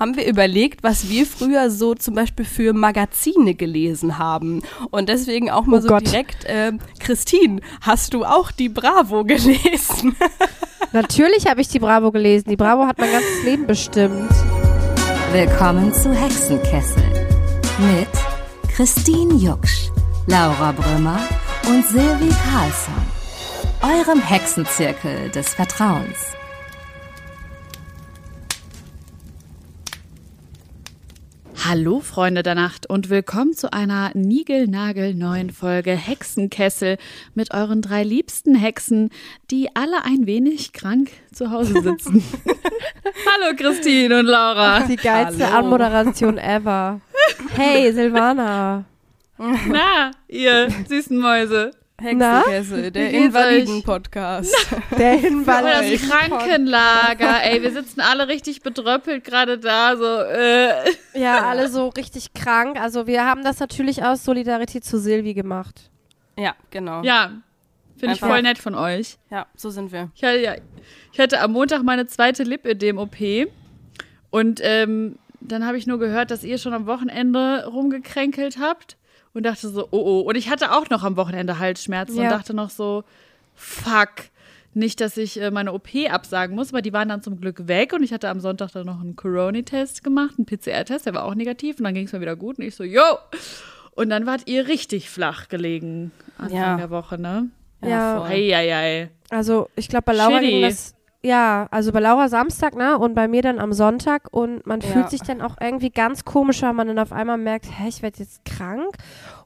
haben 0.00 0.16
wir 0.16 0.26
überlegt, 0.26 0.82
was 0.82 1.08
wir 1.08 1.24
früher 1.24 1.70
so 1.70 1.94
zum 1.94 2.16
Beispiel 2.16 2.44
für 2.44 2.72
Magazine 2.72 3.54
gelesen 3.54 4.18
haben. 4.18 4.62
Und 4.90 5.08
deswegen 5.08 5.50
auch 5.50 5.66
mal 5.66 5.78
Oh 5.78 5.82
so 5.82 5.88
Gott. 5.88 6.06
direkt, 6.06 6.44
äh, 6.46 6.72
Christine, 6.98 7.60
hast 7.80 8.12
du 8.12 8.24
auch 8.24 8.50
die 8.50 8.68
Bravo 8.68 9.22
gelesen? 9.24 10.16
Natürlich 10.92 11.46
habe 11.46 11.60
ich 11.60 11.68
die 11.68 11.78
Bravo 11.78 12.10
gelesen. 12.10 12.50
Die 12.50 12.56
Bravo 12.56 12.86
hat 12.86 12.98
mein 12.98 13.12
ganzes 13.12 13.44
Leben 13.44 13.66
bestimmt. 13.68 14.30
Willkommen 15.32 15.92
zu 15.94 16.12
Hexenkessel 16.12 17.02
mit 17.78 18.08
Christine 18.74 19.34
Jucksch, 19.34 19.90
Laura 20.26 20.72
Brümmer 20.72 21.20
und 21.68 21.86
Silvi 21.86 22.30
Carlsson, 22.50 22.94
eurem 23.82 24.20
Hexenzirkel 24.20 25.30
des 25.30 25.54
Vertrauens. 25.54 26.18
Hallo 31.66 32.00
Freunde 32.00 32.42
der 32.42 32.54
Nacht 32.54 32.90
und 32.90 33.08
willkommen 33.08 33.54
zu 33.54 33.72
einer 33.72 34.10
niegelnagelneuen 34.12 35.48
Folge 35.48 35.92
Hexenkessel 35.92 36.98
mit 37.34 37.54
euren 37.54 37.80
drei 37.80 38.02
liebsten 38.02 38.54
Hexen, 38.54 39.08
die 39.50 39.74
alle 39.74 40.04
ein 40.04 40.26
wenig 40.26 40.74
krank 40.74 41.10
zu 41.32 41.50
Hause 41.50 41.80
sitzen. 41.80 42.22
Hallo 42.44 43.56
Christine 43.56 44.18
und 44.18 44.26
Laura. 44.26 44.80
Die 44.80 44.96
geilste 44.96 45.46
Hallo. 45.50 45.64
Anmoderation 45.64 46.36
ever. 46.36 47.00
Hey, 47.54 47.90
Silvana. 47.94 48.84
Na, 49.38 50.10
ihr 50.28 50.68
süßen 50.86 51.18
Mäuse. 51.18 51.70
Hexenkessel, 52.00 52.90
der 52.90 53.10
Invaliden-Podcast. 53.10 54.52
Der 54.98 55.14
Oh, 55.14 55.18
Hinweis. 55.20 56.00
das 56.00 56.10
Krankenlager. 56.10 57.42
Ey, 57.44 57.62
wir 57.62 57.70
sitzen 57.72 58.00
alle 58.00 58.26
richtig 58.28 58.62
bedröppelt 58.62 59.22
gerade 59.24 59.58
da. 59.58 59.96
So, 59.96 60.04
äh. 60.04 60.90
Ja, 61.14 61.44
alle 61.48 61.68
so 61.68 61.88
richtig 61.88 62.34
krank. 62.34 62.80
Also 62.80 63.06
wir 63.06 63.24
haben 63.24 63.44
das 63.44 63.60
natürlich 63.60 64.02
aus 64.04 64.24
Solidarität 64.24 64.84
zu 64.84 64.98
Silvi 64.98 65.34
gemacht. 65.34 65.88
ja, 66.36 66.54
genau. 66.70 67.02
Ja, 67.04 67.30
finde 67.96 68.14
ich 68.16 68.20
voll 68.20 68.42
nett 68.42 68.58
von 68.58 68.74
euch. 68.74 69.16
Ja, 69.30 69.46
so 69.54 69.70
sind 69.70 69.92
wir. 69.92 70.10
Ich 70.16 70.24
hatte, 70.24 70.40
ja, 70.40 70.54
ich 71.12 71.20
hatte 71.20 71.40
am 71.40 71.52
Montag 71.52 71.84
meine 71.84 72.06
zweite 72.06 72.42
Lipödem-OP 72.42 73.16
und 74.30 74.60
ähm, 74.64 75.16
dann 75.40 75.64
habe 75.64 75.78
ich 75.78 75.86
nur 75.86 75.98
gehört, 76.00 76.30
dass 76.32 76.42
ihr 76.42 76.58
schon 76.58 76.72
am 76.74 76.86
Wochenende 76.86 77.66
rumgekränkelt 77.66 78.58
habt 78.58 78.96
und 79.34 79.42
dachte 79.44 79.68
so, 79.68 79.88
oh 79.90 79.98
oh. 79.98 80.20
Und 80.20 80.36
ich 80.36 80.48
hatte 80.48 80.72
auch 80.72 80.88
noch 80.90 81.02
am 81.02 81.16
Wochenende 81.16 81.58
Halsschmerzen 81.58 82.16
Ja. 82.16 82.22
und 82.24 82.30
dachte 82.30 82.54
noch 82.54 82.70
so, 82.70 83.04
fuck. 83.54 84.10
Nicht, 84.76 85.00
dass 85.00 85.16
ich 85.16 85.40
äh, 85.40 85.52
meine 85.52 85.72
OP 85.72 85.88
absagen 86.10 86.56
muss, 86.56 86.70
aber 86.70 86.82
die 86.82 86.92
waren 86.92 87.08
dann 87.08 87.22
zum 87.22 87.40
Glück 87.40 87.68
weg 87.68 87.92
und 87.92 88.02
ich 88.02 88.12
hatte 88.12 88.28
am 88.28 88.40
Sonntag 88.40 88.72
dann 88.72 88.86
noch 88.86 89.00
einen 89.00 89.14
Corona-Test 89.14 90.02
gemacht, 90.02 90.34
einen 90.36 90.46
PCR-Test, 90.46 91.06
der 91.06 91.14
war 91.14 91.24
auch 91.24 91.36
negativ 91.36 91.78
und 91.78 91.84
dann 91.84 91.94
ging 91.94 92.06
es 92.06 92.12
mir 92.12 92.20
wieder 92.20 92.34
gut 92.34 92.58
und 92.58 92.64
ich 92.64 92.74
so, 92.74 92.82
yo! 92.82 93.02
Und 93.92 94.10
dann 94.10 94.26
wart 94.26 94.48
ihr 94.48 94.66
richtig 94.66 95.10
flach 95.10 95.48
gelegen 95.48 96.10
Anfang 96.38 96.56
Ja. 96.58 96.76
der 96.76 96.90
Woche, 96.90 97.18
ne? 97.20 97.50
Ja. 97.84 98.18
voll. 98.22 98.30
Eieiei. 98.30 99.10
Also 99.30 99.68
ich 99.76 99.88
glaube 99.88 100.06
bei 100.06 100.12
Laura 100.14 100.38
Shitty. 100.40 100.50
ging 100.50 100.62
das. 100.62 100.94
Ja, 101.24 101.68
also 101.70 101.90
bei 101.90 102.00
Laura 102.00 102.28
Samstag, 102.28 102.76
ne? 102.76 102.98
Und 102.98 103.14
bei 103.14 103.28
mir 103.28 103.40
dann 103.40 103.58
am 103.58 103.72
Sonntag. 103.72 104.28
Und 104.30 104.66
man 104.66 104.80
Ja. 104.80 104.88
fühlt 104.88 105.08
sich 105.10 105.22
dann 105.22 105.40
auch 105.40 105.56
irgendwie 105.58 105.88
ganz 105.90 106.24
komisch, 106.26 106.60
weil 106.60 106.74
man 106.74 106.86
dann 106.86 106.98
auf 106.98 107.12
einmal 107.12 107.38
merkt, 107.38 107.64
hä, 107.66 107.88
ich 107.88 108.02
werde 108.02 108.18
jetzt 108.18 108.44
krank. 108.44 108.94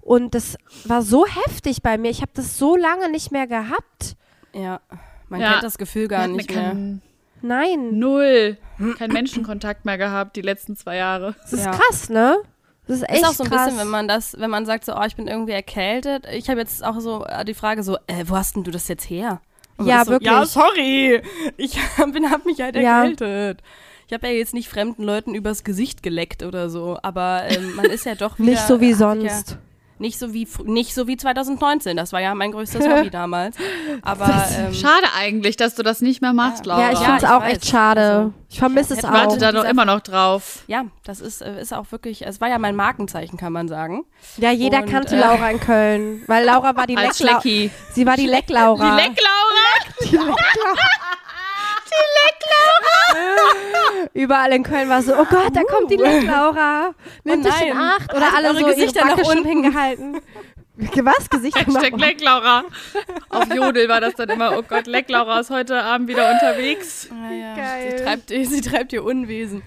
Und 0.00 0.34
das 0.34 0.56
war 0.84 1.02
so 1.02 1.24
heftig 1.24 1.82
bei 1.82 1.96
mir. 1.96 2.10
Ich 2.10 2.20
habe 2.20 2.32
das 2.34 2.58
so 2.58 2.74
lange 2.76 3.08
nicht 3.10 3.30
mehr 3.30 3.46
gehabt. 3.46 4.16
Ja, 4.52 4.80
man 5.28 5.40
Ja. 5.40 5.52
kennt 5.52 5.62
das 5.62 5.78
Gefühl 5.78 6.08
gar 6.08 6.26
nicht 6.26 6.52
mehr. 6.52 6.74
Nein. 7.42 7.96
Null. 7.98 8.56
Kein 8.98 9.12
Menschenkontakt 9.12 9.84
mehr 9.84 9.98
gehabt 9.98 10.34
die 10.34 10.42
letzten 10.42 10.74
zwei 10.74 10.96
Jahre. 10.96 11.36
Das 11.42 11.52
ist 11.52 11.64
Ja. 11.64 11.70
krass, 11.70 12.08
ne? 12.08 12.38
Das 12.88 12.96
ist 12.96 13.02
echt 13.08 13.22
Ist 13.22 13.28
auch 13.28 13.32
so 13.34 13.44
ein 13.44 13.50
krass. 13.50 13.66
bisschen, 13.66 13.78
wenn 13.80 13.88
man 13.88 14.08
das, 14.08 14.34
wenn 14.40 14.50
man 14.50 14.66
sagt 14.66 14.84
so, 14.84 14.96
oh, 14.96 15.02
ich 15.06 15.14
bin 15.14 15.28
irgendwie 15.28 15.52
erkältet. 15.52 16.26
Ich 16.32 16.48
habe 16.50 16.58
jetzt 16.58 16.82
auch 16.82 16.98
so 16.98 17.24
äh, 17.26 17.44
die 17.44 17.54
Frage 17.54 17.84
so, 17.84 17.96
äh, 18.08 18.24
wo 18.26 18.34
hast 18.36 18.56
denn 18.56 18.64
du 18.64 18.70
das 18.72 18.88
jetzt 18.88 19.08
her? 19.08 19.40
Ja, 19.86 20.04
so, 20.04 20.12
wirklich. 20.12 20.30
Ja, 20.30 20.44
sorry, 20.46 21.22
ich 21.56 21.78
bin, 22.12 22.30
hab 22.30 22.44
mich 22.46 22.60
halt 22.60 22.76
Ja. 22.76 23.02
erkältet. 23.02 23.62
Ich 24.06 24.12
habe 24.14 24.26
ja 24.26 24.32
jetzt 24.32 24.54
nicht 24.54 24.68
fremden 24.68 25.02
Leuten 25.02 25.34
übers 25.34 25.64
Gesicht 25.64 26.02
geleckt 26.02 26.42
oder 26.42 26.70
so, 26.70 26.98
aber 27.02 27.42
ähm, 27.48 27.74
man 27.76 27.84
ist 27.86 28.06
ja 28.06 28.14
doch 28.14 28.38
wieder 28.38 28.52
Nicht 28.52 28.66
so 28.66 28.80
wie 28.80 28.94
sonst. 28.94 29.50
Ja, 29.50 29.56
nicht 30.00 30.18
so 30.18 30.32
wie 30.32 30.46
nicht 30.64 30.94
so 30.94 31.06
wie 31.06 31.16
2019. 31.16 31.96
Das 31.96 32.12
war 32.12 32.20
ja 32.20 32.34
mein 32.34 32.52
größtes 32.52 32.86
Hobby 32.88 33.10
damals. 33.12 33.56
Aber 34.02 34.44
ähm, 34.58 34.74
Schade 34.74 35.06
eigentlich, 35.16 35.56
dass 35.56 35.74
du 35.74 35.82
das 35.82 36.00
nicht 36.00 36.20
mehr 36.22 36.32
machst, 36.32 36.66
Laura. 36.66 36.80
Ja, 36.80 36.92
ich 36.92 37.00
Ja, 37.00 37.04
finde 37.04 37.16
es 37.16 37.22
ich 37.24 37.28
auch 37.28 37.40
weiß. 37.42 37.52
echt 37.52 37.66
schade. 37.66 38.00
Also, 38.02 38.32
ich 38.50 38.58
vermisse 38.58 38.94
es 38.94 39.04
auch. 39.04 39.12
warte 39.12 39.38
da 39.38 39.52
noch 39.52 39.64
immer 39.64 39.84
noch 39.84 40.00
drauf. 40.00 40.62
ja, 40.68 40.84
das 41.04 41.20
ist, 41.20 41.42
äh, 41.42 41.60
ist 41.60 41.72
auch 41.74 41.90
wirklich, 41.92 42.26
es 42.26 42.40
war 42.40 42.48
ja 42.48 42.58
mein 42.58 42.76
Markenzeichen, 42.76 43.36
kann 43.36 43.52
man 43.52 43.68
sagen. 43.68 44.04
Ja, 44.38 44.50
jeder 44.52 44.82
Und, 44.82 44.90
kannte 44.90 45.16
äh, 45.16 45.20
Laura 45.20 45.50
in 45.50 45.60
Köln. 45.60 46.22
Weil 46.26 46.44
Laura 46.46 46.74
war 46.76 46.86
die 46.88 46.96
Als 46.96 47.18
Leck 47.20 47.30
Schlecki. 47.42 47.70
Sie 47.92 48.06
war 48.06 48.16
die 48.16 48.26
Leck-Laura. 48.26 48.96
Die 48.96 49.02
Leck-Laura? 49.02 50.28
Überall 54.14 54.52
in 54.52 54.62
Köln 54.62 54.88
war 54.88 55.02
so, 55.02 55.12
oh 55.14 55.24
Gott, 55.28 55.54
da 55.54 55.62
kommt 55.64 55.90
die 55.90 55.96
Leck-Laura. 55.96 56.94
Nehmt 57.24 57.44
Oh 57.46 57.48
euch 57.48 57.62
in 57.62 57.68
nein. 57.68 57.78
Acht. 57.98 58.14
Oder 58.14 58.34
alle 58.36 58.52
so 58.52 58.60
ihre 58.60 58.74
Gesichter 58.74 59.04
nach 59.04 59.16
Backe 59.16 59.24
schon 59.26 59.38
unten. 59.38 59.48
hingehalten. 59.48 60.20
Was? 60.78 61.28
Gesichter 61.28 61.64
nach 61.66 61.82
Hashtag? 61.82 61.98
Leck-Laura. 62.00 62.64
Auf 63.30 63.52
Jodel 63.52 63.88
war 63.88 64.00
das 64.00 64.14
dann 64.14 64.28
immer, 64.28 64.56
oh 64.56 64.62
Gott, 64.62 64.86
Leck-Laura 64.86 65.40
ist 65.40 65.50
heute 65.50 65.82
Abend 65.82 66.08
wieder 66.08 66.30
unterwegs. 66.30 67.08
Ja, 67.10 67.56
Geil. 67.56 67.98
Sie 67.98 68.04
treibt, 68.04 68.28
sie 68.28 68.60
treibt 68.60 68.92
ihr 68.92 69.02
Unwesen. 69.04 69.62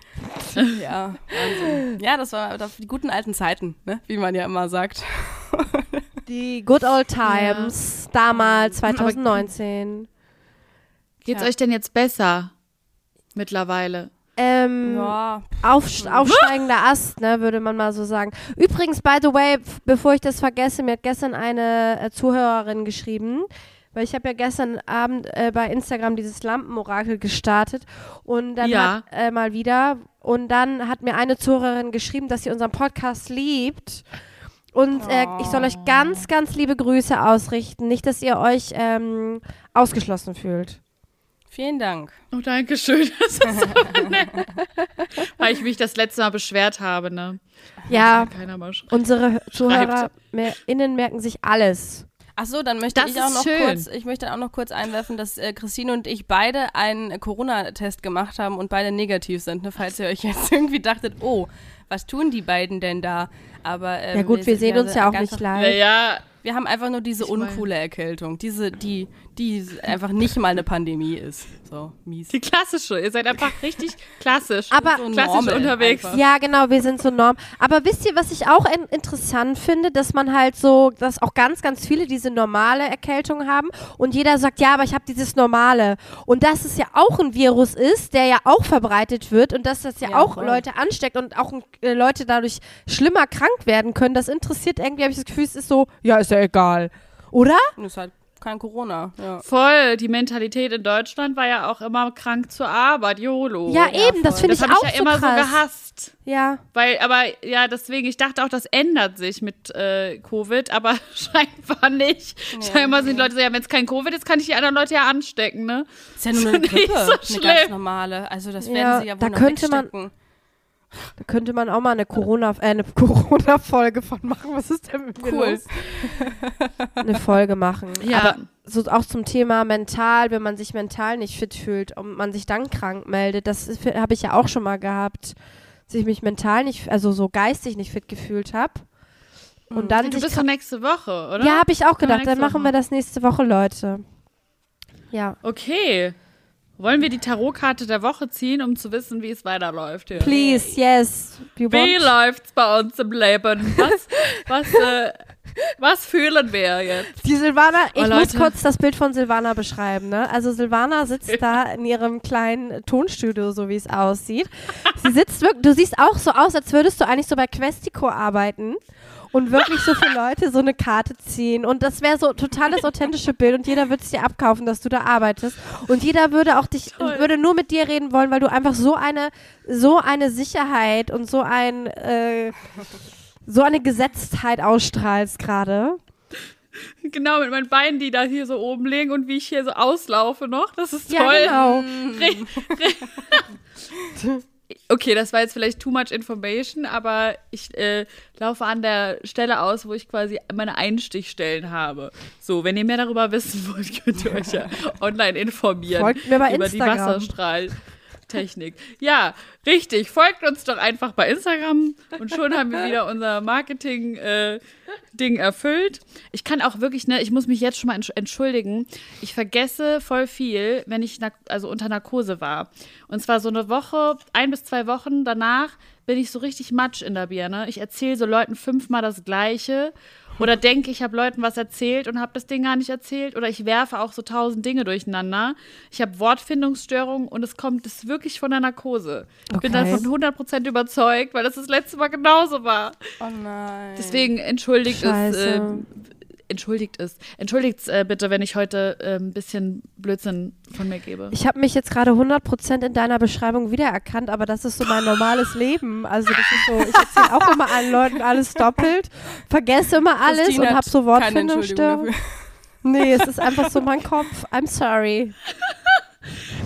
ja, 0.82 1.16
Wahnsinn. 1.30 2.00
Ja, 2.00 2.16
das 2.16 2.32
war 2.32 2.58
das, 2.58 2.78
die 2.78 2.88
guten 2.88 3.10
alten 3.10 3.34
Zeiten, 3.34 3.76
ne? 3.86 4.00
wie 4.08 4.18
man 4.18 4.36
ja 4.36 4.46
immer 4.46 4.70
sagt. 4.70 5.04
Die 6.28 6.64
Good 6.64 6.86
Old 6.86 7.10
Times. 7.10 8.08
Damals, 8.14 8.78
2019. 8.78 10.08
Geht's 11.26 11.42
Tja. 11.42 11.50
euch 11.50 11.58
denn 11.58 11.72
jetzt 11.72 11.94
besser? 11.94 12.52
Mittlerweile. 13.36 14.10
Ähm, 14.38 14.96
Ja, 14.96 15.44
Aufst 15.62 16.08
aufsteigender 16.10 16.78
Ast, 16.86 17.20
ne, 17.22 17.42
würde 17.42 17.60
man 17.60 17.76
mal 17.76 17.92
so 17.94 18.06
sagen. 18.06 18.32
Übrigens, 18.56 19.02
by 19.02 19.18
the 19.22 19.34
way, 19.34 19.58
bevor 19.86 20.14
ich 20.14 20.22
das 20.22 20.40
vergesse, 20.40 20.84
mir 20.84 20.94
hat 20.94 21.04
gestern 21.04 21.34
eine 21.34 22.00
äh, 22.02 22.10
Zuhörerin 22.12 22.86
geschrieben, 22.86 23.44
weil 23.94 24.06
ich 24.06 24.16
habe 24.16 24.30
ja 24.30 24.34
gestern 24.34 24.80
Abend 24.86 25.28
äh, 25.36 25.52
bei 25.54 25.68
Instagram 25.68 26.16
dieses 26.16 26.42
Lampenorakel 26.44 27.18
gestartet 27.18 27.84
und 28.24 28.56
dann 28.56 28.70
Ja. 28.70 28.96
hat 28.96 29.04
äh, 29.12 29.32
mal 29.32 29.52
wieder 29.52 29.98
und 30.22 30.48
dann 30.48 30.88
hat 30.88 31.02
mir 31.02 31.16
eine 31.16 31.38
Zuhörerin 31.38 31.92
geschrieben, 31.92 32.30
dass 32.30 32.44
sie 32.44 32.52
unseren 32.52 32.72
Podcast 32.72 33.30
liebt. 33.30 34.04
Und 34.74 35.02
äh, 35.10 35.26
ich 35.42 35.48
soll 35.48 35.66
euch 35.66 35.84
ganz, 35.84 36.28
ganz 36.28 36.56
liebe 36.56 36.78
Grüße 36.78 37.22
ausrichten. 37.22 37.90
Nicht, 37.90 38.08
dass 38.08 38.22
ihr 38.22 38.38
euch 38.40 38.70
ähm, 38.74 39.42
ausgeschlossen 39.74 40.34
fühlt. 40.36 40.80
Vielen 41.52 41.78
Dank. 41.80 42.12
Oh, 42.34 42.40
danke 42.42 42.78
schön. 42.78 43.10
Das 43.20 43.34
ist 43.38 43.42
so 43.42 44.08
nett. 44.10 44.30
Weil 45.38 45.54
ich 45.54 45.62
mich 45.62 45.78
das 45.78 45.96
letzte 45.96 46.22
Mal 46.22 46.30
beschwert 46.32 46.80
habe, 46.80 47.12
ne? 47.14 47.40
Ja, 47.90 48.26
Keiner 48.26 48.58
mal 48.58 48.72
sch- 48.72 48.84
unsere 48.92 49.42
ZuhörerInnen 49.52 50.96
merken 50.96 51.20
sich 51.20 51.36
alles. 51.44 52.08
Ach 52.38 52.46
so, 52.46 52.64
dann 52.64 52.80
möchte 52.80 53.02
Das 53.02 53.12
ich 53.12 53.22
auch 53.22 53.28
ist 53.28 53.34
noch 53.36 53.44
schön. 53.44 53.60
kurz, 53.68 53.88
ich 53.88 54.06
möchte 54.06 54.32
auch 54.34 54.38
noch 54.38 54.52
kurz 54.52 54.72
einwerfen, 54.72 55.18
dass 55.18 55.38
äh, 55.38 55.52
Christine 55.54 55.92
und 55.94 56.08
ich 56.08 56.28
beide 56.28 56.74
einen 56.76 57.20
Corona-Test 57.20 58.02
gemacht 58.02 58.40
haben 58.40 58.58
und 58.58 58.70
beide 58.70 58.92
negativ 58.92 59.44
sind, 59.44 59.64
ne? 59.64 59.72
falls 59.72 60.00
ihr 60.00 60.08
euch 60.08 60.24
jetzt 60.24 60.52
irgendwie 60.52 60.80
dachtet, 60.80 61.16
oh, 61.20 61.48
was 61.90 62.06
tun 62.06 62.32
die 62.32 62.42
beiden 62.42 62.80
denn 62.80 63.02
da? 63.02 63.30
Aber 63.64 64.00
ähm, 64.00 64.18
Ja 64.18 64.24
gut, 64.24 64.46
wir 64.48 64.58
sehen 64.58 64.78
uns 64.78 64.96
ja 64.96 65.10
auch 65.10 65.20
nicht 65.20 65.40
live. 65.40 65.62
Naja, 65.62 66.20
Wir 66.44 66.56
haben 66.56 66.68
einfach 66.68 66.90
nur 66.90 67.02
diese 67.02 67.24
Ich 67.24 67.30
mein- 67.30 67.42
uncoole 67.50 67.76
Erkältung, 67.76 68.38
diese, 68.38 68.72
die, 68.72 69.08
die 69.38 69.66
einfach 69.84 70.10
nicht 70.10 70.38
mal 70.38 70.50
eine 70.50 70.64
Pandemie 70.64 71.16
ist. 71.16 71.46
So 71.70 71.94
mies. 72.04 72.28
die 72.28 72.42
klassische. 72.42 73.00
Ihr 73.00 73.12
seid 73.12 73.28
einfach 73.28 73.52
richtig 73.64 73.92
klassisch. 74.20 74.68
Aber- 74.72 74.98
So 74.98 75.10
klassisch 75.12 75.54
unterwegs. 75.54 76.04
einfach. 76.04 76.18
Ja, 76.18 76.38
genau, 76.38 76.70
wir 76.70 76.82
sind 76.82 77.02
so 77.02 77.10
norm. 77.12 77.38
Aber 77.60 77.86
wisst 77.86 78.06
ihr, 78.06 78.14
was 78.16 78.32
ich 78.32 78.48
auch 78.48 78.66
in 78.66 78.84
interessant 78.92 79.58
finde, 79.58 79.90
dass 79.92 80.14
man 80.14 80.34
halt 80.38 80.56
so, 80.58 80.92
dass 81.00 81.22
auch 81.22 81.34
ganz, 81.34 81.62
ganz 81.62 81.88
viele 81.88 82.08
diese 82.08 82.30
normale 82.30 82.84
Erkältung 82.84 83.48
haben 83.48 83.70
und 83.98 84.14
jeder 84.16 84.38
sagt, 84.38 84.60
ja, 84.60 84.74
aber 84.74 84.84
ich 84.84 84.94
habe 84.94 85.06
dieses 85.08 85.36
normale. 85.38 85.96
Und 86.26 86.44
dass 86.44 86.66
es 86.66 86.78
ja 86.78 86.88
auch 86.94 87.20
ein 87.20 87.34
Virus 87.34 87.74
ist, 87.74 88.14
der 88.14 88.26
ja 88.26 88.38
auch 88.44 88.66
verbreitet 88.66 89.32
wird 89.32 89.54
und 89.54 89.66
dass 89.66 89.84
das 89.84 90.00
ja, 90.02 90.10
Ja, 90.12 90.18
auch 90.20 90.34
voll. 90.34 90.46
Leute 90.46 90.76
ansteckt 90.76 91.16
und 91.16 91.38
auch 91.38 91.54
äh, 91.82 91.94
Leute 91.94 92.26
dadurch 92.26 92.58
schlimmer 92.88 93.28
krank 93.28 93.66
werden 93.66 93.94
können, 93.94 94.14
das 94.14 94.28
interessiert 94.28 94.80
irgendwie, 94.80 95.04
habe 95.04 95.12
ich 95.12 95.18
das 95.18 95.26
Gefühl, 95.26 95.46
es 95.46 95.56
ist 95.56 95.70
so, 95.70 95.88
ja, 96.04 96.18
ist 96.18 96.31
ja 96.32 96.40
egal. 96.40 96.90
Oder? 97.32 97.58
Ist 97.78 97.98
halt 97.98 98.12
kein 98.42 98.58
Corona. 98.58 99.12
Ja. 99.20 99.40
Voll, 99.44 99.98
die 99.98 100.08
Mentalität 100.08 100.72
in 100.74 100.82
Deutschland 100.82 101.38
war 101.38 101.46
ja 101.46 101.70
auch 101.72 101.80
immer 101.80 102.12
krank 102.12 102.52
zur 102.52 102.68
Arbeit, 102.68 103.20
YOLO. 103.20 103.70
ja, 103.72 103.88
eben, 103.94 104.24
das 104.24 104.40
voll. 104.40 104.50
finde 104.50 104.56
das 104.56 104.62
ich 104.66 104.68
habe 104.68 104.74
auch 104.74 104.84
ich 104.84 104.90
ja 104.94 104.98
so 104.98 105.02
immer 105.04 105.20
krass. 105.20 105.30
so 105.30 105.52
gehasst. 105.52 106.18
Ja. 106.26 106.58
Weil, 106.74 106.98
aber 107.00 107.22
ja, 107.46 107.68
deswegen, 107.68 108.08
ich 108.08 108.18
dachte 108.18 108.44
auch, 108.44 108.50
das 108.50 108.66
ändert 108.66 109.20
sich 109.20 109.44
mit 109.44 109.70
äh, 109.76 110.18
Covid, 110.28 110.72
aber 110.72 110.96
scheinbar 111.14 111.92
nicht. 111.92 112.36
scheinbar 112.74 113.04
sind 113.04 113.18
die 113.18 113.22
Leute 113.22 113.36
so, 113.36 113.42
ja, 113.42 113.54
wenn 113.54 113.62
es 113.62 113.70
kein 113.70 113.86
Covid 113.86 114.12
ist, 114.16 114.26
kann 114.26 114.40
ich 114.40 114.48
die 114.48 114.56
anderen 114.56 114.74
Leute 114.74 114.96
ja 114.96 115.08
anstecken, 115.08 115.66
ne? 115.66 115.86
Ist 116.16 116.26
ja 116.26 116.34
nur 116.34 116.48
eine 116.48 116.60
Nicht 116.62 116.72
Grippe, 116.74 116.94
so 117.24 117.36
eine 117.36 117.44
ganz 117.46 117.70
normale. 117.70 118.32
Also 118.32 118.52
das 118.52 118.66
werden 118.68 118.78
Ja, 118.78 119.02
sie 119.02 119.08
ja 119.08 119.14
wohl 119.14 119.20
da 119.20 119.30
noch 119.30 119.38
könnte 119.38 119.68
man-. 119.70 120.12
Da 121.16 121.24
könnte 121.26 121.54
man 121.54 121.70
auch 121.70 121.80
mal 121.80 121.92
eine 121.92 122.06
Corona, 122.06 122.52
äh, 122.60 122.66
eine 122.68 122.84
Corona-Folge 122.96 124.02
von 124.02 124.20
machen. 124.24 124.52
Was 124.54 124.70
ist 124.72 124.92
denn 124.92 125.06
mit 125.06 125.22
mir 125.24 125.34
Cool. 125.34 125.50
los? 125.52 125.66
Eine 126.96 127.16
Folge 127.16 127.56
machen. 127.56 127.94
Ja. 128.04 128.20
Aber 128.20 128.36
so 128.66 128.84
auch 128.86 129.06
zum 129.06 129.26
Thema 129.26 129.64
mental, 129.66 130.32
wenn 130.32 130.42
man 130.42 130.58
sich 130.58 130.74
mental 130.74 131.18
nicht 131.18 131.38
fit 131.38 131.54
fühlt 131.54 131.98
und 131.98 132.16
man 132.16 132.32
sich 132.32 132.46
dann 132.46 132.70
krank 132.70 133.08
meldet, 133.08 133.48
das 133.48 133.70
habe 133.96 134.14
ich 134.14 134.22
ja 134.22 134.34
auch 134.34 134.48
schon 134.48 134.64
mal 134.64 134.78
gehabt, 134.80 135.34
dass 135.88 135.96
ich 135.96 136.06
mich 136.06 136.22
mental 136.22 136.64
nicht, 136.64 136.90
also 136.90 137.12
so 137.12 137.30
geistig 137.30 137.78
nicht 137.78 137.92
fit 137.92 138.08
gefühlt 138.08 138.54
habe. 138.54 138.74
Und 139.70 139.92
dann 139.92 140.12
Du 140.12 140.20
bist 140.20 140.38
doch 140.38 140.44
nächste 140.44 140.82
Woche, 140.82 141.12
oder? 141.34 141.46
Ja, 141.46 141.60
habe 141.62 141.72
ich 141.72 141.86
auch 141.86 141.98
gedacht. 141.98 142.28
Dann 142.28 142.40
machen 142.40 142.56
Woche 142.56 142.64
wir 142.66 142.72
das 142.74 142.92
nächste 142.92 143.24
Woche, 143.24 143.44
Leute. 143.44 144.02
Ja. 145.12 145.38
Okay. 145.44 146.14
Wollen 146.82 147.00
wir 147.02 147.10
die 147.10 147.20
Tarotkarte 147.20 147.86
der 147.86 148.02
Woche 148.02 148.28
ziehen, 148.30 148.64
um 148.64 148.76
zu 148.76 148.92
wissen, 148.92 149.22
wie 149.22 149.30
es 149.30 149.46
weiterläuft? 149.46 150.08
Hier? 150.08 150.18
Please, 150.18 150.80
yes. 150.80 151.40
We 151.56 151.72
Wie 151.72 151.98
läuft's 151.98 152.52
bei 152.54 152.80
uns 152.80 152.98
im 152.98 153.12
Leben? 153.12 153.76
Was, 153.78 154.08
was, 154.48 154.74
äh, 154.74 155.14
was 155.78 156.06
fühlen 156.08 156.52
wir 156.52 156.82
jetzt? 156.82 157.24
Die 157.24 157.36
Silvana, 157.36 157.78
ich 157.94 158.04
Oh, 158.04 158.08
muss 158.08 158.36
kurz 158.36 158.64
das 158.64 158.80
Bild 158.80 158.96
von 158.96 159.14
Silvana 159.14 159.54
beschreiben. 159.54 160.10
Ne? 160.10 160.28
Also 160.32 160.54
Silvana 160.54 161.06
sitzt 161.06 161.32
da 161.40 161.72
in 161.72 161.86
ihrem 161.86 162.24
kleinen 162.24 162.84
Tonstudio, 162.86 163.52
so 163.52 163.70
wie 163.70 163.76
es 163.76 163.88
aussieht. 163.88 164.50
Sie 165.04 165.12
sitzt 165.12 165.42
wirklich, 165.42 165.62
du 165.62 165.76
siehst 165.76 166.00
auch 166.00 166.18
so 166.18 166.32
aus, 166.32 166.56
als 166.56 166.74
würdest 166.74 167.00
du 167.00 167.08
eigentlich 167.08 167.28
so 167.28 167.36
bei 167.36 167.46
Questico 167.46 168.10
arbeiten 168.10 168.76
und 169.32 169.52
wirklich 169.52 169.80
so 169.82 169.94
für 169.96 170.10
Leute 170.14 170.52
so 170.52 170.60
eine 170.60 170.74
Karte 170.74 171.16
ziehen. 171.18 171.66
Und 171.66 171.84
das 171.84 172.02
wäre 172.02 172.18
so 172.18 172.34
total 172.34 172.72
das 172.72 172.84
authentische 172.84 173.34
Bild 173.34 173.56
und 173.56 173.68
jeder 173.68 173.90
würde 173.90 174.04
es 174.04 174.12
dir 174.12 174.24
abkaufen, 174.24 174.66
dass 174.66 174.82
du 174.82 174.90
da 174.90 175.02
arbeitest. 175.02 175.58
Und 175.88 176.04
jeder 176.04 176.32
würde 176.32 176.60
auch 176.60 176.68
dich, 176.68 176.94
Toll. 176.94 177.20
würde 177.20 177.38
nur 177.38 177.54
mit 177.54 177.72
dir 177.72 177.88
reden 177.88 178.12
wollen, 178.12 178.32
weil 178.32 178.40
du 178.40 178.52
einfach 178.52 178.74
so 178.74 178.96
eine, 178.96 179.30
so 179.68 179.98
eine 179.98 180.32
Sicherheit 180.32 181.12
und 181.12 181.30
so 181.30 181.42
ein, 181.42 181.88
äh, 181.88 182.52
so 183.46 183.62
eine 183.64 183.80
Gesetztheit 183.82 184.60
ausstrahlst 184.62 185.40
gerade. 185.40 185.98
Genau, 187.04 187.40
mit 187.42 187.50
meinen 187.52 187.68
Beinen, 187.68 188.00
die 188.00 188.12
da 188.12 188.22
hier 188.24 188.46
so 188.46 188.58
oben 188.58 188.86
liegen 188.86 189.12
und 189.12 189.28
wie 189.28 189.38
ich 189.38 189.48
hier 189.48 189.64
so 189.66 189.72
auslaufe 189.72 190.48
noch. 190.48 190.72
Das 190.76 190.94
ist 190.94 191.12
Ja, 191.12 191.24
toll. 191.24 191.36
genau. 191.44 191.84
Okay, 194.90 195.16
das 195.16 195.34
war 195.34 195.42
jetzt 195.42 195.54
vielleicht 195.54 195.80
too 195.80 195.92
much 195.92 196.12
information, 196.12 196.86
aber 196.86 197.36
ich 197.52 197.76
äh, 197.78 198.06
laufe 198.40 198.66
an 198.66 198.82
der 198.82 199.20
Stelle 199.24 199.62
aus, 199.62 199.86
wo 199.86 199.94
ich 199.94 200.08
quasi 200.08 200.40
meine 200.54 200.78
Einstichstellen 200.78 201.72
habe. 201.72 202.12
So, 202.40 202.64
wenn 202.64 202.78
ihr 202.78 202.86
mehr 202.86 202.98
darüber 202.98 203.32
wissen 203.32 203.68
wollt, 203.74 204.04
könnt 204.04 204.26
ihr 204.26 204.34
euch 204.34 204.52
ja 204.52 204.68
online 205.02 205.38
informieren. 205.40 206.02
Folgt 206.02 206.28
mir 206.30 206.40
bei 206.40 206.56
über 206.56 206.66
Instagram. 206.66 207.20
die 207.20 207.26
Wasserstrahltechnik. 208.34 208.76
Ja, 209.00 209.34
richtig. 209.66 210.10
Folgt 210.10 210.44
uns 210.48 210.64
doch 210.64 210.78
einfach 210.78 211.12
bei 211.14 211.30
Instagram 211.30 211.96
und 212.20 212.30
schon 212.34 212.54
haben 212.54 212.72
wir 212.72 212.86
wieder 212.88 213.08
unser 213.08 213.42
Marketing-Ding 213.42 215.36
erfüllt. 215.38 216.00
Ich 216.32 216.44
kann 216.44 216.62
auch 216.62 216.80
wirklich, 216.80 217.08
ne, 217.08 217.22
ich 217.22 217.32
muss 217.32 217.48
mich 217.48 217.60
jetzt 217.62 217.80
schon 217.80 217.88
mal 217.88 217.98
entsch- 217.98 218.12
entschuldigen. 218.16 218.88
Ich 219.22 219.34
vergesse 219.34 220.02
voll 220.02 220.28
viel, 220.28 220.84
wenn 220.88 221.04
ich 221.04 221.20
also 221.50 221.70
unter 221.70 221.90
Narkose 221.90 222.42
war. 222.42 222.72
Und 223.08 223.22
zwar 223.22 223.40
so 223.40 223.50
eine 223.50 223.70
Woche, 223.70 224.18
ein 224.34 224.52
bis 224.52 224.64
zwei 224.64 224.88
Wochen 224.88 225.24
danach 225.26 225.70
bin 226.06 226.18
ich 226.18 226.32
so 226.32 226.40
richtig 226.40 226.72
matsch 226.72 227.02
in 227.04 227.14
der 227.14 227.28
Birne. 227.28 227.70
Ich 227.70 227.78
erzähle 227.80 228.16
so 228.18 228.26
Leuten 228.26 228.56
fünfmal 228.56 229.02
das 229.02 229.24
Gleiche. 229.24 229.94
Oder 230.42 230.58
denke, 230.58 230.90
ich 230.92 231.02
habe 231.04 231.16
Leuten 231.16 231.42
was 231.42 231.56
erzählt 231.58 232.08
und 232.08 232.20
habe 232.20 232.32
das 232.34 232.48
Ding 232.48 232.64
gar 232.64 232.76
nicht 232.76 232.90
erzählt. 232.90 233.36
Oder 233.36 233.48
ich 233.48 233.66
werfe 233.66 234.00
auch 234.00 234.12
so 234.14 234.22
tausend 234.22 234.66
Dinge 234.66 234.84
durcheinander. 234.84 235.56
Ich 235.92 236.02
habe 236.02 236.20
Wortfindungsstörungen 236.20 237.28
und 237.28 237.44
es 237.44 237.58
kommt 237.58 237.86
das 237.86 238.08
wirklich 238.08 238.40
von 238.40 238.52
der 238.52 238.60
Narkose. 238.60 239.28
Ich 239.54 239.60
bin 239.60 239.76
Okay. 239.76 239.92
davon 239.92 240.06
100% 240.08 240.68
überzeugt, 240.68 241.34
weil 241.34 241.44
das 241.44 241.56
das 241.56 241.68
letzte 241.68 241.98
Mal 241.98 242.08
genauso 242.08 242.64
war. 242.64 242.92
Oh 243.20 243.26
nein. 243.44 243.96
Deswegen 243.98 244.38
entschuldigt 244.38 245.04
es, 245.04 245.10
Scheiße. 245.10 245.48
äh, 245.50 246.21
entschuldigt 246.52 247.00
es. 247.00 247.18
Entschuldigt 247.38 247.88
äh, 247.88 248.06
bitte, 248.08 248.30
wenn 248.30 248.42
ich 248.42 248.56
heute 248.56 248.98
äh, 249.00 249.16
ein 249.16 249.34
bisschen 249.34 249.82
Blödsinn 249.98 250.54
von 250.76 250.88
mir 250.88 251.00
gebe. 251.00 251.30
Ich 251.32 251.48
habe 251.48 251.60
mich 251.60 251.74
jetzt 251.74 251.90
gerade 251.90 252.12
100% 252.12 252.86
in 252.86 252.94
deiner 252.94 253.18
Beschreibung 253.18 253.72
wiedererkannt, 253.72 254.30
aber 254.30 254.46
das 254.46 254.66
ist 254.66 254.78
so 254.78 254.86
mein 254.86 255.04
normales 255.04 255.56
Leben. 255.56 256.06
Also 256.06 256.30
das 256.30 256.40
ist 256.40 256.66
so, 256.68 256.80
ich 256.80 256.96
erzähle 256.96 257.36
auch 257.36 257.54
immer 257.54 257.72
allen 257.72 257.92
Leuten 257.92 258.22
alles 258.22 258.54
doppelt, 258.54 259.10
vergesse 259.50 259.98
immer 259.98 260.22
alles 260.22 260.46
Christine 260.46 260.70
und 260.70 260.76
habe 260.76 260.90
so 260.90 261.06
Wortfindungsstörungen. 261.06 262.14
Nee, 262.84 263.14
es 263.14 263.28
ist 263.28 263.40
einfach 263.40 263.70
so 263.70 263.80
mein 263.80 264.02
Kopf. 264.02 264.46
I'm 264.52 264.68
sorry. 264.68 265.34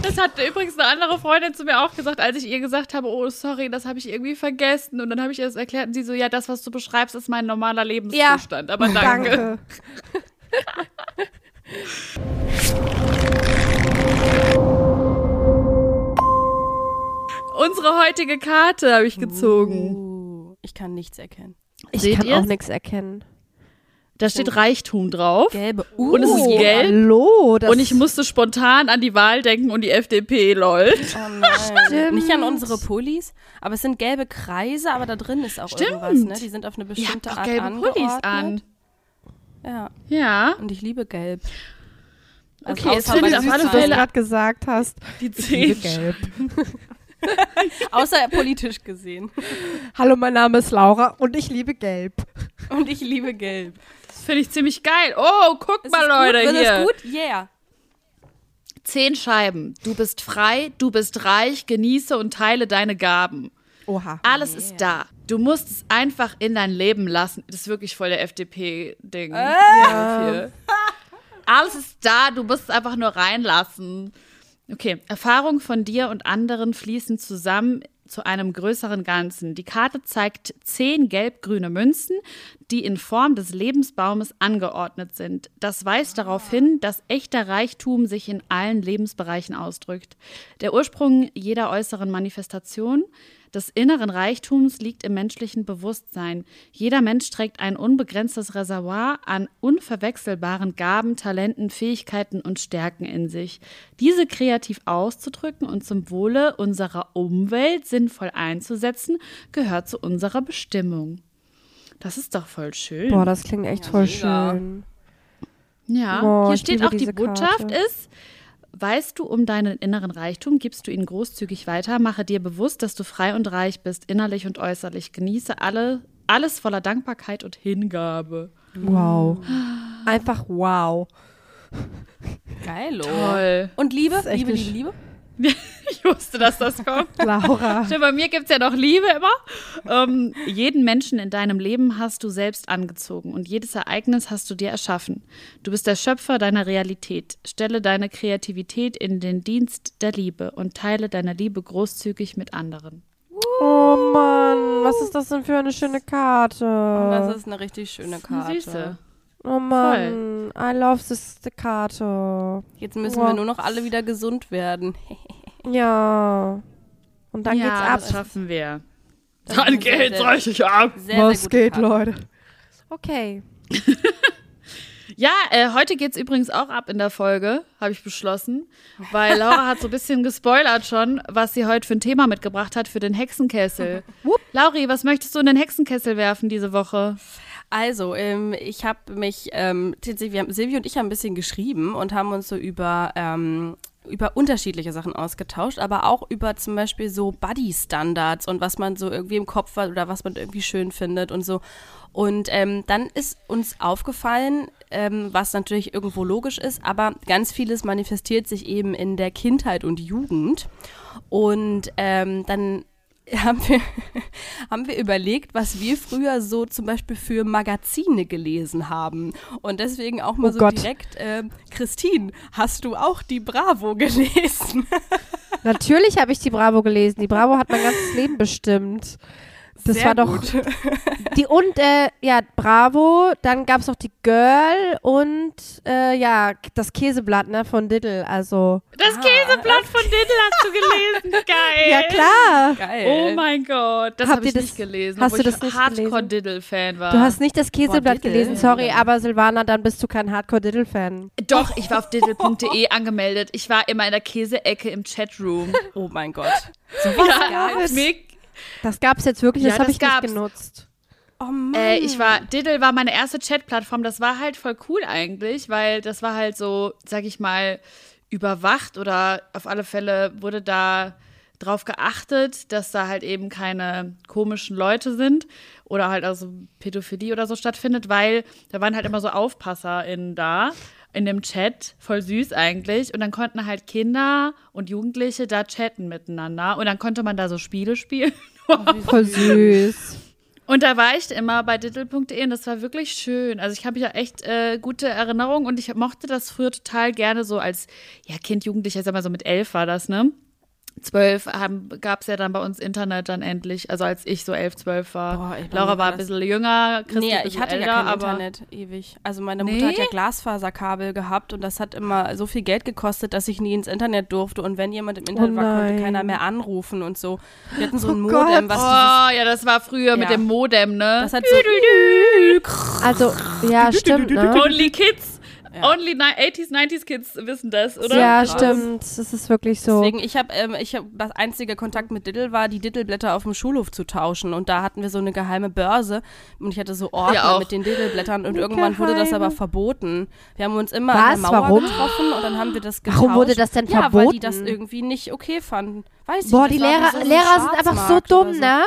Das 0.01 0.17
hat 0.17 0.31
übrigens 0.45 0.77
eine 0.77 0.87
andere 0.87 1.17
Freundin 1.19 1.53
zu 1.53 1.63
mir 1.63 1.81
auch 1.81 1.95
gesagt, 1.95 2.19
als 2.19 2.37
ich 2.37 2.45
ihr 2.47 2.59
gesagt 2.59 2.93
habe, 2.93 3.07
oh 3.07 3.29
sorry, 3.29 3.69
das 3.69 3.85
habe 3.85 3.99
ich 3.99 4.09
irgendwie 4.09 4.35
vergessen. 4.35 4.99
Und 5.01 5.09
dann 5.09 5.21
habe 5.21 5.31
ich 5.31 5.39
ihr 5.39 5.45
das 5.45 5.55
erklärt 5.55 5.87
und 5.87 5.93
sie 5.93 6.03
so, 6.03 6.13
ja, 6.13 6.29
das, 6.29 6.49
was 6.49 6.61
du 6.61 6.71
beschreibst, 6.71 7.15
ist 7.15 7.29
mein 7.29 7.45
normaler 7.45 7.85
Lebenszustand. 7.85 8.69
Aber 8.69 8.89
danke. 8.89 9.29
Danke. 9.29 9.59
Unsere 17.55 18.05
heutige 18.05 18.37
Karte 18.37 18.93
habe 18.93 19.07
ich 19.07 19.17
gezogen. 19.17 19.95
Uh, 19.95 20.55
ich 20.61 20.73
kann 20.73 20.93
nichts 20.93 21.17
erkennen. 21.17 21.55
Ich 21.91 22.01
Seht 22.01 22.17
kann 22.17 22.27
ihr's? 22.27 22.39
auch 22.39 22.45
nichts 22.45 22.69
erkennen. 22.69 23.23
Da 24.17 24.29
steht 24.29 24.55
Reichtum 24.55 25.11
drauf. 25.11 25.51
Gelbe. 25.51 25.85
Und 25.97 26.23
es 26.23 26.29
ist 26.29 26.35
Oh, 26.39 26.57
gelb. 26.57 26.85
Hallo, 26.87 27.57
das 27.59 27.69
Und 27.69 27.79
ich 27.79 27.93
musste 27.93 28.23
spontan 28.23 28.87
an 28.87 29.01
die 29.01 29.13
Wahl 29.13 29.41
denken 29.41 29.71
und 29.71 29.81
die 29.81 29.91
FDP, 29.91 30.53
lol. 30.53 30.93
Oh. 30.93 32.11
Nicht 32.13 32.31
an 32.31 32.43
unsere 32.43 32.77
Pullis, 32.77 33.33
aber 33.59 33.73
es 33.75 33.81
sind 33.81 33.99
gelbe 33.99 34.25
Kreise, 34.25 34.93
aber 34.93 35.05
da 35.05 35.17
drin 35.17 35.43
ist 35.43 35.59
auch 35.59 35.67
Stimmt. 35.67 35.89
irgendwas, 36.01 36.13
ne? 36.23 36.33
Die 36.41 36.47
sind 36.49 36.65
auf 36.65 36.75
eine 36.75 36.85
bestimmte 36.85 37.31
Art 37.31 37.43
gelbe 37.45 37.63
angeordnet. 37.63 37.93
Pullis 37.93 38.23
an. 38.23 38.61
Ja, 39.65 39.89
Ja. 40.07 40.53
und 40.61 40.71
ich 40.71 40.81
liebe 40.81 41.05
gelb. 41.05 41.41
Okay, 42.63 42.87
außer 42.87 42.93
jetzt 42.93 43.11
finde 43.11 43.29
ich 43.29 43.37
auf 43.37 43.51
alle 43.51 43.63
du 43.63 43.69
Fälle 43.69 43.95
gerade 43.95 44.13
gesagt 44.13 44.65
hast. 44.67 44.97
die 45.19 45.31
Zehn. 45.31 45.79
gelb. 45.81 46.15
Außer 47.91 48.27
politisch 48.29 48.81
gesehen. 48.83 49.29
Hallo, 49.97 50.15
mein 50.15 50.33
Name 50.33 50.59
ist 50.59 50.71
Laura 50.71 51.15
und 51.17 51.35
ich 51.35 51.49
liebe 51.49 51.73
gelb. 51.73 52.13
Und 52.69 52.87
ich 52.89 53.01
liebe 53.01 53.33
gelb. 53.33 53.75
Finde 54.25 54.41
ich 54.41 54.49
ziemlich 54.49 54.81
geil. 54.81 55.13
Oh, 55.15 55.55
guck 55.59 55.85
Ist 55.85 55.91
mal, 55.91 56.07
Leute, 56.07 56.45
gut? 56.45 56.55
Hier. 56.57 56.73
es 56.73 56.83
gut? 56.83 57.13
Yeah. 57.13 57.49
Zehn 58.83 59.15
Scheiben. 59.15 59.75
Du 59.83 59.93
bist 59.93 60.21
frei, 60.21 60.71
du 60.77 60.91
bist 60.91 61.25
reich, 61.25 61.65
genieße 61.65 62.17
und 62.17 62.33
teile 62.33 62.67
deine 62.67 62.95
Gaben. 62.95 63.51
Oha. 63.87 64.19
Alles 64.23 64.55
ist 64.55 64.81
da. 64.81 65.05
Du 65.27 65.37
musst 65.37 65.69
es 65.69 65.85
einfach 65.89 66.35
in 66.39 66.55
dein 66.55 66.71
Leben 66.71 67.07
lassen. 67.07 67.43
Das 67.47 67.61
ist 67.61 67.67
wirklich 67.67 67.95
voll 67.95 68.09
der 68.09 68.21
FDP-Ding. 68.21 69.33
Ja. 69.33 70.49
Alles 71.45 71.75
ist 71.75 71.97
da, 72.01 72.31
du 72.31 72.43
musst 72.43 72.63
es 72.63 72.69
einfach 72.69 72.95
nur 72.95 73.09
reinlassen. 73.09 74.11
Okay, 74.71 74.99
Erfahrungen 75.07 75.59
von 75.59 75.83
dir 75.83 76.09
und 76.09 76.25
anderen 76.25 76.73
fließen 76.73 77.19
zusammen 77.19 77.83
zu 78.07 78.25
einem 78.25 78.53
größeren 78.53 79.03
Ganzen. 79.03 79.55
Die 79.55 79.63
Karte 79.63 80.01
zeigt 80.03 80.53
zehn 80.63 81.09
gelb-grüne 81.09 81.69
Münzen, 81.69 82.17
die 82.71 82.83
in 82.83 82.97
Form 82.97 83.35
des 83.35 83.53
Lebensbaumes 83.53 84.35
angeordnet 84.39 85.15
sind. 85.15 85.49
Das 85.59 85.85
weist 85.85 86.17
darauf 86.17 86.49
hin, 86.49 86.79
dass 86.81 87.03
echter 87.07 87.47
Reichtum 87.47 88.05
sich 88.05 88.29
in 88.29 88.41
allen 88.49 88.81
Lebensbereichen 88.81 89.55
ausdrückt. 89.55 90.17
Der 90.61 90.73
Ursprung 90.73 91.29
jeder 91.33 91.69
äußeren 91.69 92.09
Manifestation 92.09 93.05
des 93.55 93.69
inneren 93.69 94.09
Reichtums 94.09 94.79
liegt 94.79 95.03
im 95.03 95.13
menschlichen 95.13 95.65
Bewusstsein. 95.65 96.43
Jeder 96.71 97.01
Mensch 97.01 97.29
trägt 97.29 97.59
ein 97.59 97.75
unbegrenztes 97.75 98.53
Reservoir 98.53 99.19
an 99.25 99.47
unverwechselbaren 99.61 100.75
Gaben, 100.75 101.15
Talenten, 101.15 101.69
Fähigkeiten 101.69 102.41
und 102.41 102.59
Stärken 102.59 103.05
in 103.05 103.29
sich. 103.29 103.59
Diese 103.99 104.27
kreativ 104.27 104.79
auszudrücken 104.85 105.67
und 105.67 105.83
zum 105.83 106.09
Wohle 106.11 106.55
unserer 106.57 107.09
Umwelt 107.13 107.87
sinnvoll 107.87 108.31
einzusetzen, 108.33 109.17
gehört 109.51 109.87
zu 109.89 109.97
unserer 109.99 110.41
Bestimmung. 110.41 111.21
Das 111.99 112.17
ist 112.17 112.35
doch 112.35 112.45
voll 112.45 112.73
schön. 112.73 113.09
Boah, 113.09 113.25
das 113.25 113.43
klingt 113.43 113.65
echt 113.65 113.85
Ja, 113.85 113.91
voll 113.91 114.05
mega. 114.05 114.51
schön. 114.51 114.83
Ja, 115.87 116.21
Boah, 116.21 116.47
hier 116.49 116.57
steht 116.57 116.83
auch 116.83 116.89
die 116.89 117.05
Botschaft 117.11 117.59
Karte. 117.59 117.75
ist, 117.87 118.09
weißt 118.77 119.19
du 119.19 119.25
um 119.25 119.45
deinen 119.45 119.77
inneren 119.77 120.11
Reichtum, 120.11 120.59
gibst 120.59 120.87
du 120.87 120.91
ihn 120.91 121.05
großzügig 121.05 121.67
weiter, 121.67 121.99
mache 121.99 122.25
dir 122.25 122.41
bewusst, 122.41 122.83
dass 122.83 122.95
du 122.95 123.03
frei 123.03 123.35
und 123.35 123.51
reich 123.51 123.81
bist, 123.81 124.05
innerlich 124.05 124.45
und 124.45 124.57
äußerlich, 124.57 125.11
genieße 125.11 125.61
alle, 125.61 126.01
alles 126.27 126.59
voller 126.59 126.81
Dankbarkeit 126.81 127.43
und 127.43 127.55
Hingabe. 127.55 128.51
Wow. 128.75 129.39
Einfach 130.05 130.45
wow. 130.47 131.07
Geil, 132.63 133.01
oh. 133.01 133.07
Toll. 133.07 133.69
Und 133.75 133.93
Liebe? 133.93 134.21
Liebe, 134.33 134.51
Liebe, 134.51 134.71
Liebe? 134.71 134.93
Ich 135.91 136.03
wusste, 136.03 136.39
dass 136.39 136.57
das 136.57 136.83
kommt. 136.83 137.09
Laura. 137.23 137.85
Stimmt, 137.85 138.01
bei 138.01 138.11
mir 138.11 138.27
gibt 138.27 138.45
es 138.45 138.49
ja 138.49 138.57
noch 138.57 138.73
Liebe 138.73 139.05
immer. 139.15 139.29
Ähm, 139.87 140.33
jeden 140.47 140.83
Menschen 140.83 141.19
in 141.19 141.29
deinem 141.29 141.59
Leben 141.59 141.99
hast 141.99 142.23
du 142.23 142.29
selbst 142.29 142.69
angezogen 142.69 143.33
und 143.33 143.47
jedes 143.47 143.75
Ereignis 143.75 144.31
hast 144.31 144.49
du 144.49 144.55
dir 144.55 144.69
erschaffen. 144.69 145.23
Du 145.61 145.69
bist 145.69 145.85
der 145.85 145.95
Schöpfer 145.95 146.39
deiner 146.39 146.65
Realität. 146.65 147.37
Stelle 147.45 147.81
deine 147.81 148.09
Kreativität 148.09 148.97
in 148.97 149.19
den 149.19 149.41
Dienst 149.41 150.01
der 150.01 150.11
Liebe 150.11 150.51
und 150.51 150.73
teile 150.73 151.07
deine 151.07 151.33
Liebe 151.33 151.61
großzügig 151.61 152.35
mit 152.35 152.53
anderen. 152.55 153.03
Oh 153.61 154.11
Mann, 154.13 154.83
was 154.83 155.01
ist 155.01 155.13
das 155.13 155.29
denn 155.29 155.43
für 155.43 155.57
eine 155.57 155.71
schöne 155.71 156.01
Karte? 156.01 156.65
Das 156.65 157.35
ist 157.35 157.45
eine 157.45 157.59
richtig 157.59 157.91
schöne 157.91 158.19
Karte. 158.19 158.59
Süße. 158.59 158.97
Oh 159.45 159.59
Mann, 159.59 160.51
I 160.57 160.71
love 160.75 161.03
this 161.07 161.37
the 161.43 161.49
Karte. 161.51 162.63
Jetzt 162.77 162.95
müssen 162.95 163.17
Wow. 163.17 163.27
wir 163.29 163.33
nur 163.33 163.45
noch 163.45 163.59
alle 163.59 163.83
wieder 163.83 164.03
gesund 164.03 164.51
werden. 164.51 164.95
Ja. 165.67 166.61
Und 167.31 167.43
dann 167.43 167.57
ja, 167.57 167.63
geht's 167.65 167.81
ab. 167.81 167.99
das 168.01 168.11
schaffen 168.11 168.47
wir. 168.47 168.81
Ein 169.49 169.81
sehr, 169.81 170.09
sehr- 170.15 170.31
richtig 170.31 170.63
ab. 170.63 170.91
Sehr, 170.95 171.33
sehr 171.33 171.49
gute 171.49 171.69
Karte. 171.71 171.81
Leute? 171.81 172.15
Okay. 172.91 173.41
Ja, 175.17 175.29
äh, 175.51 175.69
heute 175.73 175.95
geht's 175.95 176.17
übrigens 176.17 176.49
auch 176.49 176.67
ab 176.67 176.89
in 176.89 176.97
der 176.97 177.09
Folge, 177.09 177.63
habe 177.79 177.91
ich 177.93 178.03
beschlossen, 178.03 178.67
weil 179.13 179.37
Laura 179.37 179.67
hat 179.67 179.79
so 179.79 179.87
ein 179.87 179.91
bisschen 179.91 180.23
gespoilert 180.23 180.85
schon, 180.85 181.21
was 181.29 181.53
sie 181.53 181.65
heute 181.65 181.87
für 181.87 181.93
ein 181.95 182.01
Thema 182.01 182.27
mitgebracht 182.27 182.75
hat 182.75 182.89
für 182.89 182.99
den 182.99 183.13
Hexenkessel. 183.13 184.03
Lauri, 184.51 184.89
was 184.89 185.05
möchtest 185.05 185.33
du 185.33 185.39
in 185.39 185.45
den 185.45 185.55
Hexenkessel 185.55 186.17
werfen 186.17 186.49
diese 186.49 186.73
Woche? 186.73 187.15
Also, 187.69 188.15
ähm, 188.15 188.53
ich 188.53 188.85
habe 188.85 189.13
mich, 189.13 189.49
ähm, 189.51 189.95
wir 190.03 190.45
Silvi 190.53 190.77
und 190.77 190.85
ich 190.85 190.97
haben 190.97 191.07
ein 191.07 191.09
bisschen 191.09 191.35
geschrieben 191.35 191.95
und 191.95 192.13
haben 192.13 192.31
uns 192.31 192.47
so 192.47 192.55
über, 192.55 193.11
ähm, 193.15 193.75
über 194.07 194.37
unterschiedliche 194.37 194.93
Sachen 194.93 195.13
ausgetauscht, 195.13 195.79
aber 195.79 196.05
auch 196.05 196.29
über 196.29 196.55
zum 196.55 196.75
Beispiel 196.75 197.09
so 197.09 197.31
Body-Standards 197.31 198.47
und 198.47 198.61
was 198.61 198.77
man 198.77 198.95
so 198.95 199.09
irgendwie 199.09 199.37
im 199.37 199.45
Kopf 199.45 199.75
hat 199.77 199.89
oder 199.89 200.07
was 200.07 200.23
man 200.23 200.35
irgendwie 200.35 200.61
schön 200.61 200.91
findet 200.91 201.31
und 201.31 201.43
so. 201.43 201.61
Und 202.13 202.47
ähm, 202.51 202.83
dann 202.87 203.07
ist 203.07 203.37
uns 203.47 203.75
aufgefallen, 203.79 204.69
ähm, 204.91 205.29
was 205.33 205.51
natürlich 205.53 205.93
irgendwo 205.93 206.23
logisch 206.23 206.59
ist, 206.59 206.83
aber 206.83 207.15
ganz 207.25 207.51
vieles 207.51 207.83
manifestiert 207.83 208.47
sich 208.47 208.67
eben 208.67 208.93
in 208.93 209.17
der 209.17 209.31
Kindheit 209.31 209.83
und 209.83 209.99
Jugend. 209.99 210.69
Und 211.29 211.91
ähm, 211.97 212.45
dann 212.45 212.85
haben 213.33 213.59
wir, 213.67 213.79
haben 214.71 214.87
wir 214.87 214.97
überlegt, 214.97 215.53
was 215.53 215.79
wir 215.79 215.97
früher 215.97 216.41
so 216.41 216.65
zum 216.65 216.85
Beispiel 216.85 217.15
für 217.15 217.43
Magazine 217.43 218.25
gelesen 218.25 218.89
haben. 218.89 219.33
Und 219.61 219.79
deswegen 219.79 220.21
auch 220.21 220.37
mal 220.37 220.49
Oh 220.49 220.53
so 220.53 220.59
Gott. 220.59 220.77
direkt, 220.77 221.15
ähm, 221.17 221.51
Christine, 221.71 222.31
hast 222.51 222.85
du 222.85 222.95
auch 222.95 223.21
die 223.23 223.39
Bravo 223.39 223.95
gelesen? 223.95 224.87
Natürlich 225.63 226.17
habe 226.17 226.31
ich 226.31 226.39
die 226.39 226.51
Bravo 226.51 226.83
gelesen. 226.83 227.21
Die 227.21 227.27
Bravo 227.27 227.57
hat 227.57 227.69
mein 227.69 227.81
ganzes 227.83 228.13
Leben 228.15 228.37
bestimmt. 228.37 229.17
Das 229.87 229.97
Sehr 229.97 230.05
war 230.07 230.15
doch 230.15 230.25
gut. 230.25 230.51
die 231.37 231.45
und 231.47 231.77
äh, 231.77 232.09
ja 232.21 232.39
Bravo. 232.55 233.33
Dann 233.43 233.67
gab 233.67 233.81
es 233.81 233.87
noch 233.87 233.93
die 233.95 234.11
Girl 234.23 234.97
und 235.03 235.53
äh, 235.87 236.15
ja 236.15 236.53
das 236.73 236.91
Käseblatt 236.91 237.47
ne 237.47 237.63
von 237.65 237.87
Diddle. 237.87 238.27
Also 238.27 238.81
Das 238.97 239.13
Käseblatt 239.19 239.85
von 239.85 240.01
Diddle 240.01 240.35
hast 240.41 240.65
du 240.65 240.71
gelesen. 240.71 241.45
Geil. 241.45 241.91
ja 241.91 242.01
klar. 242.03 242.75
Geil. 242.75 243.05
Oh 243.07 243.35
mein 243.35 243.63
Gott, 243.63 244.13
das 244.17 244.27
habe 244.29 244.45
ich 244.47 244.53
das- 244.53 244.63
nicht 244.63 244.77
gelesen, 244.77 245.21
hast 245.21 245.33
obwohl 245.33 245.43
du 245.43 245.49
ich 245.49 245.55
das 245.55 245.61
nicht 245.63 245.77
Hardcore 245.77 246.03
gelesen? 246.09 246.29
Diddle-Fan 246.29 246.99
war. 246.99 247.11
Du 247.11 247.19
hast 247.19 247.39
nicht 247.39 247.55
das 247.55 247.71
Käseblatt 247.71 248.17
Diddle. 248.17 248.31
gelesen, 248.31 248.55
sorry, 248.57 248.89
aber 248.89 249.19
Silvana, 249.19 249.63
dann 249.63 249.83
bist 249.83 250.01
du 250.01 250.07
kein 250.07 250.31
Hardcore 250.31 250.61
Diddle 250.61 250.85
Fan. 250.87 251.29
Doch, 251.47 251.77
ich 251.77 251.91
war 251.91 251.99
auf 251.99 252.09
diddle.de 252.11 252.89
angemeldet. 252.89 253.49
Ich 253.51 253.69
war 253.69 253.87
immer 253.87 254.05
in 254.05 254.11
der 254.11 254.21
Käseecke 254.21 254.89
im 254.89 255.03
Chatroom. 255.03 255.71
Oh 255.93 256.09
mein 256.11 256.33
Gott. 256.33 256.47
ja, 257.03 257.67
gab's? 257.77 257.93
Das 258.83 258.99
gab 258.99 259.17
es 259.17 259.25
jetzt 259.25 259.41
wirklich, 259.41 259.63
Ja, 259.63 259.71
das 259.71 259.79
habe 259.79 259.91
ich 259.91 259.99
nicht 259.99 260.09
gab's. 260.11 260.27
genutzt. 260.27 260.87
Oh 261.39 261.45
Mann. 261.45 261.73
Äh, 261.73 261.97
ich 261.97 262.17
war, 262.17 262.39
Diddle 262.41 262.79
war 262.81 262.91
meine 262.93 263.13
erste 263.13 263.39
Chatplattform. 263.39 264.03
Das 264.03 264.19
war 264.21 264.39
halt 264.39 264.55
voll 264.57 264.77
cool 264.87 265.01
eigentlich, 265.05 265.67
weil 265.69 266.01
das 266.01 266.21
war 266.21 266.33
halt 266.35 266.55
so, 266.57 266.93
sag 267.05 267.25
ich 267.25 267.39
mal, 267.39 267.79
überwacht 268.29 268.97
oder 268.97 269.41
auf 269.53 269.67
alle 269.67 269.83
Fälle 269.83 270.31
wurde 270.41 270.61
da 270.61 271.15
drauf 271.59 271.85
geachtet, 271.85 272.71
dass 272.71 272.91
da 272.91 273.07
halt 273.07 273.23
eben 273.23 273.49
keine 273.49 274.15
komischen 274.27 274.75
Leute 274.75 275.15
sind 275.15 275.47
oder 275.85 276.09
halt 276.09 276.25
also 276.25 276.51
Pädophilie 276.79 277.31
oder 277.31 277.47
so 277.47 277.55
stattfindet, 277.55 278.09
weil 278.09 278.43
da 278.71 278.81
waren 278.81 278.95
halt 278.95 279.05
immer 279.05 279.21
so 279.21 279.29
AufpasserInnen 279.29 280.35
da 280.35 280.71
in 281.15 281.25
dem 281.25 281.41
Chat, 281.41 281.95
voll 281.97 282.21
süß 282.21 282.53
eigentlich. 282.53 283.13
Und 283.13 283.19
dann 283.19 283.31
konnten 283.31 283.65
halt 283.65 283.87
Kinder 283.87 284.53
und 284.71 284.89
Jugendliche 284.89 285.47
da 285.47 285.63
chatten 285.63 286.07
miteinander 286.07 286.77
und 286.77 286.85
dann 286.85 286.99
konnte 286.99 287.23
man 287.23 287.37
da 287.37 287.49
so 287.49 287.57
Spiele 287.57 287.95
spielen. 287.95 288.33
Voll 289.05 289.25
süß. 289.25 290.17
Und 290.67 290.81
da 290.81 290.97
war 290.97 291.15
ich 291.15 291.29
immer 291.29 291.61
bei 291.63 291.77
diddle.de 291.77 292.43
und 292.43 292.49
das 292.49 292.65
war 292.65 292.81
wirklich 292.81 293.11
schön. 293.11 293.59
Also 293.59 293.79
ich 293.79 293.85
habe 293.85 293.99
ja 293.99 294.09
echt 294.09 294.41
äh, 294.41 294.79
gute 294.79 295.07
Erinnerungen 295.07 295.67
und 295.67 295.77
ich 295.77 295.93
mochte 295.93 296.25
das 296.25 296.49
früher 296.49 296.71
total 296.71 297.11
gerne 297.11 297.43
so 297.43 297.59
als 297.59 297.85
ja, 298.25 298.35
Kind, 298.39 298.65
Jugendlicher, 298.65 299.03
sag 299.03 299.13
mal 299.13 299.21
so 299.21 299.29
mit 299.29 299.45
elf 299.45 299.75
war 299.75 299.85
das, 299.85 300.09
ne? 300.09 300.31
Zwölf 301.05 301.47
gab 302.01 302.21
es 302.21 302.27
ja 302.27 302.35
dann 302.35 302.51
bei 302.51 302.59
uns 302.59 302.79
Internet 302.79 303.29
dann 303.29 303.43
endlich, 303.43 303.91
also 303.91 304.03
als 304.05 304.25
ich 304.25 304.43
so 304.43 304.53
elf, 304.53 304.75
zwölf 304.75 305.13
war. 305.13 305.37
Boah, 305.37 305.57
Laura 305.71 305.97
war 305.99 306.11
ein 306.11 306.17
bisschen 306.17 306.41
jünger, 306.41 307.03
Christi 307.07 307.19
Nee, 307.27 307.35
ich 307.45 307.59
hatte 307.59 307.75
älter, 307.75 307.85
ja 307.87 308.03
kein 308.03 308.13
Internet 308.15 308.63
ewig. 308.71 309.15
Also 309.21 309.43
meine 309.43 309.63
Mutter 309.63 309.87
hat 309.89 309.97
ja 309.99 310.05
Glasfaserkabel 310.09 311.13
gehabt 311.13 311.53
und 311.53 311.61
das 311.61 311.79
hat 311.79 311.93
immer 311.93 312.35
so 312.35 312.47
viel 312.47 312.63
Geld 312.63 312.85
gekostet, 312.85 313.33
dass 313.35 313.47
ich 313.47 313.61
nie 313.61 313.75
ins 313.75 313.85
Internet 313.87 314.31
durfte. 314.31 314.63
Und 314.63 314.77
wenn 314.79 314.91
jemand 314.91 315.19
im 315.19 315.25
Internet 315.25 315.53
Oh 315.53 315.61
war, 315.61 315.85
konnte 315.85 316.01
keiner 316.03 316.23
mehr 316.23 316.41
anrufen 316.41 317.03
und 317.03 317.17
so. 317.19 317.39
Wir 317.77 317.85
hatten 317.87 317.99
so 317.99 318.07
ein 318.09 318.25
Oh 318.25 318.29
Modem, 318.31 318.67
was 318.67 318.77
dieses, 318.77 318.89
Oh, 318.89 319.37
ja, 319.37 319.45
das 319.45 319.65
war 319.65 319.79
früher 319.81 320.17
mit 320.17 320.29
Ja. 320.29 320.35
dem 320.37 320.45
Modem, 320.45 320.97
ne? 320.97 321.19
das 321.21 321.33
hat 321.33 321.43
so 321.47 321.55
Also, 323.03 323.33
ja, 323.69 323.91
stimmt, 323.91 324.31
ne? 324.31 324.53
Only 324.59 324.89
Kids, 324.89 325.34
Ja. 325.75 325.91
only 325.91 326.15
ni 326.15 326.21
80s, 326.23 326.71
90s 326.71 327.05
Kids 327.05 327.35
wissen 327.35 327.69
das, 327.69 327.97
oder? 327.99 328.17
Ja, 328.17 328.39
krass. 328.45 328.51
stimmt. 328.53 329.01
Das 329.03 329.33
ist 329.33 329.49
wirklich 329.49 329.81
so. 329.81 330.01
Deswegen, 330.01 330.19
ich 330.19 330.37
habe, 330.37 330.53
ähm, 330.53 330.75
ich 330.79 330.95
hab, 330.95 331.05
das 331.13 331.31
einzige 331.31 331.75
Kontakt 331.75 332.11
mit 332.11 332.25
Diddle 332.27 332.51
war, 332.51 332.67
die 332.69 332.79
Diddleblätter 332.79 333.35
auf 333.35 333.43
dem 333.43 333.53
Schulhof 333.53 333.91
zu 333.91 334.05
tauschen. 334.05 334.53
Und 334.53 334.69
da 334.69 334.81
hatten 334.81 335.01
wir 335.01 335.09
so 335.09 335.17
eine 335.17 335.31
geheime 335.33 335.69
Börse 335.69 336.21
und 336.59 336.71
ich 336.71 336.79
hatte 336.79 336.95
so 336.95 337.05
Ja, 337.07 337.11
Ordner 337.13 337.51
auch. 337.51 337.59
mit 337.59 337.71
den 337.71 337.83
Diddleblättern 337.83 338.45
und 338.45 338.55
irgendwann 338.55 338.97
wurde 338.97 339.15
das 339.15 339.29
Geheime. 339.29 339.45
aber 339.47 339.55
verboten. 339.55 340.27
Wir 340.55 340.65
haben 340.65 340.77
uns 340.77 340.91
immer 340.91 341.13
Was? 341.13 341.21
an 341.21 341.41
der 341.41 341.51
Mauer 341.51 341.61
Warum? 341.63 341.83
getroffen 341.83 342.33
und 342.33 342.41
dann 342.43 342.57
haben 342.57 342.73
wir 342.73 342.81
das 342.81 343.03
getauscht. 343.03 343.21
Warum 343.21 343.35
wurde 343.35 343.55
das 343.55 343.71
denn 343.71 343.87
Ja, 343.87 344.11
weil 344.13 344.27
die 344.27 344.39
verboten? 344.39 344.39
das 344.41 344.57
irgendwie 344.59 345.01
nicht 345.01 345.33
okay 345.33 345.59
fanden. 345.61 346.05
Weiß 346.25 346.45
ich 346.45 346.51
Boah, 346.51 346.63
nicht. 346.63 346.75
die 346.75 346.79
Lehrer, 346.79 347.11
so 347.11 347.17
Lehrer 347.27 347.59
sind 347.59 347.73
einfach 347.77 348.07
so 348.07 348.19
dumm, 348.27 348.53
so. 348.53 348.59
ne? 348.59 348.81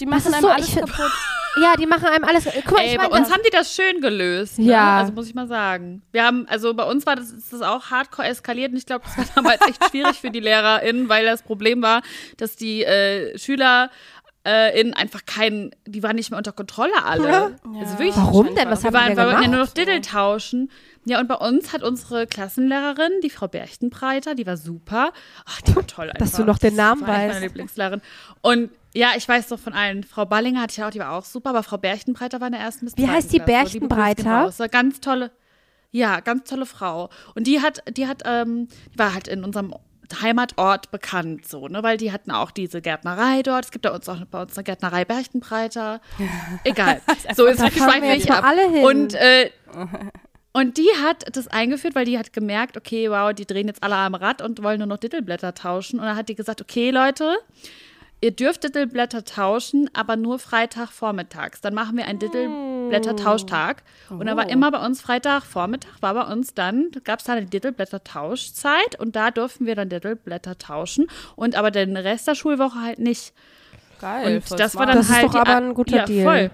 Die 0.00 0.06
machen 0.06 0.32
einem 0.34 0.42
so, 0.42 0.48
alles 0.48 0.68
ich 0.68 0.74
kaputt. 0.76 1.10
Ja, 1.56 1.74
die 1.78 1.86
machen 1.86 2.04
einem 2.06 2.24
alles. 2.24 2.44
Guck 2.44 2.72
mal, 2.72 2.80
Ey, 2.82 2.92
ich 2.92 2.96
bei 2.96 3.08
meine, 3.08 3.22
uns 3.22 3.32
haben 3.32 3.42
die 3.44 3.50
das 3.50 3.74
schön 3.74 4.00
gelöst. 4.00 4.58
Ne? 4.58 4.66
Ja. 4.66 4.98
Also 4.98 5.12
muss 5.12 5.26
ich 5.28 5.34
mal 5.34 5.48
sagen. 5.48 6.02
Wir 6.12 6.24
haben, 6.24 6.46
also 6.48 6.74
bei 6.74 6.84
uns 6.84 7.06
war 7.06 7.16
das, 7.16 7.30
ist 7.30 7.52
das 7.52 7.62
auch 7.62 7.90
hardcore 7.90 8.28
eskaliert 8.28 8.70
und 8.72 8.78
ich 8.78 8.86
glaube, 8.86 9.04
das 9.04 9.16
war 9.18 9.24
damals 9.34 9.60
echt 9.68 9.84
schwierig 9.90 10.20
für 10.20 10.30
die 10.30 10.40
LehrerInnen, 10.40 11.08
weil 11.08 11.24
das 11.24 11.42
Problem 11.42 11.82
war, 11.82 12.02
dass 12.36 12.56
die 12.56 12.84
äh, 12.84 13.36
SchülerInnen 13.36 14.94
einfach 14.94 15.24
keinen, 15.26 15.70
die 15.86 16.02
waren 16.02 16.16
nicht 16.16 16.30
mehr 16.30 16.38
unter 16.38 16.52
Kontrolle 16.52 16.92
alle. 17.04 17.56
Also 17.74 17.98
wirklich. 17.98 18.16
Warum 18.16 18.54
denn? 18.54 18.70
Was 18.70 18.82
Wir, 18.82 18.88
haben 18.88 18.94
waren, 18.94 19.10
die 19.10 19.16
wir 19.16 19.24
wollten 19.24 19.30
ja 19.34 19.40
gemacht? 19.42 19.50
nur 19.50 19.60
noch 19.66 19.72
Diddle 19.72 20.00
tauschen. 20.00 20.70
Ja, 21.06 21.18
und 21.18 21.28
bei 21.28 21.34
uns 21.34 21.72
hat 21.72 21.82
unsere 21.82 22.26
Klassenlehrerin, 22.26 23.10
die 23.22 23.30
Frau 23.30 23.48
Berchtenbreiter, 23.48 24.34
die 24.34 24.46
war 24.46 24.56
super. 24.58 25.12
Ach, 25.46 25.60
die 25.62 25.74
war 25.74 25.86
toll 25.86 26.06
einfach. 26.10 26.18
Dass 26.18 26.32
du 26.32 26.44
noch 26.44 26.58
den 26.58 26.76
Namen 26.76 27.00
Das 27.00 27.08
war 27.08 27.16
weißt. 27.16 27.34
Meine 27.34 27.46
Lieblingslehrerin. 27.46 28.02
Und 28.42 28.70
ja, 28.94 29.12
ich 29.16 29.28
weiß 29.28 29.48
doch 29.48 29.58
von 29.58 29.72
allen. 29.72 30.02
Frau 30.04 30.26
Ballinger 30.26 30.62
hatte 30.62 30.72
ich 30.72 30.82
auch, 30.84 30.90
die 30.90 30.98
war 30.98 31.12
auch 31.12 31.24
super, 31.24 31.50
aber 31.50 31.62
Frau 31.62 31.78
Berchtenbreiter 31.78 32.40
war 32.40 32.48
in 32.48 32.54
der 32.54 32.62
ersten 32.62 32.86
bis 32.86 32.96
Wie 32.96 33.06
heißt 33.06 33.32
die 33.32 33.38
Klasse. 33.38 33.52
Gehen 33.78 33.88
Berchtenbreiter? 33.88 34.30
raus. 34.30 34.60
Eine 34.60 34.70
Ganz 34.70 35.00
tolle, 35.00 35.30
ja, 35.92 36.20
ganz 36.20 36.48
tolle 36.48 36.66
Frau. 36.66 37.08
Und 37.34 37.46
die 37.46 37.60
hat, 37.60 37.82
die 37.96 38.06
hat, 38.06 38.22
ähm, 38.24 38.68
die 38.92 38.98
war 38.98 39.14
halt 39.14 39.28
in 39.28 39.44
unserem 39.44 39.74
Heimatort 40.20 40.90
bekannt, 40.90 41.46
so, 41.46 41.68
ne, 41.68 41.84
weil 41.84 41.96
die 41.96 42.10
hatten 42.10 42.32
auch 42.32 42.50
diese 42.50 42.80
Gärtnerei 42.82 43.42
dort. 43.42 43.66
Es 43.66 43.70
gibt 43.70 43.84
da 43.84 43.94
uns 43.94 44.08
auch 44.08 44.18
bei 44.24 44.42
uns 44.42 44.56
eine 44.56 44.64
Gärtnerei 44.64 45.04
Berchtenbreiter. 45.04 46.00
Egal. 46.64 47.00
so, 47.36 47.46
jetzt 47.46 47.60
fahren 47.60 47.70
schweifen 47.72 48.02
wir 48.02 48.14
nicht 48.16 48.30
ab. 48.30 48.44
alle 48.44 48.68
hin. 48.70 48.84
Und, 48.84 49.14
äh, 49.14 49.50
und 50.52 50.78
die 50.78 50.88
hat 51.04 51.36
das 51.36 51.46
eingeführt, 51.46 51.94
weil 51.94 52.06
die 52.06 52.18
hat 52.18 52.32
gemerkt, 52.32 52.76
okay, 52.76 53.08
wow, 53.08 53.32
die 53.32 53.46
drehen 53.46 53.68
jetzt 53.68 53.84
alle 53.84 53.94
am 53.94 54.16
Rad 54.16 54.42
und 54.42 54.60
wollen 54.64 54.78
nur 54.78 54.88
noch 54.88 54.98
Dittelblätter 54.98 55.54
tauschen. 55.54 56.00
Und 56.00 56.06
dann 56.06 56.16
hat 56.16 56.28
die 56.28 56.34
gesagt, 56.34 56.60
okay, 56.60 56.90
Leute, 56.90 57.36
ihr 58.20 58.30
dürft 58.30 58.64
Dittelblätter 58.64 59.24
tauschen, 59.24 59.88
aber 59.94 60.16
nur 60.16 60.38
Freitag 60.38 60.90
vormittags. 60.90 61.60
Dann 61.60 61.74
machen 61.74 61.96
wir 61.96 62.06
einen 62.06 62.18
Dittelblätter-Tauschtag. 62.18 63.82
Und 64.10 64.26
dann 64.26 64.36
war 64.36 64.48
immer 64.48 64.70
bei 64.70 64.84
uns 64.84 65.00
Freitagvormittag, 65.00 65.90
war 66.00 66.14
bei 66.14 66.32
uns 66.32 66.54
dann, 66.54 66.90
gab 67.04 67.20
es 67.20 67.24
da 67.24 67.32
eine 67.32 67.46
Dittelblätter-Tauschzeit 67.46 68.98
und 68.98 69.16
da 69.16 69.30
durften 69.30 69.66
wir 69.66 69.74
dann 69.74 69.88
Dittelblätter 69.88 70.58
tauschen. 70.58 71.06
Und 71.36 71.54
aber 71.54 71.70
den 71.70 71.96
Rest 71.96 72.28
der 72.28 72.34
Schulwoche 72.34 72.80
halt 72.80 72.98
nicht. 72.98 73.32
Geil. 74.00 74.36
Und 74.36 74.60
das 74.60 74.76
war 74.76 74.86
dann 74.86 74.96
Das 74.96 75.08
ist 75.08 75.14
halt 75.14 75.24
doch 75.24 75.32
die 75.32 75.38
aber 75.38 75.56
ein 75.56 75.74
guter 75.74 75.96
ja, 75.98 76.04
Deal. 76.04 76.24
Voll. 76.24 76.50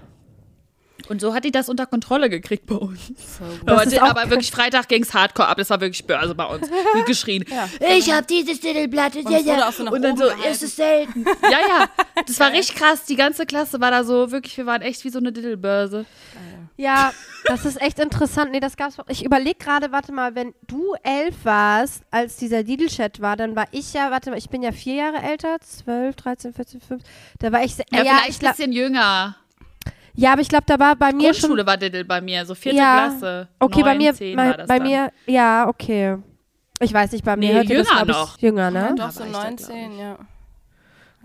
Und 1.09 1.21
so 1.21 1.33
hat 1.33 1.43
die 1.45 1.51
das 1.51 1.69
unter 1.69 1.85
Kontrolle 1.85 2.29
gekriegt 2.29 2.65
bei 2.65 2.75
uns. 2.75 2.99
Das 3.65 3.93
Aber, 3.97 4.09
aber 4.09 4.29
wirklich 4.29 4.51
Freitag 4.51 4.87
ging's 4.87 5.13
hardcore 5.13 5.47
ab. 5.47 5.57
Das 5.57 5.69
war 5.69 5.79
wirklich 5.81 6.05
Börse 6.05 6.35
bei 6.35 6.45
uns. 6.45 6.67
Geschrien. 7.05 7.45
Ich 7.97 8.11
hab 8.11 8.27
dieses 8.27 8.59
Titelblatt. 8.59 9.15
Ja, 9.15 9.21
es 9.21 9.25
wurde 9.27 9.43
ja. 9.45 9.67
auch 9.69 9.71
so 9.73 9.83
Und 9.89 10.01
dann 10.01 10.17
so, 10.17 10.25
gehalten. 10.25 10.49
ist 10.51 10.63
es 10.63 10.75
selten. 10.75 11.25
Ja, 11.43 11.59
ja. 11.67 11.89
Das 12.25 12.39
war 12.39 12.51
richtig 12.51 12.75
krass. 12.75 13.05
Die 13.05 13.15
ganze 13.15 13.45
Klasse 13.45 13.79
war 13.79 13.91
da 13.91 14.03
so, 14.03 14.31
wirklich, 14.31 14.57
wir 14.57 14.65
waren 14.65 14.81
echt 14.81 15.03
wie 15.05 15.09
so 15.09 15.19
eine 15.19 15.31
Titelbörse. 15.31 16.05
Ja, 16.79 17.11
das 17.45 17.65
ist 17.65 17.81
echt 17.81 17.97
interessant. 17.99 18.51
Nee, 18.51 18.59
das 18.59 18.77
gab's. 18.77 18.97
Ich 19.07 19.25
überlege 19.25 19.57
gerade, 19.57 19.91
warte 19.91 20.11
mal, 20.11 20.35
wenn 20.35 20.53
du 20.67 20.93
elf 21.03 21.33
warst, 21.43 22.03
als 22.11 22.35
dieser 22.37 22.61
Lidl-Chat 22.63 23.19
war, 23.19 23.35
dann 23.35 23.55
war 23.55 23.65
ich 23.71 23.93
ja, 23.93 24.11
warte 24.11 24.29
mal, 24.29 24.37
ich 24.37 24.49
bin 24.49 24.61
ja 24.61 24.71
vier 24.71 24.95
Jahre 24.95 25.17
älter, 25.23 25.57
zwölf, 25.61 26.15
13, 26.17 26.53
14, 26.53 26.81
15. 26.81 27.09
Da 27.39 27.51
war 27.51 27.63
ich, 27.63 27.73
se- 27.75 27.83
Ja, 27.91 28.01
äh, 28.01 28.05
ja, 28.05 28.11
vielleicht 28.17 28.29
ich 28.29 28.35
ein 28.35 28.39
glaub, 28.39 28.55
bisschen 28.57 28.71
jünger. 28.73 29.35
Ja, 30.17 30.33
aber 30.33 30.41
ich 30.41 30.49
glaube, 30.49 30.65
da 30.65 30.77
war 30.79 30.95
bei 30.95 31.13
mir 31.13 31.33
schon. 31.33 31.49
Grundschule 31.49 31.65
war 31.65 31.77
Diddle 31.77 32.03
bei 32.03 32.19
mir, 32.19 32.45
so 32.45 32.53
vierte 32.55 32.77
ja, 32.77 33.07
Klasse. 33.09 33.47
Okay, 33.59 33.83
bei 33.83 33.89
Neun, 33.93 33.97
mir, 33.97 34.13
zehn 34.13 34.35
bei, 34.35 34.49
war 34.49 34.57
das 34.57 34.67
bei 34.67 34.79
mir, 34.79 35.11
ja, 35.25 35.67
okay. 35.67 36.17
Ich 36.79 36.93
weiß 36.93 37.11
nicht, 37.13 37.23
bei 37.23 37.35
mir 37.37 37.49
Nee, 37.49 37.55
hörte 37.55 37.73
das, 37.73 37.87
jünger 37.87 38.03
glaube 38.03 38.11
ich, 38.11 38.17
noch. 38.17 38.37
jünger, 38.39 38.71
ne? 38.71 38.95
Doch, 38.97 39.11
so 39.11 39.19
war 39.21 39.27
ich 39.27 39.33
da, 39.33 39.39
glaub 39.39 39.69
19, 39.69 39.99
ja. 39.99 40.17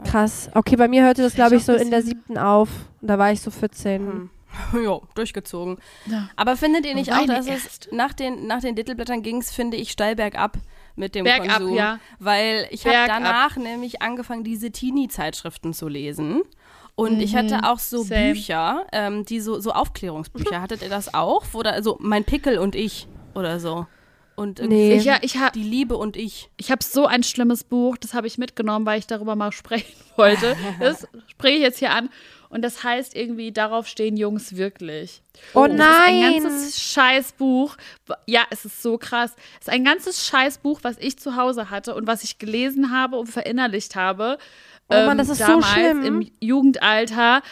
Krass. 0.05 0.51
Okay, 0.55 0.77
bei 0.77 0.89
mir 0.89 1.03
hörte 1.05 1.23
das, 1.23 1.35
glaube 1.35 1.57
ich, 1.57 1.65
so 1.65 1.75
in 1.75 1.91
der 1.91 2.03
siebten 2.03 2.39
auf. 2.39 2.69
Und 3.01 3.09
da 3.09 3.19
war 3.19 3.33
ich 3.33 3.41
so 3.41 3.51
14. 3.51 4.01
Hm. 4.01 4.31
Ja, 4.85 5.01
durchgezogen. 5.15 5.79
Ja. 6.07 6.29
Aber 6.37 6.57
findet 6.57 6.85
ihr 6.85 6.95
nicht 6.95 7.13
auch, 7.13 7.25
dass 7.27 7.47
es 7.47 7.81
nach 7.91 8.13
den, 8.13 8.47
nach 8.47 8.61
den 8.61 8.77
Titelblättern 8.77 9.23
ging 9.23 9.39
es, 9.39 9.51
finde 9.51 9.79
ich, 9.79 9.91
steil 9.91 10.15
bergab 10.15 10.59
mit 10.95 11.15
dem 11.15 11.25
Bergab, 11.25 11.59
Konsum. 11.59 11.75
ja. 11.75 11.99
Weil 12.19 12.67
ich 12.71 12.87
habe 12.87 13.07
danach 13.07 13.57
nämlich 13.57 14.03
angefangen, 14.03 14.45
diese 14.45 14.71
Teenie-Zeitschriften 14.71 15.73
zu 15.73 15.89
lesen. 15.89 16.43
Und 16.95 17.21
ich 17.21 17.35
hatte 17.35 17.61
auch 17.65 17.79
so 17.79 18.03
Mhm. 18.05 18.09
Same. 18.09 18.33
Bücher, 18.35 18.87
ähm, 18.93 19.25
die 19.25 19.41
so, 19.41 19.59
so 19.61 19.73
Aufklärungsbücher. 19.73 20.61
Hattet 20.63 20.83
ihr 20.83 20.91
das 20.91 21.15
auch? 21.15 21.45
Oder 21.55 21.73
also 21.73 21.97
mein 22.01 22.25
Pickel 22.25 22.59
und 22.59 22.75
ich 22.75 23.07
oder 23.35 23.59
so. 23.61 23.87
Und 24.35 24.61
irgendwie 24.61 24.77
Nee. 24.89 24.97
Ich, 24.97 25.05
ja, 25.05 25.19
ich 25.23 25.37
habe 25.37 25.53
die 25.53 25.63
Liebe 25.63 25.97
und 25.97 26.17
ich. 26.17 26.51
ich 26.57 26.71
hab 26.71 26.83
so 26.83 27.07
ein 27.07 27.23
schlimmes 27.23 27.65
Buch, 27.65 27.97
das 27.99 28.15
habe 28.15 28.27
ich 28.27 28.39
mitgenommen, 28.39 28.87
weil 28.87 28.99
ich 28.99 29.07
darüber 29.07 29.37
mal 29.37 29.53
sprechen 29.53 29.93
wollte. 30.17 30.57
Das 30.81 31.07
spreche 31.29 31.57
ich 31.57 31.63
jetzt 31.63 31.79
hier 31.79 31.93
an. 31.93 32.09
Und 32.49 32.61
das 32.61 32.85
heißt 32.85 33.17
irgendwie, 33.17 33.51
darauf 33.51 33.87
stehen 33.87 34.15
Jungs 34.19 34.57
wirklich. 34.57 35.23
Oh 35.55 35.67
Das 35.67 35.73
ist 35.75 35.81
ein 35.81 36.21
nein! 36.21 36.43
ganzes 36.43 36.79
Scheißbuch. 36.83 37.77
Ja, 38.27 38.43
es 38.51 38.67
ist 38.67 38.83
so 38.83 38.99
krass. 38.99 39.35
Es 39.59 39.69
ist 39.69 39.73
ein 39.73 39.85
ganzes 39.85 40.27
Scheißbuch, 40.27 40.81
was 40.83 40.99
ich 40.99 41.19
zu 41.19 41.37
Hause 41.37 41.71
hatte 41.71 41.95
und 41.95 42.07
was 42.07 42.25
ich 42.25 42.39
gelesen 42.39 42.91
habe 42.93 43.17
und 43.17 43.29
verinnerlicht 43.29 43.97
habe. 43.97 44.37
Oh 44.89 45.07
Mann, 45.07 45.17
das 45.17 45.29
ist 45.31 45.39
so 45.39 45.47
damals 45.47 45.69
schlimm. 45.69 46.03
im 46.05 46.31
Jugendalter, 46.41 47.43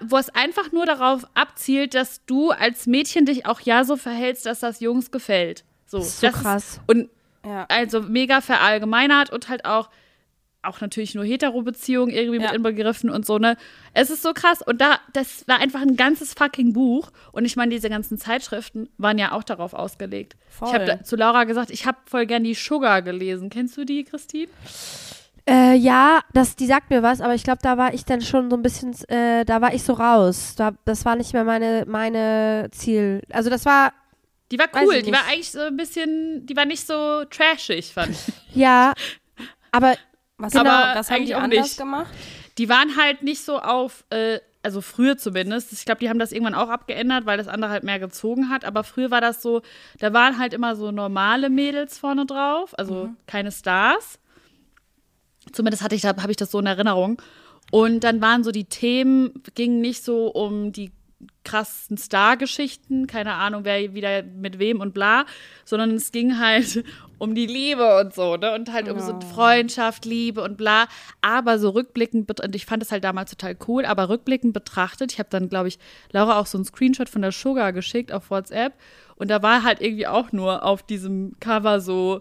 wo 0.00 0.16
es 0.16 0.30
einfach 0.30 0.72
nur 0.72 0.84
darauf 0.86 1.24
abzielt, 1.34 1.94
dass 1.94 2.24
du 2.26 2.50
als 2.50 2.86
Mädchen 2.86 3.24
dich 3.24 3.46
auch 3.46 3.60
ja 3.60 3.84
so 3.84 3.96
verhältst, 3.96 4.46
dass 4.46 4.60
das 4.60 4.80
Jungs 4.80 5.10
gefällt. 5.10 5.64
So, 5.86 5.98
Das 5.98 6.08
ist 6.08 6.20
so 6.20 6.30
krass. 6.30 6.80
und 6.88 7.08
Ja. 7.46 7.66
also 7.68 8.02
mega 8.02 8.40
verallgemeinert 8.40 9.30
und 9.30 9.48
halt 9.48 9.64
auch 9.64 9.90
auch 10.60 10.80
natürlich 10.80 11.14
nur 11.14 11.24
Hetero-Beziehungen 11.24 12.10
irgendwie 12.12 12.40
mit 12.40 12.48
Ja. 12.48 12.54
inbegriffen 12.54 13.10
und 13.10 13.24
so, 13.24 13.38
ne? 13.38 13.56
Es 13.94 14.10
ist 14.10 14.22
so 14.22 14.32
krass. 14.34 14.60
Und 14.60 14.80
da, 14.80 14.98
das 15.12 15.46
war 15.46 15.60
einfach 15.60 15.80
ein 15.80 15.94
ganzes 15.96 16.34
fucking 16.34 16.72
Buch. 16.72 17.10
Und 17.30 17.44
ich 17.44 17.54
meine, 17.54 17.70
diese 17.72 17.88
ganzen 17.88 18.18
Zeitschriften 18.18 18.88
waren 18.98 19.18
ja 19.18 19.30
auch 19.32 19.44
darauf 19.44 19.72
ausgelegt. 19.72 20.36
Voll. 20.50 20.68
Ich 20.68 20.74
habe 20.74 21.02
zu 21.04 21.14
Laura 21.14 21.44
gesagt, 21.44 21.70
ich 21.70 21.86
habe 21.86 21.98
voll 22.06 22.26
gern 22.26 22.42
die 22.42 22.54
Sugar 22.54 23.02
gelesen. 23.02 23.50
Kennst 23.50 23.76
du 23.76 23.84
die, 23.84 24.02
Christine? 24.02 24.48
Äh, 25.48 25.74
ja, 25.76 26.20
das, 26.34 26.56
die 26.56 26.66
sagt 26.66 26.90
mir 26.90 27.02
was, 27.02 27.20
aber 27.22 27.34
ich 27.34 27.42
glaube, 27.42 27.60
da 27.62 27.78
war 27.78 27.94
ich 27.94 28.04
dann 28.04 28.20
schon 28.20 28.50
so 28.50 28.56
ein 28.56 28.62
bisschen, 28.62 28.92
äh, 29.08 29.44
da 29.46 29.60
war 29.62 29.72
ich 29.72 29.82
so 29.82 29.94
raus. 29.94 30.54
Da, 30.56 30.72
das 30.84 31.04
war 31.06 31.16
nicht 31.16 31.32
mehr 31.32 31.44
meine, 31.44 31.84
meine 31.88 32.68
Ziel. 32.70 33.22
Also 33.32 33.48
das 33.48 33.64
war, 33.64 33.92
Die 34.52 34.58
war 34.58 34.68
cool. 34.74 35.00
Die 35.02 35.12
war 35.12 35.24
eigentlich 35.26 35.50
so 35.50 35.60
ein 35.60 35.76
bisschen, 35.76 36.44
die 36.46 36.54
war 36.56 36.66
nicht 36.66 36.86
so 36.86 37.24
trashig, 37.24 37.92
fand 37.94 38.10
ich. 38.10 38.34
ja, 38.54 38.92
aber 39.72 39.94
Was, 40.36 40.54
Aber 40.54 40.70
aber, 40.70 40.98
was 40.98 41.10
haben 41.10 41.16
eigentlich 41.16 41.28
die 41.28 41.34
auch 41.34 41.42
anders 41.42 41.64
nicht. 41.68 41.78
gemacht? 41.78 42.12
Die 42.58 42.68
waren 42.68 42.96
halt 42.96 43.22
nicht 43.22 43.42
so 43.44 43.58
auf, 43.58 44.04
äh, 44.10 44.40
also 44.62 44.80
früher 44.80 45.16
zumindest. 45.16 45.72
Ich 45.72 45.84
glaube, 45.84 46.00
die 46.00 46.08
haben 46.10 46.18
das 46.18 46.32
irgendwann 46.32 46.54
auch 46.54 46.68
abgeändert, 46.68 47.24
weil 47.26 47.38
das 47.38 47.48
andere 47.48 47.70
halt 47.70 47.84
mehr 47.84 47.98
gezogen 47.98 48.50
hat. 48.50 48.64
Aber 48.64 48.84
früher 48.84 49.10
war 49.10 49.20
das 49.20 49.40
so, 49.42 49.62
da 49.98 50.12
waren 50.12 50.38
halt 50.38 50.52
immer 50.52 50.76
so 50.76 50.90
normale 50.90 51.48
Mädels 51.50 51.98
vorne 51.98 52.26
drauf, 52.26 52.76
also 52.78 53.10
keine 53.26 53.50
Stars. 53.52 54.18
Zumindest 55.52 55.82
hatte 55.82 55.94
ich 55.94 56.02
da, 56.02 56.16
habe 56.16 56.30
ich 56.30 56.36
das 56.36 56.50
so 56.50 56.58
in 56.58 56.66
Erinnerung. 56.66 57.20
Und 57.70 58.04
dann 58.04 58.20
waren 58.20 58.44
so 58.44 58.50
die 58.50 58.64
Themen, 58.64 59.42
gingen 59.54 59.80
nicht 59.80 60.02
so 60.02 60.28
um 60.28 60.72
die 60.72 60.92
krassen 61.44 61.96
Star-Geschichten, 61.96 63.06
keine 63.06 63.34
Ahnung, 63.34 63.64
wer 63.64 63.94
wieder 63.94 64.22
mit 64.22 64.58
wem 64.58 64.80
und 64.80 64.94
bla, 64.94 65.24
sondern 65.64 65.92
es 65.92 66.12
ging 66.12 66.38
halt 66.38 66.84
um 67.18 67.34
die 67.34 67.46
Liebe 67.46 67.98
und 68.00 68.14
so, 68.14 68.36
ne? 68.36 68.54
Und 68.54 68.72
halt 68.72 68.88
um 68.88 69.00
so 69.00 69.18
Freundschaft, 69.32 70.04
Liebe 70.04 70.42
und 70.42 70.56
bla. 70.56 70.86
Aber 71.20 71.58
so 71.58 71.70
rückblickend, 71.70 72.40
und 72.40 72.54
ich 72.54 72.66
fand 72.66 72.82
es 72.82 72.92
halt 72.92 73.02
damals 73.02 73.30
total 73.30 73.56
cool, 73.66 73.84
aber 73.84 74.08
rückblickend 74.08 74.52
betrachtet, 74.52 75.12
ich 75.12 75.18
habe 75.18 75.30
dann, 75.30 75.48
glaube 75.48 75.68
ich, 75.68 75.78
Laura 76.12 76.38
auch 76.38 76.46
so 76.46 76.58
einen 76.58 76.64
Screenshot 76.64 77.08
von 77.08 77.22
der 77.22 77.32
Sugar 77.32 77.72
geschickt 77.72 78.12
auf 78.12 78.30
WhatsApp 78.30 78.74
und 79.16 79.28
da 79.30 79.42
war 79.42 79.64
halt 79.64 79.80
irgendwie 79.80 80.06
auch 80.06 80.32
nur 80.32 80.62
auf 80.62 80.82
diesem 80.82 81.32
Cover 81.40 81.80
so, 81.80 82.20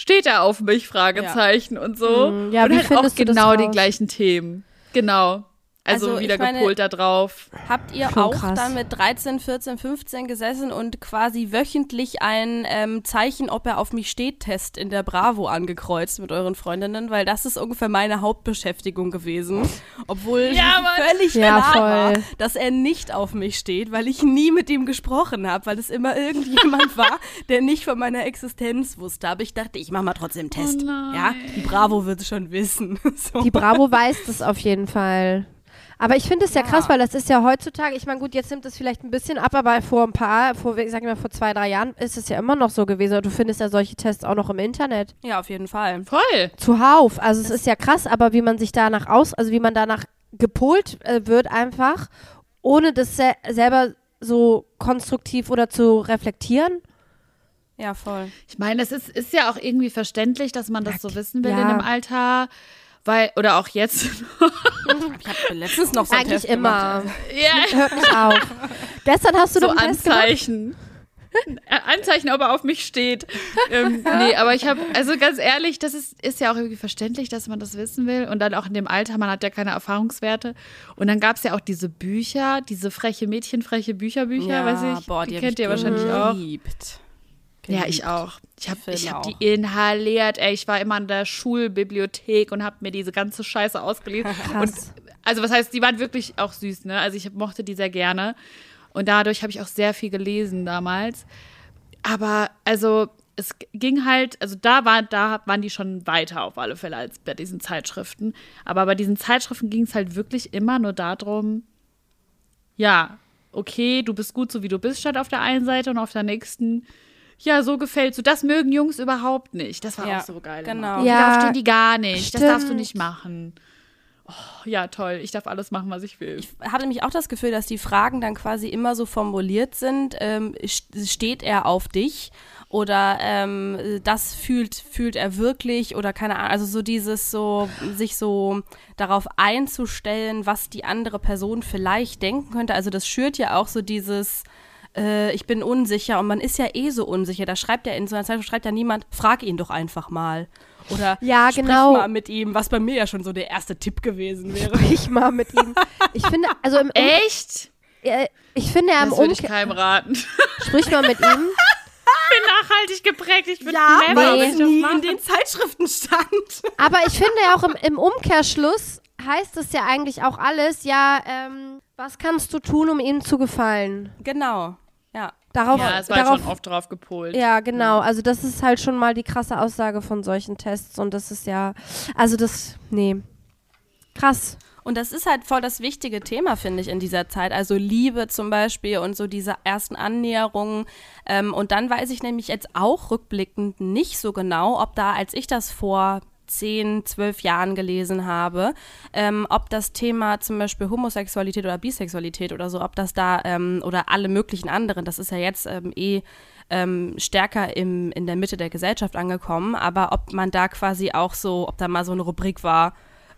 steht 0.00 0.24
er 0.24 0.42
auf 0.42 0.60
mich, 0.62 0.88
Fragezeichen 0.88 1.76
und 1.76 1.98
so. 1.98 2.32
Ja, 2.50 2.64
und 2.64 2.74
halt 2.74 2.90
auch 2.96 3.14
genau 3.14 3.54
die 3.56 3.68
gleichen 3.68 4.08
Themen. 4.08 4.64
Genau. 4.94 5.44
Also, 5.82 6.08
Also, 6.10 6.20
wieder 6.20 6.36
meine- 6.36 6.58
gepolt 6.58 6.78
da 6.78 6.88
drauf. 6.88 7.48
Habt 7.68 7.94
ihr 7.94 8.10
Schon 8.10 8.22
auch 8.22 8.32
krass. 8.34 8.54
dann 8.54 8.74
mit 8.74 8.92
13, 8.92 9.40
14, 9.40 9.78
15 9.78 10.28
gesessen 10.28 10.72
und 10.72 11.00
quasi 11.00 11.52
wöchentlich 11.52 12.20
ein 12.20 12.66
ähm, 12.68 13.02
Zeichen, 13.02 13.48
ob 13.48 13.66
er 13.66 13.78
auf 13.78 13.94
mich 13.94 14.10
steht, 14.10 14.40
Test 14.40 14.76
in 14.76 14.90
der 14.90 15.02
Bravo 15.02 15.46
angekreuzt 15.48 16.20
mit 16.20 16.32
euren 16.32 16.54
Freundinnen? 16.54 17.08
Weil 17.08 17.24
das 17.24 17.46
ist 17.46 17.56
ungefähr 17.56 17.88
meine 17.88 18.20
Hauptbeschäftigung 18.20 19.10
gewesen. 19.10 19.66
Obwohl 20.06 20.50
Ja, 20.52 20.84
völlig 20.96 21.32
Ja, 21.34 21.60
klar 21.72 21.74
war, 22.14 22.22
dass 22.36 22.56
er 22.56 22.70
nicht 22.70 23.14
auf 23.14 23.32
mich 23.32 23.58
steht, 23.58 23.90
weil 23.90 24.06
ich 24.06 24.22
nie 24.22 24.50
mit 24.52 24.68
ihm 24.68 24.84
gesprochen 24.84 25.46
habe, 25.50 25.64
weil 25.64 25.78
es 25.78 25.88
immer 25.88 26.14
irgendjemand 26.14 26.94
war, 26.98 27.18
der 27.48 27.62
nicht 27.62 27.84
von 27.84 27.98
meiner 27.98 28.26
Existenz 28.26 28.98
wusste. 28.98 29.28
Aber 29.30 29.42
ich 29.42 29.54
dachte, 29.54 29.78
ich 29.78 29.90
mache 29.90 30.02
mal 30.04 30.12
trotzdem 30.12 30.40
einen 30.42 30.50
Test. 30.50 30.82
Oh 30.82 30.86
ja, 30.86 31.34
die 31.56 31.60
Bravo 31.62 32.04
wird 32.04 32.20
es 32.20 32.28
schon 32.28 32.50
wissen. 32.50 33.00
so. 33.16 33.40
die 33.40 33.50
Bravo 33.50 33.90
weiß 33.90 34.18
das 34.26 34.42
auf 34.42 34.58
jeden 34.58 34.86
Fall. 34.86 35.46
Aber 36.00 36.16
ich 36.16 36.26
finde 36.26 36.46
es 36.46 36.54
ja, 36.54 36.62
Ja. 36.62 36.66
krass, 36.66 36.88
weil 36.88 36.98
das 36.98 37.14
ist 37.14 37.28
ja 37.28 37.42
heutzutage, 37.44 37.94
ich 37.94 38.06
meine, 38.06 38.18
gut, 38.18 38.34
jetzt 38.34 38.50
nimmt 38.50 38.64
es 38.64 38.76
vielleicht 38.76 39.04
ein 39.04 39.10
bisschen 39.10 39.36
ab, 39.36 39.54
aber 39.54 39.82
vor 39.82 40.02
ein 40.02 40.12
paar, 40.12 40.54
vor, 40.54 40.78
ich 40.78 40.90
sag 40.90 41.02
mal, 41.02 41.14
vor 41.14 41.28
zwei, 41.30 41.52
drei 41.52 41.68
Jahren 41.68 41.92
ist 42.00 42.16
es 42.16 42.28
ja 42.30 42.38
immer 42.38 42.56
noch 42.56 42.70
so 42.70 42.86
gewesen. 42.86 43.16
Und 43.18 43.26
Du 43.26 43.30
findest 43.30 43.60
ja 43.60 43.68
solche 43.68 43.96
Tests 43.96 44.24
auch 44.24 44.34
noch 44.34 44.48
im 44.48 44.58
Internet. 44.58 45.14
ja, 45.22 45.38
auf 45.38 45.50
jeden 45.50 45.68
Fall. 45.68 46.02
Voll. 46.04 46.50
Zuhauf. 46.56 47.20
Also 47.20 47.42
es 47.42 47.50
ist 47.50 47.66
ja 47.66 47.76
krass, 47.76 48.06
aber 48.06 48.32
wie 48.32 48.40
man 48.42 48.56
sich 48.56 48.72
danach 48.72 49.06
aus, 49.08 49.34
also 49.34 49.50
wie 49.52 49.60
man 49.60 49.74
danach 49.74 50.04
gepolt 50.32 50.98
äh, 51.04 51.20
wird 51.26 51.50
einfach, 51.50 52.06
ohne 52.62 52.92
das 52.94 53.16
se 53.16 53.32
selber 53.50 53.94
so 54.20 54.66
konstruktiv 54.78 55.50
oder 55.50 55.68
zu 55.68 56.00
reflektieren. 56.00 56.80
Ja, 57.76 57.94
voll. 57.94 58.30
Ich 58.48 58.58
meine, 58.58 58.82
es 58.82 58.92
ist, 58.92 59.08
ist 59.08 59.32
ja 59.32 59.50
auch 59.50 59.56
irgendwie 59.56 59.88
verständlich, 59.90 60.52
dass 60.52 60.68
man 60.68 60.84
das 60.84 61.00
so 61.00 61.14
wissen 61.14 61.42
will 61.42 61.50
ja. 61.50 61.62
in 61.62 61.68
dem 61.68 61.80
Alter. 61.80 62.48
Weil, 63.04 63.30
oder 63.36 63.56
auch 63.56 63.68
jetzt. 63.68 64.04
Ich 64.04 65.28
habe 65.28 65.54
letztens 65.54 65.92
noch 65.92 66.06
so 66.06 66.12
einen 66.12 66.22
Eigentlich 66.22 66.42
Test 66.42 66.48
gemacht. 66.52 67.04
immer. 67.04 67.12
ja, 67.40 67.78
Hört 67.78 67.94
nicht 67.96 68.14
auf. 68.14 68.34
Gestern 69.04 69.36
hast 69.36 69.56
du 69.56 69.60
so 69.60 69.66
doch 69.68 69.76
einen 69.76 69.92
Test 69.92 70.04
gemacht. 70.04 70.20
Anzeichen. 70.20 70.76
Äh, 71.66 71.78
Anzeichen, 71.86 72.28
ob 72.30 72.40
er 72.40 72.52
auf 72.52 72.64
mich 72.64 72.84
steht. 72.84 73.24
ähm, 73.70 74.02
nee, 74.18 74.34
aber 74.34 74.54
ich 74.54 74.66
habe, 74.66 74.80
also 74.94 75.16
ganz 75.16 75.38
ehrlich, 75.38 75.78
das 75.78 75.94
ist, 75.94 76.20
ist 76.24 76.40
ja 76.40 76.50
auch 76.52 76.56
irgendwie 76.56 76.76
verständlich, 76.76 77.28
dass 77.28 77.46
man 77.46 77.60
das 77.60 77.76
wissen 77.76 78.06
will. 78.06 78.26
Und 78.28 78.40
dann 78.40 78.52
auch 78.54 78.66
in 78.66 78.74
dem 78.74 78.88
Alter, 78.88 79.16
man 79.16 79.30
hat 79.30 79.42
ja 79.44 79.50
keine 79.50 79.70
Erfahrungswerte. 79.70 80.54
Und 80.96 81.06
dann 81.06 81.20
gab 81.20 81.36
es 81.36 81.44
ja 81.44 81.54
auch 81.54 81.60
diese 81.60 81.88
Bücher, 81.88 82.60
diese 82.68 82.90
freche 82.90 83.28
Mädchen, 83.28 83.62
freche 83.62 83.94
Bücherbücher, 83.94 84.64
weiß 84.66 84.98
ich. 84.98 85.06
boah, 85.06 85.24
die, 85.24 85.36
hab 85.36 85.40
kennt 85.42 85.58
ich 85.58 85.64
ihr 85.64 85.70
wahrscheinlich 85.70 86.02
auch. 86.10 86.34
Geliebt. 87.62 87.82
Ja, 87.82 87.88
ich 87.88 88.04
auch. 88.04 88.40
Ich 88.58 88.68
habe 88.68 88.80
ich 88.92 89.10
hab 89.10 89.22
die 89.22 89.36
inhaliert. 89.38 90.38
Ey, 90.38 90.52
ich 90.52 90.68
war 90.68 90.80
immer 90.80 90.96
in 90.96 91.06
der 91.06 91.24
Schulbibliothek 91.24 92.52
und 92.52 92.62
habe 92.62 92.76
mir 92.80 92.90
diese 92.90 93.12
ganze 93.12 93.44
Scheiße 93.44 93.80
ausgelesen. 93.80 94.30
und 94.60 94.72
also 95.22 95.42
was 95.42 95.50
heißt, 95.50 95.72
die 95.72 95.82
waren 95.82 95.98
wirklich 95.98 96.34
auch 96.36 96.52
süß, 96.52 96.84
ne? 96.86 96.98
Also 96.98 97.16
ich 97.16 97.32
mochte 97.32 97.64
die 97.64 97.74
sehr 97.74 97.90
gerne 97.90 98.34
und 98.92 99.08
dadurch 99.08 99.42
habe 99.42 99.50
ich 99.50 99.60
auch 99.60 99.66
sehr 99.66 99.94
viel 99.94 100.10
gelesen 100.10 100.64
damals. 100.66 101.26
Aber 102.02 102.50
also 102.64 103.08
es 103.36 103.54
ging 103.72 104.04
halt, 104.04 104.40
also 104.42 104.56
da 104.60 104.84
war, 104.84 105.02
da 105.02 105.40
waren 105.46 105.62
die 105.62 105.70
schon 105.70 106.06
weiter 106.06 106.44
auf 106.44 106.58
alle 106.58 106.76
Fälle 106.76 106.96
als 106.96 107.18
bei 107.18 107.34
diesen 107.34 107.60
Zeitschriften. 107.60 108.34
Aber 108.64 108.84
bei 108.86 108.94
diesen 108.94 109.16
Zeitschriften 109.16 109.70
ging 109.70 109.84
es 109.84 109.94
halt 109.94 110.14
wirklich 110.14 110.52
immer 110.52 110.78
nur 110.78 110.92
darum, 110.92 111.62
ja, 112.76 113.18
okay, 113.52 114.02
du 114.02 114.14
bist 114.14 114.34
gut 114.34 114.52
so 114.52 114.62
wie 114.62 114.68
du 114.68 114.78
bist, 114.78 115.00
statt 115.00 115.16
auf 115.16 115.28
der 115.28 115.40
einen 115.40 115.64
Seite 115.64 115.90
und 115.90 115.98
auf 115.98 116.12
der 116.12 116.22
nächsten, 116.22 116.86
ja, 117.40 117.62
so 117.62 117.78
gefällst 117.78 118.18
du. 118.18 118.22
Das 118.22 118.42
mögen 118.42 118.70
Jungs 118.72 118.98
überhaupt 118.98 119.54
nicht. 119.54 119.84
Das 119.84 119.98
war 119.98 120.06
Ja, 120.06 120.18
auch 120.20 120.24
so 120.24 120.40
geil. 120.40 120.62
genau. 120.64 120.96
Immer. 120.98 121.04
Ja, 121.06 121.18
darauf 121.20 121.42
stehen 121.42 121.52
die 121.54 121.64
gar 121.64 121.98
nicht. 121.98 122.34
Das 122.34 122.40
darfst 122.40 122.62
du 122.62 122.66
stimmt. 122.68 122.80
nicht 122.80 122.94
machen. 122.96 123.54
oh, 124.26 124.32
ja, 124.64 124.86
toll, 124.86 125.18
ich 125.22 125.32
darf 125.32 125.46
alles 125.48 125.70
machen, 125.72 125.90
was 125.90 126.02
ich 126.04 126.20
will. 126.20 126.36
Ich 126.38 126.48
hatte 126.60 126.82
nämlich 126.84 127.02
auch 127.02 127.10
das 127.10 127.28
Gefühl, 127.28 127.50
dass 127.50 127.66
die 127.66 127.78
Fragen 127.78 128.20
dann 128.20 128.34
quasi 128.34 128.68
immer 128.68 128.94
so 128.94 129.04
formuliert 129.06 129.74
sind, 129.74 130.14
ähm, 130.20 130.54
steht 130.66 131.42
er 131.42 131.66
auf 131.66 131.88
dich 131.88 132.30
oder 132.68 133.18
ähm, 133.20 134.00
das 134.04 134.32
fühlt, 134.34 134.76
fühlt 134.76 135.16
er 135.16 135.36
wirklich 135.36 135.96
oder 135.96 136.12
keine 136.12 136.36
Ahnung, 136.36 136.50
also 136.52 136.64
so 136.66 136.80
dieses 136.82 137.32
so, 137.32 137.68
sich 137.96 138.16
so 138.16 138.62
darauf 138.96 139.26
einzustellen, 139.36 140.46
was 140.46 140.68
die 140.70 140.84
andere 140.84 141.18
Person 141.18 141.62
vielleicht 141.64 142.22
denken 142.22 142.52
könnte. 142.52 142.74
Also 142.74 142.90
das 142.90 143.08
schürt 143.08 143.38
ja 143.38 143.56
auch 143.56 143.66
so 143.66 143.82
dieses, 143.82 144.44
äh, 144.96 145.32
ich 145.32 145.46
bin 145.46 145.62
unsicher 145.62 146.18
und 146.18 146.26
man 146.26 146.40
ist 146.40 146.58
ja 146.58 146.68
eh 146.74 146.90
so 146.90 147.06
unsicher. 147.06 147.46
Da 147.46 147.56
schreibt 147.56 147.86
ja 147.86 147.94
in 147.94 148.06
so 148.06 148.16
einer 148.16 148.24
Zeitung 148.24 148.42
schreibt 148.42 148.64
ja 148.64 148.72
niemand, 148.72 149.06
frag 149.10 149.42
ihn 149.42 149.56
doch 149.56 149.70
einfach 149.70 150.10
mal. 150.10 150.48
Oder 150.90 151.18
ja, 151.20 151.50
sprich 151.52 151.66
genau. 151.66 151.92
mal 151.92 152.08
mit 152.08 152.28
ihm, 152.28 152.54
was 152.54 152.68
bei 152.68 152.80
mir 152.80 152.96
ja 152.96 153.06
schon 153.06 153.22
so 153.22 153.32
der 153.32 153.50
erste 153.50 153.76
Tipp 153.76 154.02
gewesen 154.02 154.54
wäre. 154.54 154.76
Sprich 154.76 155.08
mal 155.10 155.30
mit 155.30 155.52
ihm. 155.54 155.74
Ich 156.12 156.26
finde, 156.26 156.48
also 156.62 156.78
im 156.78 156.90
Echt? 156.90 157.70
Äh, 158.02 158.26
ich 158.54 158.72
finde 158.72 158.92
ja 158.92 159.02
im 159.02 159.10
Das 159.10 159.18
würde 159.18 159.32
ich 159.32 159.42
keinem 159.42 159.70
raten. 159.70 160.14
Sprich 160.66 160.90
mal 160.90 161.02
mit 161.02 161.20
ihm. 161.20 161.48
Ich 161.52 162.36
bin 162.36 162.46
nachhaltig 162.60 163.04
geprägt. 163.04 163.48
Ich 163.48 163.58
bin 163.60 163.72
Ja, 163.72 164.00
never, 164.08 164.20
weil 164.20 164.52
nee. 164.52 164.58
würde 164.58 164.70
ich 164.70 164.92
in 164.92 165.02
den 165.02 165.18
Zeitschriften 165.18 165.86
stand. 165.86 166.74
Aber 166.76 166.98
ich 167.06 167.12
finde 167.12 167.32
ja 167.44 167.54
auch 167.54 167.62
im, 167.62 167.74
im 167.82 167.98
Umkehrschluss 167.98 169.00
heißt 169.24 169.56
es 169.56 169.72
ja 169.72 169.84
eigentlich 169.84 170.22
auch 170.22 170.38
alles, 170.38 170.84
ja, 170.84 171.20
ähm, 171.26 171.80
was 172.00 172.16
kannst 172.16 172.54
du 172.54 172.60
tun, 172.60 172.88
um 172.88 172.98
ihm 172.98 173.20
zu 173.20 173.36
gefallen? 173.36 174.10
Genau, 174.24 174.76
ja. 175.14 175.32
Darauf, 175.52 175.80
Ja, 175.80 175.98
es 175.98 176.08
war 176.08 176.16
darauf, 176.16 176.38
schon 176.38 176.48
oft 176.48 176.66
drauf 176.66 176.88
gepolt. 176.88 177.34
Ja, 177.34 177.58
genau. 177.58 177.98
Also 177.98 178.22
das 178.22 178.44
ist 178.44 178.62
halt 178.62 178.78
schon 178.78 178.96
mal 178.96 179.14
die 179.14 179.24
krasse 179.24 179.60
Aussage 179.60 180.00
von 180.00 180.22
solchen 180.22 180.56
Tests 180.56 180.98
und 180.98 181.12
das 181.12 181.32
ist 181.32 181.46
ja, 181.46 181.74
also 182.14 182.36
das, 182.36 182.76
nee, 182.90 183.16
krass. 184.14 184.56
Und 184.84 184.96
das 184.96 185.12
ist 185.12 185.26
halt 185.26 185.44
voll 185.44 185.60
das 185.60 185.80
wichtige 185.80 186.20
Thema, 186.20 186.56
finde 186.56 186.80
ich, 186.80 186.88
in 186.88 187.00
dieser 187.00 187.28
Zeit. 187.28 187.52
Also 187.52 187.74
Liebe 187.74 188.28
zum 188.28 188.48
Beispiel 188.48 188.98
und 188.98 189.16
so 189.16 189.26
diese 189.26 189.56
ersten 189.64 189.94
Annäherungen. 189.94 190.86
Ähm, 191.26 191.52
und 191.52 191.72
dann 191.72 191.90
weiß 191.90 192.10
ich 192.10 192.22
nämlich 192.22 192.48
jetzt 192.48 192.68
auch 192.74 193.10
rückblickend 193.10 193.80
nicht 193.80 194.18
so 194.18 194.32
genau, 194.32 194.80
ob 194.80 194.94
da, 194.94 195.12
als 195.12 195.34
ich 195.34 195.46
das 195.46 195.70
vor 195.70 196.22
10, 196.50 197.06
12 197.06 197.40
Jahren 197.40 197.74
gelesen 197.74 198.26
habe, 198.26 198.74
ähm, 199.12 199.46
ob 199.50 199.70
das 199.70 199.92
Thema 199.92 200.40
zum 200.40 200.58
Beispiel 200.58 200.90
Homosexualität 200.90 201.64
oder 201.64 201.78
Bisexualität 201.78 202.52
oder 202.52 202.68
so, 202.70 202.80
ob 202.80 202.96
das 202.96 203.12
da 203.12 203.40
ähm, 203.44 203.82
oder 203.84 204.08
alle 204.08 204.28
möglichen 204.28 204.68
anderen, 204.68 205.04
das 205.04 205.18
ist 205.18 205.30
ja 205.30 205.38
jetzt 205.38 205.66
ähm, 205.66 205.92
eh 205.96 206.22
ähm, 206.68 207.14
stärker 207.16 207.76
im, 207.76 208.12
in 208.12 208.26
der 208.26 208.36
Mitte 208.36 208.56
der 208.56 208.70
Gesellschaft 208.70 209.16
angekommen, 209.16 209.74
aber 209.74 210.12
ob 210.12 210.32
man 210.32 210.50
da 210.50 210.68
quasi 210.68 211.10
auch 211.12 211.34
so, 211.34 211.68
ob 211.68 211.78
da 211.78 211.88
mal 211.88 212.04
so 212.04 212.12
eine 212.12 212.22
Rubrik 212.22 212.62
war, 212.62 212.94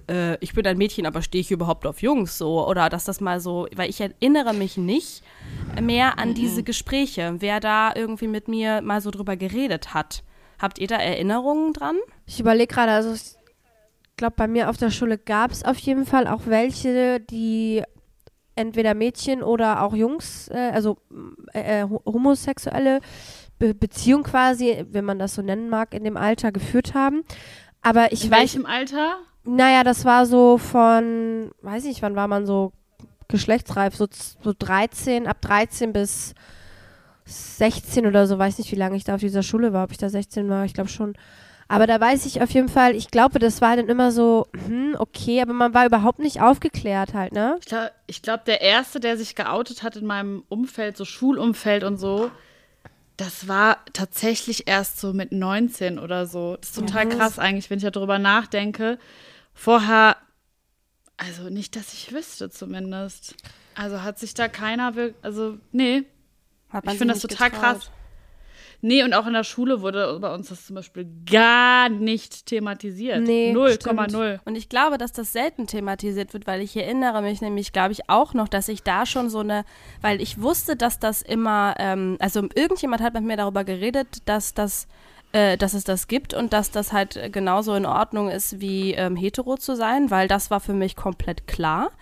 äh, 0.08 0.36
ich 0.40 0.54
bin 0.54 0.66
ein 0.66 0.78
Mädchen, 0.78 1.06
aber 1.06 1.22
stehe 1.22 1.40
ich 1.40 1.50
überhaupt 1.50 1.86
auf 1.86 2.02
Jungs 2.02 2.38
so 2.38 2.66
oder 2.66 2.88
dass 2.88 3.04
das 3.04 3.20
mal 3.20 3.40
so, 3.40 3.66
weil 3.74 3.90
ich 3.90 4.00
erinnere 4.00 4.54
mich 4.54 4.76
nicht 4.76 5.22
mehr 5.80 6.18
an 6.18 6.34
diese 6.34 6.62
Gespräche, 6.62 7.36
wer 7.38 7.60
da 7.60 7.92
irgendwie 7.94 8.28
mit 8.28 8.48
mir 8.48 8.82
mal 8.82 9.00
so 9.00 9.10
drüber 9.10 9.36
geredet 9.36 9.94
hat. 9.94 10.22
Habt 10.58 10.78
ihr 10.78 10.86
da 10.86 10.96
Erinnerungen 10.96 11.72
dran? 11.72 11.96
Ich 12.34 12.40
überlege 12.40 12.72
gerade, 12.74 12.92
also 12.92 13.12
ich 13.12 13.34
glaube, 14.16 14.36
bei 14.38 14.48
mir 14.48 14.70
auf 14.70 14.78
der 14.78 14.90
Schule 14.90 15.18
gab 15.18 15.50
es 15.50 15.64
auf 15.64 15.76
jeden 15.76 16.06
Fall 16.06 16.26
auch 16.26 16.42
welche, 16.46 17.20
die 17.20 17.82
entweder 18.56 18.94
Mädchen 18.94 19.42
oder 19.42 19.82
auch 19.82 19.94
Jungs, 19.94 20.48
äh, 20.48 20.70
also 20.72 20.96
äh, 21.52 21.80
äh, 21.80 21.84
ho- 21.84 22.00
homosexuelle 22.06 23.00
Be 23.58 23.74
Beziehung 23.74 24.22
quasi, 24.22 24.82
wenn 24.90 25.04
man 25.04 25.18
das 25.18 25.34
so 25.34 25.42
nennen 25.42 25.68
mag, 25.68 25.92
in 25.92 26.04
dem 26.04 26.16
Alter 26.16 26.52
geführt 26.52 26.94
haben. 26.94 27.22
Aber 27.82 28.12
ich 28.12 28.24
In 28.24 28.30
weiß, 28.30 28.40
welchem 28.40 28.64
Alter? 28.66 29.18
naja, 29.44 29.84
das 29.84 30.06
war 30.06 30.24
so 30.24 30.56
von, 30.56 31.50
weiß 31.60 31.84
nicht, 31.84 32.00
wann 32.00 32.16
war 32.16 32.28
man 32.28 32.46
so 32.46 32.72
geschlechtsreif, 33.28 33.94
so, 33.94 34.06
so 34.42 34.54
13, 34.58 35.26
ab 35.26 35.40
13 35.42 35.92
bis 35.92 36.34
16 37.26 38.06
oder 38.06 38.26
so, 38.26 38.38
weiß 38.38 38.56
nicht, 38.58 38.72
wie 38.72 38.76
lange 38.76 38.96
ich 38.96 39.04
da 39.04 39.16
auf 39.16 39.20
dieser 39.20 39.42
Schule 39.42 39.74
war, 39.74 39.84
ob 39.84 39.90
ich 39.92 39.98
da 39.98 40.08
16 40.08 40.48
war, 40.48 40.64
ich 40.64 40.72
glaube 40.74 40.88
schon. 40.90 41.14
Aber 41.72 41.86
da 41.86 41.98
weiß 41.98 42.26
ich 42.26 42.42
auf 42.42 42.50
jeden 42.50 42.68
Fall, 42.68 42.94
ich 42.94 43.10
glaube, 43.10 43.38
das 43.38 43.62
war 43.62 43.76
dann 43.76 43.88
immer 43.88 44.12
so, 44.12 44.46
hm, 44.66 44.94
okay, 44.98 45.40
aber 45.40 45.54
man 45.54 45.72
war 45.72 45.86
überhaupt 45.86 46.18
nicht 46.18 46.42
aufgeklärt 46.42 47.14
halt, 47.14 47.32
ne? 47.32 47.56
Ich 47.60 47.64
glaube, 47.64 47.92
glaub, 48.22 48.44
der 48.44 48.60
Erste, 48.60 49.00
der 49.00 49.16
sich 49.16 49.34
geoutet 49.34 49.82
hat 49.82 49.96
in 49.96 50.04
meinem 50.04 50.44
Umfeld, 50.50 50.98
so 50.98 51.06
Schulumfeld 51.06 51.82
und 51.82 51.96
so, 51.96 52.30
das 53.16 53.48
war 53.48 53.78
tatsächlich 53.94 54.68
erst 54.68 55.00
so 55.00 55.14
mit 55.14 55.32
19 55.32 55.98
oder 55.98 56.26
so. 56.26 56.58
Das 56.60 56.68
ist 56.68 56.76
total 56.76 57.08
krass 57.08 57.38
eigentlich, 57.38 57.70
wenn 57.70 57.78
ich 57.78 57.90
darüber 57.90 58.18
nachdenke. 58.18 58.98
Vorher, 59.54 60.18
also 61.16 61.48
nicht, 61.48 61.74
dass 61.74 61.94
ich 61.94 62.12
wüsste 62.12 62.50
zumindest. 62.50 63.34
Also 63.76 64.02
hat 64.02 64.18
sich 64.18 64.34
da 64.34 64.48
keiner, 64.48 64.92
also 65.22 65.56
nee. 65.70 66.02
Ich 66.84 66.98
finde 66.98 67.14
das 67.14 67.22
total 67.22 67.48
getraut? 67.48 67.62
krass. 67.62 67.90
Nee, 68.84 69.04
und 69.04 69.14
auch 69.14 69.28
in 69.28 69.32
der 69.32 69.44
Schule 69.44 69.80
wurde 69.80 70.18
bei 70.20 70.34
uns 70.34 70.48
das 70.48 70.66
zum 70.66 70.74
Beispiel 70.74 71.06
gar 71.30 71.88
nicht 71.88 72.46
thematisiert. 72.46 73.22
Nee, 73.22 73.52
0,0. 73.54 74.40
Und 74.44 74.56
ich 74.56 74.68
glaube, 74.68 74.98
dass 74.98 75.12
das 75.12 75.32
selten 75.32 75.68
thematisiert 75.68 76.34
wird, 76.34 76.48
weil 76.48 76.60
ich 76.60 76.76
erinnere 76.76 77.22
mich 77.22 77.40
nämlich, 77.40 77.72
glaube 77.72 77.92
ich, 77.92 78.10
auch 78.10 78.34
noch, 78.34 78.48
dass 78.48 78.66
ich 78.66 78.82
da 78.82 79.06
schon 79.06 79.30
so 79.30 79.38
eine, 79.38 79.64
weil 80.00 80.20
ich 80.20 80.42
wusste, 80.42 80.74
dass 80.74 80.98
das 80.98 81.22
immer, 81.22 81.76
ähm, 81.78 82.16
also 82.18 82.42
irgendjemand 82.56 83.02
hat 83.02 83.14
mit 83.14 83.22
mir 83.22 83.36
darüber 83.36 83.62
geredet, 83.62 84.08
dass 84.24 84.52
das, 84.52 84.88
äh, 85.30 85.56
dass 85.56 85.74
es 85.74 85.84
das 85.84 86.08
gibt 86.08 86.34
und 86.34 86.52
dass 86.52 86.72
das 86.72 86.92
halt 86.92 87.32
genauso 87.32 87.74
in 87.76 87.86
Ordnung 87.86 88.30
ist, 88.30 88.60
wie 88.60 88.94
ähm, 88.94 89.14
hetero 89.14 89.58
zu 89.58 89.76
sein, 89.76 90.10
weil 90.10 90.26
das 90.26 90.50
war 90.50 90.58
für 90.58 90.74
mich 90.74 90.96
komplett 90.96 91.46
klar. 91.46 91.92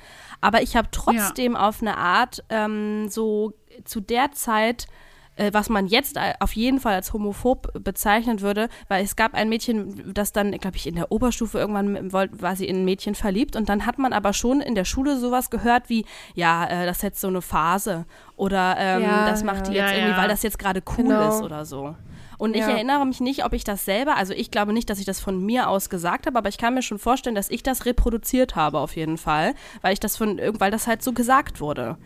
Aber 0.40 0.62
ich 0.62 0.76
habe 0.76 0.88
trotzdem 0.90 1.56
auf 1.56 1.82
eine 1.82 1.98
Art 1.98 2.42
ähm, 2.48 3.10
so 3.10 3.52
zu 3.84 4.00
der 4.00 4.32
Zeit 4.32 4.86
was 5.52 5.68
man 5.70 5.86
jetzt 5.86 6.18
a- 6.18 6.34
auf 6.40 6.52
jeden 6.54 6.80
Fall 6.80 6.94
als 6.94 7.12
homophob 7.12 7.72
bezeichnen 7.82 8.40
würde, 8.40 8.68
weil 8.88 9.04
es 9.04 9.16
gab 9.16 9.34
ein 9.34 9.48
Mädchen, 9.48 10.12
das 10.12 10.32
dann, 10.32 10.50
glaube 10.52 10.76
ich, 10.76 10.86
in 10.86 10.96
der 10.96 11.10
Oberstufe 11.10 11.58
irgendwann 11.58 12.12
war 12.12 12.56
sie 12.56 12.66
in 12.66 12.82
ein 12.82 12.84
Mädchen 12.84 13.14
verliebt 13.14 13.56
und 13.56 13.68
dann 13.68 13.86
hat 13.86 13.98
man 13.98 14.12
aber 14.12 14.32
schon 14.32 14.60
in 14.60 14.74
der 14.74 14.84
Schule 14.84 15.18
sowas 15.18 15.48
gehört 15.50 15.88
wie, 15.88 16.04
ja, 16.34 16.66
äh, 16.66 16.84
das 16.86 16.98
ist 16.98 17.02
jetzt 17.02 17.20
so 17.20 17.28
eine 17.28 17.40
Phase 17.42 18.04
oder 18.36 18.76
ähm, 18.78 19.02
Ja, 19.02 19.24
das 19.24 19.42
macht 19.44 19.66
die 19.68 19.72
ja. 19.72 19.84
jetzt 19.84 19.92
Ja, 19.92 19.98
irgendwie, 19.98 20.16
weil 20.20 20.28
das 20.28 20.42
jetzt 20.42 20.58
gerade 20.58 20.82
cool 20.98 21.04
Genau. 21.04 21.28
ist 21.28 21.42
oder 21.42 21.64
so. 21.64 21.94
Und 22.36 22.56
ich 22.56 22.62
erinnere 22.62 23.04
mich 23.04 23.20
nicht, 23.20 23.44
ob 23.44 23.52
ich 23.52 23.64
das 23.64 23.84
selber, 23.84 24.16
also 24.16 24.32
ich 24.32 24.50
glaube 24.50 24.72
nicht, 24.72 24.88
dass 24.88 24.98
ich 24.98 25.04
das 25.04 25.20
von 25.20 25.44
mir 25.44 25.68
aus 25.68 25.90
gesagt 25.90 26.26
habe, 26.26 26.38
aber 26.38 26.48
ich 26.48 26.56
kann 26.56 26.72
mir 26.74 26.80
schon 26.82 26.98
vorstellen, 26.98 27.34
dass 27.36 27.50
ich 27.50 27.62
das 27.62 27.84
reproduziert 27.84 28.56
habe 28.56 28.78
auf 28.78 28.96
jeden 28.96 29.18
Fall, 29.18 29.54
weil 29.82 29.92
ich 29.92 30.00
das 30.00 30.16
von, 30.16 30.40
weil 30.58 30.70
das 30.70 30.86
halt 30.86 31.02
so 31.02 31.12
gesagt 31.12 31.60
wurde. 31.60 31.98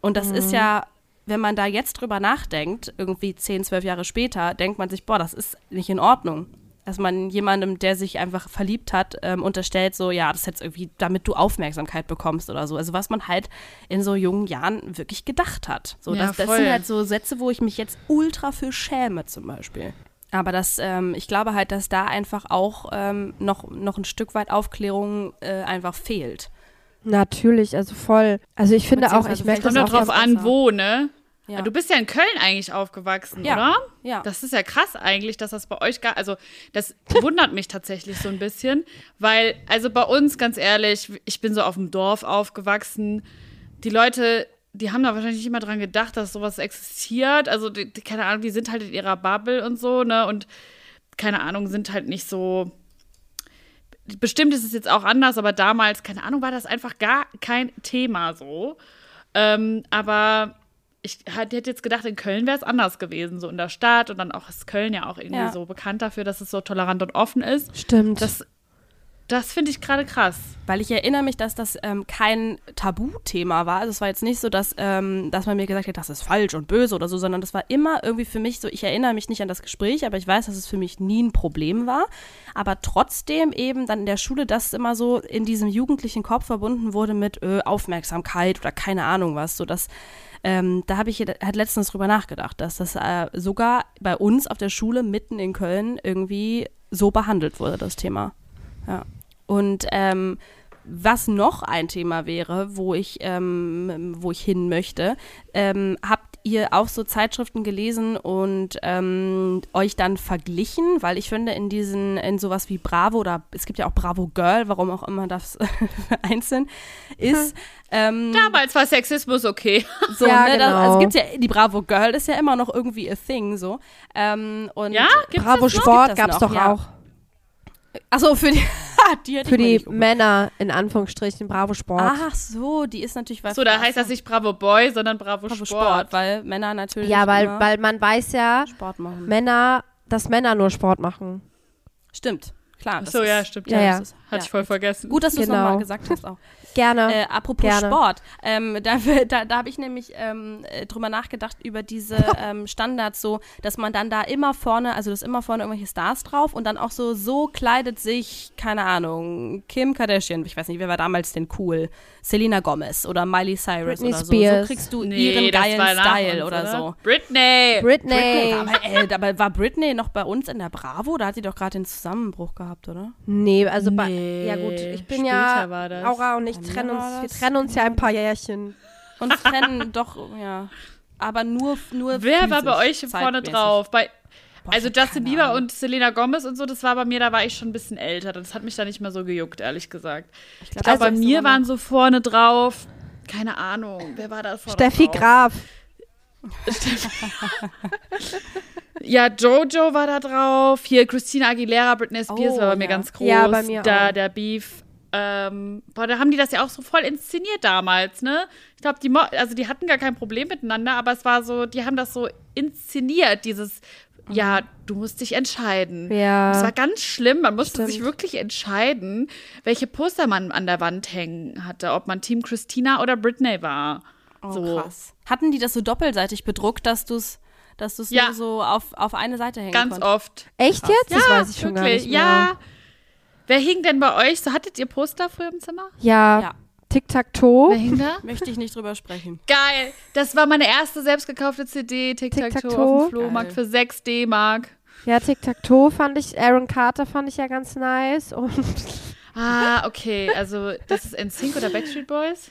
Und 0.00 0.16
das 0.16 0.30
ist 0.30 0.52
ja, 0.52 0.84
wenn 1.26 1.40
man 1.40 1.56
da 1.56 1.66
jetzt 1.66 1.94
drüber 1.94 2.20
nachdenkt, 2.20 2.92
irgendwie 2.98 3.34
10, 3.34 3.64
12 3.64 3.84
Jahre 3.84 4.04
später, 4.04 4.54
denkt 4.54 4.78
man 4.78 4.88
sich, 4.88 5.06
boah, 5.06 5.18
das 5.18 5.34
ist 5.34 5.56
nicht 5.70 5.88
in 5.88 6.00
Ordnung. 6.00 6.46
Dass 6.84 6.98
man 6.98 7.30
jemandem, 7.30 7.78
der 7.78 7.94
sich 7.94 8.18
einfach 8.18 8.48
verliebt 8.48 8.92
hat, 8.92 9.14
ähm, 9.22 9.44
unterstellt, 9.44 9.94
so, 9.94 10.10
ja, 10.10 10.32
das 10.32 10.40
ist 10.40 10.46
jetzt 10.46 10.62
irgendwie, 10.62 10.90
damit 10.98 11.28
du 11.28 11.34
Aufmerksamkeit 11.34 12.08
bekommst 12.08 12.50
oder 12.50 12.66
so. 12.66 12.76
Also 12.76 12.92
was 12.92 13.08
man 13.08 13.28
halt 13.28 13.48
in 13.88 14.02
so 14.02 14.16
jungen 14.16 14.48
Jahren 14.48 14.98
wirklich 14.98 15.24
gedacht 15.24 15.68
hat. 15.68 15.96
So, 16.00 16.12
Ja, 16.12 16.26
das, 16.26 16.38
das 16.38 16.50
sind 16.50 16.68
halt 16.68 16.84
so 16.84 17.04
Sätze, 17.04 17.38
wo 17.38 17.50
ich 17.50 17.60
mich 17.60 17.78
jetzt 17.78 17.98
ultra 18.08 18.50
für 18.50 18.72
schäme 18.72 19.26
zum 19.26 19.46
Beispiel. 19.46 19.92
Aber 20.32 20.50
das, 20.50 20.78
ähm, 20.78 21.14
ich 21.14 21.28
glaube 21.28 21.54
halt, 21.54 21.70
dass 21.70 21.88
da 21.88 22.06
einfach 22.06 22.46
auch 22.48 22.86
ähm, 22.90 23.34
noch, 23.38 23.70
noch 23.70 23.98
ein 23.98 24.04
Stück 24.04 24.34
weit 24.34 24.50
Aufklärung 24.50 25.34
äh, 25.40 25.62
einfach 25.62 25.94
fehlt. 25.94 26.50
Natürlich, 27.04 27.76
also 27.76 27.94
voll. 27.94 28.38
Also 28.54 28.74
ich 28.74 28.88
finde 28.88 29.12
auch, 29.16 29.28
ich 29.28 29.44
merke 29.44 29.62
das 29.62 29.74
Kommt 29.74 29.84
auch 29.84 29.90
doch 29.92 30.06
drauf 30.06 30.10
an, 30.10 30.34
besser. 30.34 30.44
wo, 30.46 30.70
ne? 30.70 31.10
Ja. 31.48 31.60
Du 31.62 31.72
bist 31.72 31.90
ja 31.90 31.96
in 31.96 32.06
Köln 32.06 32.24
eigentlich 32.40 32.72
aufgewachsen, 32.72 33.44
Ja. 33.44 33.54
oder? 33.54 33.76
Ja. 34.04 34.22
Das 34.22 34.42
ist 34.44 34.52
ja 34.52 34.62
krass 34.62 34.94
eigentlich, 34.94 35.36
dass 35.36 35.50
das 35.50 35.66
bei 35.66 35.80
euch 35.80 36.00
gar, 36.00 36.16
also 36.16 36.36
das 36.72 36.94
wundert 37.20 37.52
mich 37.52 37.66
tatsächlich 37.68 38.16
so 38.18 38.28
ein 38.28 38.38
bisschen, 38.38 38.84
weil, 39.18 39.56
also 39.68 39.90
bei 39.90 40.04
uns, 40.04 40.38
ganz 40.38 40.56
ehrlich, 40.56 41.10
ich 41.24 41.40
bin 41.40 41.52
so 41.52 41.62
auf 41.62 41.74
dem 41.74 41.90
Dorf 41.90 42.22
aufgewachsen. 42.22 43.24
Die 43.82 43.90
Leute, 43.90 44.46
die 44.72 44.92
haben 44.92 45.02
da 45.02 45.14
wahrscheinlich 45.14 45.38
nicht 45.38 45.46
immer 45.48 45.58
dran 45.58 45.80
gedacht, 45.80 46.16
dass 46.16 46.32
sowas 46.32 46.58
existiert. 46.58 47.48
Also, 47.48 47.68
die, 47.68 47.92
die, 47.92 48.00
keine 48.00 48.24
Ahnung, 48.24 48.42
die 48.42 48.50
sind 48.50 48.70
halt 48.70 48.82
in 48.84 48.92
ihrer 48.94 49.16
Bubble 49.16 49.66
und 49.66 49.76
so, 49.78 50.04
ne? 50.04 50.26
Und 50.26 50.46
keine 51.18 51.40
Ahnung, 51.42 51.66
sind 51.66 51.92
halt 51.92 52.08
nicht 52.08 52.26
so. 52.28 52.70
Bestimmt 54.20 54.52
ist 54.54 54.64
es 54.64 54.72
jetzt 54.72 54.88
auch 54.90 55.04
anders, 55.04 55.38
aber 55.38 55.52
damals, 55.52 56.02
keine 56.02 56.22
Ahnung, 56.24 56.42
war 56.42 56.50
das 56.50 56.66
einfach 56.66 56.98
gar 56.98 57.26
kein 57.40 57.70
Thema 57.82 58.34
so. 58.34 58.76
Ähm, 59.34 59.82
aber 59.90 60.56
ich 61.02 61.18
hätte 61.26 61.56
jetzt 61.56 61.82
gedacht, 61.82 62.04
in 62.04 62.14
Köln 62.16 62.46
wäre 62.46 62.56
es 62.56 62.62
anders 62.62 62.98
gewesen, 62.98 63.40
so 63.40 63.48
in 63.48 63.56
der 63.56 63.68
Stadt. 63.68 64.10
Und 64.10 64.18
dann 64.18 64.30
auch 64.32 64.48
ist 64.48 64.66
Köln 64.66 64.92
ja 64.94 65.06
auch 65.06 65.18
irgendwie 65.18 65.36
Ja. 65.36 65.50
so 65.52 65.66
bekannt 65.66 66.00
dafür, 66.02 66.24
dass 66.24 66.40
es 66.40 66.50
so 66.50 66.60
tolerant 66.60 67.02
und 67.02 67.14
offen 67.14 67.42
ist. 67.42 67.76
Stimmt. 67.76 68.20
Das, 68.20 68.46
Das 69.32 69.50
finde 69.50 69.70
ich 69.70 69.80
gerade 69.80 70.04
krass. 70.04 70.36
Weil 70.66 70.82
ich 70.82 70.90
erinnere 70.90 71.22
mich, 71.22 71.38
dass 71.38 71.54
das 71.54 71.78
ähm, 71.82 72.06
kein 72.06 72.58
Tabuthema 72.76 73.64
war. 73.64 73.80
Also 73.80 73.90
es 73.90 74.02
war 74.02 74.08
jetzt 74.08 74.22
nicht 74.22 74.38
so, 74.38 74.50
dass, 74.50 74.74
ähm, 74.76 75.30
dass 75.30 75.46
man 75.46 75.56
mir 75.56 75.66
gesagt 75.66 75.88
hat, 75.88 75.96
das 75.96 76.10
ist 76.10 76.20
falsch 76.20 76.52
und 76.52 76.68
böse 76.68 76.94
oder 76.94 77.08
so, 77.08 77.16
sondern 77.16 77.40
das 77.40 77.54
war 77.54 77.64
immer 77.68 78.04
irgendwie 78.04 78.26
für 78.26 78.40
mich 78.40 78.60
so, 78.60 78.68
ich 78.68 78.84
erinnere 78.84 79.14
mich 79.14 79.30
nicht 79.30 79.40
an 79.40 79.48
das 79.48 79.62
Gespräch, 79.62 80.04
aber 80.04 80.18
ich 80.18 80.26
weiß, 80.26 80.44
dass 80.44 80.54
es 80.54 80.66
für 80.66 80.76
mich 80.76 81.00
nie 81.00 81.22
ein 81.22 81.32
Problem 81.32 81.86
war. 81.86 82.08
Aber 82.52 82.82
trotzdem 82.82 83.52
eben 83.52 83.86
dann 83.86 84.00
in 84.00 84.06
der 84.06 84.18
Schule 84.18 84.44
das 84.44 84.74
immer 84.74 84.94
so 84.94 85.20
in 85.20 85.46
diesem 85.46 85.68
jugendlichen 85.68 86.22
Kopf 86.22 86.44
verbunden 86.44 86.92
wurde 86.92 87.14
mit 87.14 87.42
äh, 87.42 87.60
Aufmerksamkeit 87.64 88.60
oder 88.60 88.70
keine 88.70 89.04
Ahnung 89.04 89.34
was, 89.34 89.56
so 89.56 89.64
dass 89.64 89.88
ähm, 90.44 90.84
da 90.86 90.98
habe 90.98 91.08
ich 91.08 91.20
halt 91.20 91.56
letztens 91.56 91.88
drüber 91.88 92.06
nachgedacht, 92.06 92.60
dass 92.60 92.76
das 92.76 92.96
äh, 92.96 93.28
sogar 93.32 93.86
bei 93.98 94.14
uns 94.14 94.46
auf 94.46 94.58
der 94.58 94.68
Schule 94.68 95.02
mitten 95.02 95.38
in 95.38 95.54
Köln 95.54 95.98
irgendwie 96.02 96.68
so 96.90 97.10
behandelt 97.10 97.60
wurde, 97.60 97.78
das 97.78 97.96
Thema. 97.96 98.34
Ja. 98.86 99.06
Und 99.52 99.84
ähm, 99.92 100.38
was 100.84 101.28
noch 101.28 101.62
ein 101.62 101.86
Thema 101.86 102.24
wäre, 102.24 102.74
wo 102.74 102.94
ich, 102.94 103.18
ähm, 103.20 104.14
wo 104.16 104.30
ich 104.30 104.40
hin 104.40 104.70
möchte, 104.70 105.18
ähm, 105.52 105.98
habt 106.02 106.38
ihr 106.42 106.72
auch 106.72 106.88
so 106.88 107.04
Zeitschriften 107.04 107.62
gelesen 107.62 108.16
und 108.16 108.78
ähm, 108.82 109.60
euch 109.74 109.94
dann 109.94 110.16
verglichen? 110.16 111.02
Weil 111.02 111.18
ich 111.18 111.28
finde, 111.28 111.52
in 111.52 111.68
diesen, 111.68 112.16
in 112.16 112.38
sowas 112.38 112.70
wie 112.70 112.78
Bravo 112.78 113.18
oder 113.18 113.42
es 113.50 113.66
gibt 113.66 113.78
ja 113.78 113.86
auch 113.86 113.92
Bravo 113.92 114.30
Girl, 114.32 114.68
warum 114.68 114.90
auch 114.90 115.02
immer 115.02 115.28
das 115.28 115.58
einzeln 116.22 116.70
ist. 117.18 117.54
Ähm, 117.90 118.32
Damals 118.32 118.74
war 118.74 118.86
Sexismus 118.86 119.44
okay. 119.44 119.84
so, 120.16 120.26
Ja, 120.26 120.44
ne, 120.48 120.56
das, 120.56 120.68
genau. 120.68 120.78
also 120.78 120.98
gibt's 120.98 121.14
ja, 121.14 121.24
die 121.36 121.48
Bravo 121.48 121.82
Girl 121.82 122.14
ist 122.14 122.26
ja 122.26 122.38
immer 122.38 122.56
noch 122.56 122.72
irgendwie 122.72 123.10
a 123.10 123.16
thing, 123.16 123.58
so. 123.58 123.80
Ähm, 124.14 124.70
und 124.74 124.94
Ja? 124.94 125.08
Gibt's 125.28 125.44
Bravo 125.44 125.64
das? 125.64 125.74
Sport 125.74 126.08
das 126.08 126.16
gab's 126.16 126.40
noch, 126.40 126.48
doch 126.48 126.54
ja. 126.54 126.72
auch. 126.72 126.80
Achso, 128.08 128.34
für 128.34 128.50
die, 128.50 128.62
die 129.26 129.36
hätte 129.36 129.48
Für 129.50 129.56
die 129.56 129.84
Männer, 129.88 130.50
in 130.58 130.70
Anführungsstrichen, 130.70 131.48
Bravo 131.48 131.74
Sport. 131.74 132.02
Ach 132.04 132.34
so, 132.34 132.86
die 132.86 133.02
ist 133.02 133.14
natürlich 133.14 133.42
was. 133.44 133.54
So, 133.54 133.64
da 133.64 133.78
heißt 133.80 133.96
das 133.96 134.08
nicht 134.08 134.24
Bravo 134.24 134.52
Boy, 134.52 134.90
sondern 134.92 135.18
Bravo, 135.18 135.46
Bravo 135.48 135.64
Sport. 135.64 135.68
Sport, 136.08 136.12
weil 136.12 136.42
Männer 136.44 136.74
natürlich 136.74 137.08
ja, 137.08 137.26
weil, 137.26 137.44
immer 137.46 137.60
weil 137.60 137.78
man 137.78 138.00
weiß 138.00 138.32
ja, 138.32 138.64
Sport 138.68 138.98
machen. 138.98 139.26
Männer, 139.26 139.84
dass 140.06 140.28
Männer 140.28 140.54
nur 140.54 140.70
Sport 140.70 140.98
machen. 141.00 141.42
Stimmt, 142.12 142.52
klar. 142.78 143.02
Ach 143.04 143.10
so, 143.10 143.22
ja, 143.22 143.44
stimmt. 143.44 143.70
Ja, 143.70 143.78
Ja, 143.78 143.84
ja. 143.84 143.98
das 143.98 144.08
ist- 144.08 144.16
Hatte 144.26 144.36
ja. 144.36 144.42
ich 144.42 144.50
voll 144.50 144.64
vergessen. 144.64 145.08
Gut, 145.10 145.24
dass 145.24 145.34
du 145.34 145.40
es 145.42 145.46
Genau. 145.48 145.62
nochmal 145.62 145.78
gesagt 145.78 146.08
hast 146.10 146.24
auch. 146.26 146.38
Gerne. 146.74 147.14
Äh, 147.14 147.24
apropos 147.28 147.62
Gerne. 147.62 147.88
Sport, 147.88 148.22
ähm, 148.42 148.78
da, 148.82 148.98
da, 149.26 149.44
da 149.44 149.56
habe 149.56 149.68
ich 149.68 149.78
nämlich 149.78 150.12
ähm, 150.16 150.64
äh, 150.70 150.86
drüber 150.86 151.08
nachgedacht 151.08 151.56
über 151.62 151.82
diese 151.82 152.16
ähm, 152.38 152.66
Standards, 152.66 153.20
so, 153.20 153.40
dass 153.62 153.78
man 153.78 153.92
dann 153.92 154.10
da 154.10 154.22
immer 154.22 154.54
vorne, 154.54 154.94
also 154.94 155.10
das 155.10 155.22
immer 155.22 155.42
vorne 155.42 155.64
irgendwelche 155.64 155.90
Stars 155.90 156.24
drauf 156.24 156.54
und 156.54 156.64
dann 156.64 156.76
auch 156.76 156.90
so, 156.90 157.14
so 157.14 157.48
kleidet 157.48 157.98
sich, 157.98 158.52
keine 158.56 158.84
Ahnung, 158.84 159.64
Kim 159.68 159.94
Kardashian, 159.94 160.44
ich 160.44 160.56
weiß 160.56 160.68
nicht, 160.68 160.78
wer 160.78 160.88
war 160.88 160.96
damals 160.96 161.32
denn 161.32 161.48
cool? 161.58 161.90
Selena 162.24 162.60
Gomez 162.60 163.04
oder 163.04 163.26
Miley 163.26 163.56
Cyrus 163.56 163.98
Britney 164.00 164.08
oder 164.08 164.18
so. 164.18 164.24
Spears. 164.26 164.60
So 164.60 164.66
kriegst 164.74 164.92
du 164.92 165.04
Nee, 165.04 165.32
ihren 165.32 165.50
geilen 165.50 165.98
Style 165.98 166.44
uns, 166.44 166.52
oder, 166.52 166.66
so. 166.68 166.94
Britney. 167.02 167.80
Britney. 167.82 168.54
Aber, 168.54 168.84
äh, 168.84 169.06
dabei 169.08 169.36
war 169.38 169.50
Britney 169.50 169.92
noch 169.92 170.08
bei 170.08 170.22
uns 170.22 170.48
in 170.48 170.60
der 170.60 170.70
Bravo? 170.70 171.16
Da 171.18 171.26
hat 171.26 171.34
sie 171.34 171.42
doch 171.42 171.54
gerade 171.56 171.72
den 171.72 171.84
Zusammenbruch 171.84 172.54
gehabt, 172.54 172.88
oder? 172.88 173.10
Nee, 173.26 173.66
also 173.66 173.90
bei, 173.90 174.08
Nee, 174.08 174.46
ja 174.46 174.54
gut, 174.54 174.74
ich 174.74 175.04
bin 175.04 175.18
später 175.18 175.34
ja, 175.34 175.68
war 175.68 175.88
das. 175.88 176.04
Aura 176.04 176.36
und 176.36 176.46
ich 176.46 176.60
Bei 176.60 176.72
trennen 176.72 176.90
uns, 176.90 177.22
wir 177.22 177.28
trennen 177.28 177.56
uns 177.56 177.74
ja 177.74 177.82
ein 177.82 177.96
paar 177.96 178.10
Jährchen. 178.10 178.76
Und 179.18 179.32
trennen 179.42 179.90
doch, 179.92 180.16
ja. 180.40 180.68
Aber 181.18 181.42
nur, 181.44 181.76
nur 181.92 182.22
Wer 182.22 182.50
war 182.50 182.62
bei 182.62 182.88
euch 182.88 183.04
vorne 183.08 183.42
drauf? 183.42 183.90
Bei, 183.90 184.10
Boah, 184.64 184.72
also 184.74 184.88
Justin 184.88 185.24
Bieber 185.24 185.44
Ahnung. 185.46 185.56
und 185.64 185.72
Selena 185.72 186.10
Gomez 186.10 186.44
und 186.44 186.56
so, 186.56 186.66
das 186.66 186.82
war 186.82 186.94
bei 186.94 187.04
mir, 187.04 187.18
da 187.20 187.32
war 187.32 187.44
ich 187.44 187.56
schon 187.56 187.68
ein 187.68 187.72
bisschen 187.72 187.96
älter. 187.98 188.32
Das 188.32 188.54
hat 188.54 188.62
mich 188.62 188.76
da 188.76 188.84
nicht 188.84 189.00
mehr 189.00 189.10
so 189.10 189.24
gejuckt, 189.24 189.60
ehrlich 189.60 189.90
gesagt. 189.90 190.30
Ich 190.62 190.70
glaube, 190.70 190.98
bei 190.98 191.10
das 191.10 191.18
ist 191.18 191.24
mir 191.24 191.42
waren 191.44 191.64
so 191.64 191.76
vorne 191.76 192.20
drauf, 192.20 192.86
keine 193.28 193.56
Ahnung, 193.56 194.12
wer 194.16 194.30
war 194.30 194.42
da 194.42 194.56
vorne 194.58 194.74
Steffi 194.74 195.06
drauf? 195.06 195.14
Graf. 195.16 195.52
Ja, 199.04 199.26
Jojo 199.28 199.94
war 199.94 200.06
da 200.06 200.20
drauf. 200.20 200.84
Hier 200.84 201.06
Christina 201.06 201.48
Aguilera, 201.48 201.94
Britney 201.96 202.22
Spears 202.22 202.54
Oh, 202.54 202.60
war 202.60 202.68
bei 202.70 202.76
mir 202.76 202.84
ja. 202.84 202.90
ganz 202.90 203.12
groß. 203.12 203.26
Ja, 203.26 203.48
bei 203.48 203.62
mir 203.64 203.82
da, 203.82 204.08
auch. 204.08 204.12
Der 204.12 204.28
Beef. 204.28 204.84
Ähm, 205.14 205.82
boah, 205.94 206.06
da 206.06 206.18
haben 206.18 206.30
die 206.30 206.36
das 206.36 206.52
ja 206.52 206.64
auch 206.64 206.68
so 206.70 206.80
voll 206.82 207.00
inszeniert 207.00 207.62
damals, 207.62 208.22
ne? 208.22 208.46
Ich 208.76 208.82
glaube, 208.82 208.98
die, 209.02 209.08
mo- 209.10 209.18
also 209.36 209.54
die 209.54 209.66
hatten 209.68 209.86
gar 209.86 209.98
kein 209.98 210.14
Problem 210.14 210.48
miteinander, 210.48 210.92
aber 210.92 211.12
es 211.12 211.24
war 211.24 211.42
so, 211.42 211.66
die 211.66 211.84
haben 211.84 211.96
das 211.96 212.14
so 212.14 212.28
inszeniert, 212.54 213.44
dieses, 213.44 213.80
ja, 214.32 214.60
du 214.86 214.94
musst 214.96 215.20
dich 215.20 215.32
entscheiden. 215.34 216.10
Ja. 216.12 216.52
Das 216.52 216.62
war 216.62 216.72
ganz 216.72 217.00
schlimm. 217.02 217.40
Man 217.42 217.56
musste 217.56 217.74
Stimmt. 217.82 217.90
sich 217.90 218.02
wirklich 218.02 218.34
entscheiden, 218.36 219.28
welche 219.64 219.86
Poster 219.86 220.26
man 220.26 220.52
an 220.52 220.66
der 220.66 220.80
Wand 220.80 221.12
hängen 221.12 221.66
hatte, 221.66 221.92
ob 221.92 222.06
man 222.06 222.20
Team 222.20 222.42
Christina 222.42 223.00
oder 223.02 223.16
Britney 223.16 223.62
war. 223.62 224.02
Oh, 224.42 224.50
so. 224.52 224.76
krass. 224.80 225.14
Hatten 225.26 225.52
die 225.52 225.58
das 225.58 225.72
so 225.72 225.80
doppelseitig 225.80 226.44
bedruckt, 226.44 226.86
dass 226.86 227.04
du 227.04 227.16
es 227.16 227.38
dass 227.78 227.96
du's 227.96 228.10
Ja. 228.10 228.26
nur 228.26 228.34
so 228.34 228.62
auf, 228.62 228.92
auf 228.92 229.14
eine 229.14 229.38
Seite 229.38 229.60
hängen 229.60 229.72
Ganz 229.72 229.92
konntest? 229.92 230.12
oft. 230.12 230.46
Echt 230.58 230.86
jetzt? 230.86 231.10
Das 231.10 231.28
weiß 231.28 231.50
ich 231.50 231.60
schon 231.60 231.74
gar 231.74 231.84
wirklich. 231.84 232.02
nicht 232.02 232.12
mehr. 232.12 232.20
Ja. 232.20 232.58
Wer 233.46 233.58
hing 233.58 233.82
denn 233.82 233.98
bei 233.98 234.30
euch? 234.30 234.40
So 234.40 234.52
hattet 234.52 234.78
ihr 234.78 234.86
Poster 234.86 235.28
früher 235.30 235.48
im 235.50 235.58
Zimmer? 235.58 235.88
Ja. 235.98 236.40
Ja. 236.40 236.54
Tic-Tac-Toe. 236.92 237.76
Möchte 238.22 238.50
ich 238.50 238.56
nicht 238.56 238.74
drüber 238.74 238.94
sprechen. 238.94 239.40
Geil. 239.46 239.92
Das 240.14 240.36
war 240.36 240.46
meine 240.46 240.66
erste 240.66 241.02
selbst 241.02 241.26
gekaufte 241.26 241.66
CD, 241.66 242.14
Tic-Tac-Toe 242.14 242.50
Tic-Tac-Toe. 242.60 242.84
auf 242.84 243.02
dem 243.04 243.10
Flohmarkt 243.10 243.54
Geil. 243.54 243.64
für 243.64 243.70
6 243.70 244.02
D-Mark. 244.02 244.68
Ja, 245.06 245.18
Tic-Tac-Toe 245.20 245.90
fand 245.90 246.18
ich, 246.18 246.38
Aaron 246.40 246.66
Carter 246.66 247.06
fand 247.06 247.28
ich 247.28 247.36
ja 247.36 247.46
ganz 247.48 247.74
nice. 247.76 248.32
Und 248.32 248.52
Ah, 249.34 249.86
okay. 249.86 250.30
Also, 250.36 250.72
das 250.88 251.06
ist 251.06 251.18
NSYNC 251.18 251.56
oder 251.56 251.70
Backstreet 251.70 252.06
Boys? 252.06 252.50